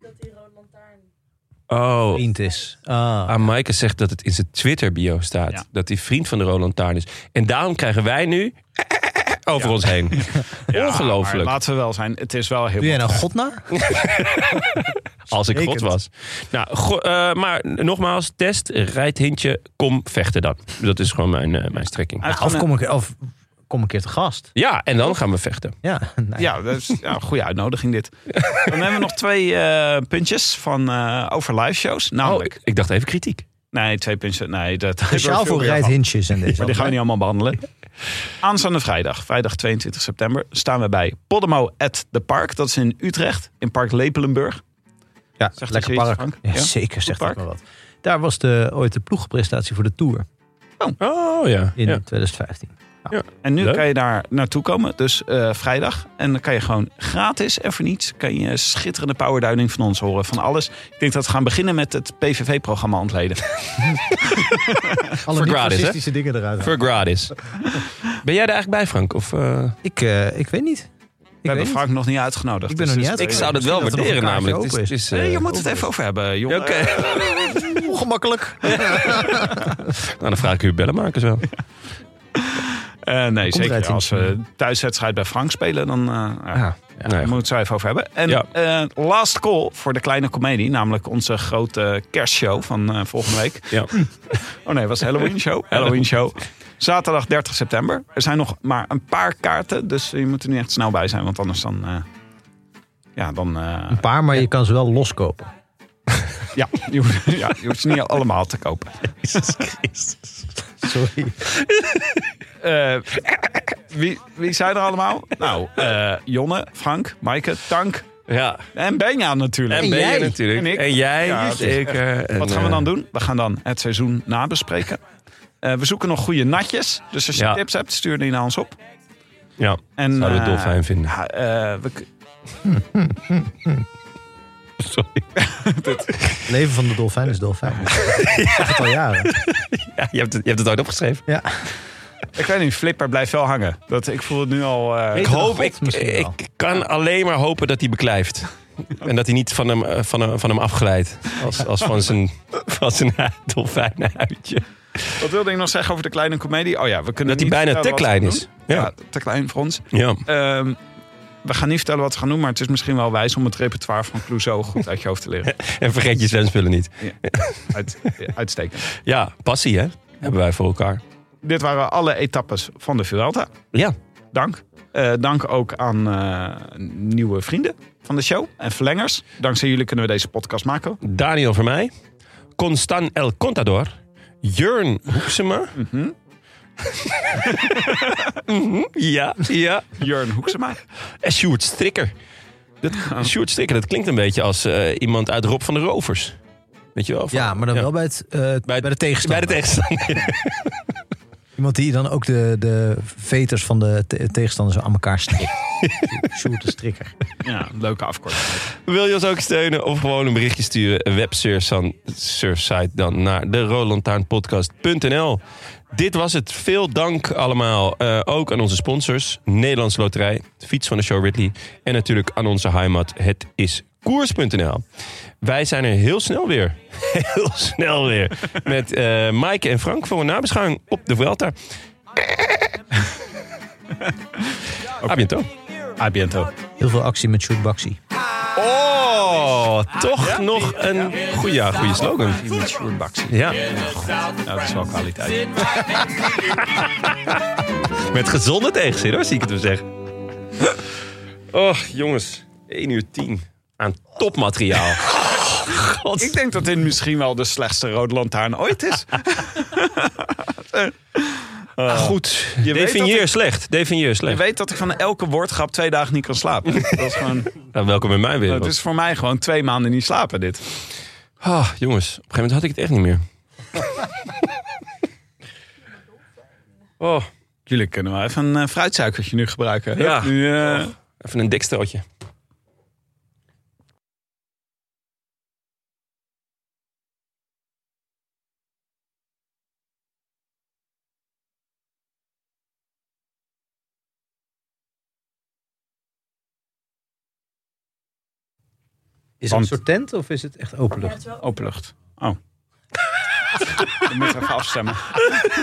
[0.00, 0.98] Dat die rode lantaarn.
[1.66, 2.78] Oh, Vriend is.
[2.84, 3.28] Ah.
[3.28, 5.50] Ah, Maaike zegt dat het in zijn Twitter-bio staat.
[5.52, 5.64] Ja.
[5.72, 7.06] Dat hij vriend van de Roland Taarn is.
[7.32, 8.54] En daarom krijgen wij nu
[9.44, 10.10] over ons heen.
[10.66, 11.44] Ja, Ongelooflijk.
[11.44, 12.80] maar laten we wel zijn, het is wel heel...
[12.80, 13.52] Doe jij nou God na?
[15.28, 16.08] Als ik God was.
[16.50, 20.56] Nou, go- eh, maar nogmaals, test, rijd hintje, kom vechten dan.
[20.80, 22.40] Dat is gewoon mijn, eh, mijn strekking.
[22.42, 23.14] Of kom ik, of
[23.66, 24.50] kom een keer te gast?
[24.52, 25.72] Ja, en dan gaan we vechten.
[25.80, 28.08] Ja, nou, Ja, dat is ja, een goede uitnodiging dit.
[28.70, 32.10] Dan hebben we nog twee eh, puntjes van, eh, over live shows.
[32.10, 33.46] Namelijk, Oh, ik dacht even kritiek.
[33.70, 34.48] nee, twee puntjes.
[34.48, 35.90] Nee, dat Speciaal voor veel meer Rijt van.
[35.92, 36.56] Hintjes en deze.
[36.56, 37.58] Maar die gaan we niet allemaal behandelen.
[38.40, 42.56] Aanstaande vrijdag, vrijdag 22 september, staan we bij Podemo at the Park.
[42.56, 44.62] Dat is in Utrecht, in Park Lepelenburg.
[45.38, 46.20] Ja, Zegt lekker park.
[46.42, 46.60] Ja, Ja?
[46.60, 47.34] Zeker, zegt park.
[47.36, 47.62] dat maar wat.
[48.00, 50.24] Daar was de, ooit de ploegpresentatie voor de Tour
[50.98, 51.72] Oh ja.
[51.76, 51.98] in ja.
[52.04, 52.68] 2015.
[53.40, 53.74] En nu Leuk.
[53.74, 56.06] kan je daar naartoe komen, dus eh, vrijdag.
[56.16, 58.12] En dan kan je gewoon gratis en voor niets...
[58.16, 60.24] kan je schitterende powerduiding van ons horen.
[60.24, 60.68] Van alles.
[60.68, 63.36] Ik denk dat we gaan beginnen met het PVV-programma ontleden.
[65.24, 66.62] Alle Voor gratis, dingen eruit.
[66.62, 67.30] Voor gratis.
[68.24, 69.14] Ben jij er eigenlijk bij, Frank?
[69.14, 69.62] Of, eh?
[69.80, 70.78] Ik, eh, ik weet niet.
[70.78, 70.86] Ik,
[71.24, 71.72] We weet hebben niet.
[71.72, 72.70] Frank nog niet uitgenodigd.
[72.70, 74.56] Ik ben dus nog niet het Ik zou dat wel Misschien er waarderen namelijk.
[74.56, 74.90] Het is, open is.
[74.90, 76.60] het is, eh, Nee, je moet het even over hebben, jongen.
[76.60, 76.74] Oké.
[77.92, 78.56] Ongemakkelijk.
[80.18, 81.38] Nou, dan vraag ik u bellenmakers wel.
[83.06, 83.86] Eh, nee, zeker.
[83.92, 86.08] Als we thuiswedstrijd bij Frank spelen, dan...
[86.08, 86.76] eh, ja.
[87.08, 88.14] Moeten we het zo even over hebben.
[88.14, 88.44] En Ja.
[88.52, 90.70] eh, last call voor de kleine comedie.
[90.70, 93.60] Namelijk onze grote kerstshow van eh, volgende week.
[93.70, 93.82] Ja.
[94.64, 95.64] Oh nee, het was Halloween show.
[95.70, 96.30] Halloween show.
[96.76, 98.02] Zaterdag 30 september.
[98.14, 99.88] Er zijn nog maar een paar kaarten.
[99.88, 101.24] Dus je moet er nu echt snel bij zijn.
[101.24, 101.84] Want anders dan...
[101.84, 101.94] eh,
[103.14, 103.58] ja, dan...
[103.58, 105.46] eh, Een paar, maar je kan ze wel loskopen.
[106.56, 108.90] Ja, je hoeft, ja, je hoeft ze niet allemaal te kopen.
[110.80, 111.32] Sorry.
[112.62, 112.96] Eh,
[113.88, 115.24] wie, wie zijn er allemaal?
[115.38, 118.56] Nou, eh, Jonne, Frank, Maaike, Tank ja.
[118.74, 119.82] en Benja natuurlijk.
[119.82, 120.18] En ben jij.
[120.18, 120.58] je natuurlijk.
[120.58, 120.78] En ik.
[120.78, 122.24] En jij, Ja, het is zeker.
[122.24, 123.06] En, Wat gaan we eh, dan doen?
[123.12, 124.98] We gaan dan het seizoen nabespreken.
[125.58, 127.00] Eh, we zoeken nog goede natjes.
[127.10, 127.54] Dus als je Ja.
[127.54, 128.74] tips hebt, stuur die naar ons op.
[129.54, 131.10] Ja, En, zouden we het eh, dolfijn vinden.
[131.10, 131.78] ja,
[134.94, 135.22] Sorry.
[136.50, 137.74] Leven van de dolfijn is dolfijn.
[138.36, 139.34] Ik zeg het al jaren.
[139.96, 141.22] Ja, je, hebt het, je hebt het ooit opgeschreven.
[141.26, 141.42] Ja.
[142.36, 143.78] ik weet niet, Flipper blijft wel hangen.
[143.86, 144.98] Dat, ik voel het nu al...
[144.98, 146.32] eh, Ik hoop, God ik, misschien wel.
[146.36, 148.44] ik kan alleen maar hopen dat hij beklijft.
[149.06, 151.18] En dat hij niet van hem, eh, van hem, van hem afglijdt.
[151.44, 152.30] Als, als van zijn,
[152.66, 153.14] van zijn
[153.54, 154.62] dolfijnenhuidje.
[155.20, 156.80] wat wilde ik nog zeggen over de kleine komedie?
[156.80, 158.48] Oh ja, we kunnen Dat hij niet bijna te vertellen wat we klein is.
[158.66, 158.74] Ja.
[158.74, 159.80] Ja, te klein voor ons.
[159.88, 160.14] Ja.
[160.26, 160.72] Ehm,
[161.46, 163.44] we gaan niet vertellen wat we gaan doen, maar het is misschien wel wijs om
[163.44, 165.54] het repertoire van Clouseau goed uit je hoofd te leren.
[165.78, 166.90] En vergeet je zwemspullen niet.
[167.72, 167.98] Uit,
[168.34, 168.82] uitstekend.
[169.04, 169.86] Ja, passie hè.
[170.18, 171.00] Hebben wij voor elkaar.
[171.40, 173.48] Dit waren alle etappes van de Vuelta.
[173.70, 173.94] Ja.
[174.32, 174.62] Dank.
[174.92, 179.22] Eh, dank ook aan eh, nieuwe vrienden van de show en verlengers.
[179.40, 180.98] Dankzij jullie kunnen we deze podcast maken.
[181.00, 181.90] Daniel voor mij.
[182.56, 183.86] Constan El Contador.
[184.40, 185.64] Jurn Hoeksema.
[188.46, 189.82] Mhm, ja, ja.
[189.98, 190.72] Jurn Hoeksema.
[191.20, 192.12] En Sjoerd Strikker.
[192.80, 192.92] Dat,
[193.26, 196.36] Sjoerd Strikker, dat klinkt een beetje als eh, iemand uit Rob van de Rovers.
[196.94, 197.28] Weet je wel?
[197.28, 197.80] van- Ja, maar dan Ja.
[197.82, 199.46] wel bij, het, eh, bij, de tegenstander.
[199.46, 200.34] Bij de tegenstander.
[201.56, 205.50] Iemand die dan ook de, de veters van de te- tegenstander zo aan elkaar strikt.
[206.38, 207.14] Sjoerd de strikker.
[207.38, 208.42] Ja, leuke afkorting.
[208.84, 211.08] Wil je ons ook steunen of gewoon een berichtje sturen?
[211.08, 215.40] Een websurfsite dan naar de roodlantaarnpodcast.nl.
[215.94, 216.52] Dit was het.
[216.52, 217.96] Veel dank allemaal.
[217.96, 219.38] Eh, ook aan onze sponsors.
[219.44, 221.52] Nederlands Loterij, de fiets van de show Ridley.
[221.82, 223.12] En natuurlijk aan onze heimat.
[223.16, 224.84] Het is koers.nl.
[225.38, 226.74] Wij zijn er heel snel weer.
[227.34, 228.38] Heel snel weer.
[228.64, 231.50] Met eh Maaike en Frank voor een nabeschouwing op de Vuelta.
[235.10, 235.44] A bientôt.
[236.00, 236.50] A biento.
[236.76, 237.98] Heel veel actie met Baxi.
[238.56, 242.32] Oh, toch nog een goede, goede slogan.
[242.48, 243.26] Met Baxi.
[243.30, 243.52] Ja,
[244.06, 245.48] Ja, dat is wel kwaliteit.
[248.18, 249.86] met gezonde tegenzin hoor, zie ik het wel zeggen.
[251.52, 252.44] Oh, jongens.
[252.68, 253.40] 1 uur 10
[253.76, 254.94] aan topmateriaal.
[256.02, 256.22] God.
[256.22, 259.04] Ik denk dat dit misschien wel de slechtste rode lantaarn ooit is.
[261.74, 262.46] Ah, goed.
[262.62, 263.70] Je weet Definieer ik- slecht.
[263.70, 264.38] Definieer Je slecht.
[264.38, 266.72] weet dat ik van elke woordgrap twee dagen niet kan slapen.
[266.90, 268.64] Dat is gewoon, Nou, welkom in mijn wereld.
[268.64, 270.60] het is voor mij gewoon twee maanden niet slapen dit.
[271.38, 273.18] Ah, jongens, op een gegeven moment had ik het echt niet meer.
[276.98, 277.22] oh,
[277.64, 279.98] Jullie kunnen wel even een eh, fruitsuikertje nu gebruiken.
[279.98, 280.22] Ja.
[280.24, 280.84] Nu, eh,
[281.20, 282.02] even een dekstrootje.
[299.46, 301.26] Is het een soort tent of is het echt openlucht?
[301.40, 301.94] Openlucht.
[302.16, 302.36] Oh.
[304.10, 304.94] Je moet even afstemmen.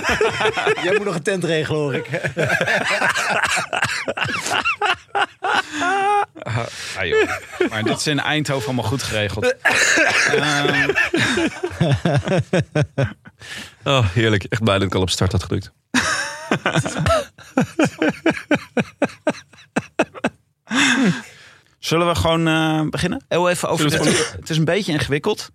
[0.83, 2.09] Jij moet nog een tent regelen hoor ik.
[6.43, 6.65] Ah,
[7.05, 7.29] joh.
[7.69, 9.55] Maar dit is in Eindhoven allemaal goed geregeld.
[10.27, 10.89] Ehm,
[13.83, 14.43] Oh, heerlijk.
[14.43, 15.71] Echt blij dat ik al op start had gedrukt.
[21.85, 23.25] zullen we gewoon eh, beginnen?
[23.27, 25.49] Heel even over dit- Het is een beetje ingewikkeld.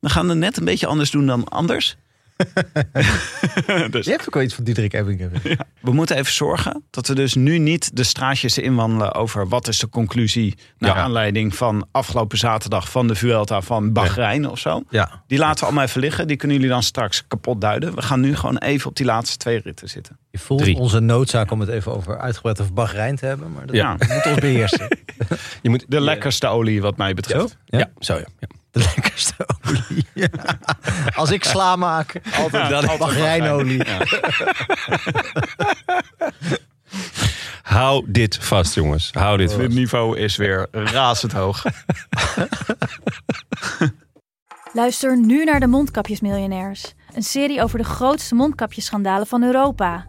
[0.00, 1.96] We gaan het net een beetje anders doen dan anders.
[3.90, 5.32] dus Je hebt ook wel iets van Diederik Ebbingen.
[5.80, 9.78] we moeten even zorgen dat we dus nu niet de straatjes inwandelen over wat is
[9.78, 11.02] de conclusie naar Ja.
[11.02, 14.82] aanleiding van afgelopen zaterdag van de Vuelta van Bahrein of zo.
[14.90, 15.22] Ja.
[15.26, 16.26] Die laten we allemaal even liggen.
[16.26, 17.94] Die kunnen jullie dan straks kapot duiden.
[17.94, 20.18] We gaan nu gewoon even op die laatste twee ritten zitten.
[20.30, 20.76] Je voelt Drie.
[20.76, 23.52] onze noodzaak om het even over uitgebreid over Bahrein te hebben.
[23.52, 23.90] Maar dat Ja.
[23.98, 24.88] moeten ons beheersen.
[25.62, 27.56] Je moet De lekkerste olie wat mij betreft.
[27.64, 27.78] Ja?
[27.78, 28.24] Ja, zo ja.
[28.76, 29.34] De lekkerste
[29.66, 30.06] olie.
[30.14, 30.28] Ja.
[31.20, 33.82] Als ik sla maak, altijd Bahreinolie.
[37.62, 39.10] Hou dit vast, jongens.
[39.12, 39.74] Hou dit Het vast.
[39.74, 41.64] niveau is weer razend hoog.
[44.72, 46.94] Luister nu naar de Mondkapjesmiljonairs.
[47.14, 50.06] Een serie over de grootste mondkapjesschandalen van Europa.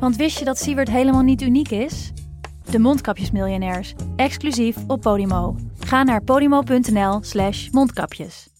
[0.00, 2.12] Want wist je dat Siewert helemaal niet uniek is?
[2.70, 5.54] De Mondkapjesmiljonairs, exclusief op Podimo.
[5.80, 8.55] Ga naar podimo.nl slash mondkapjes.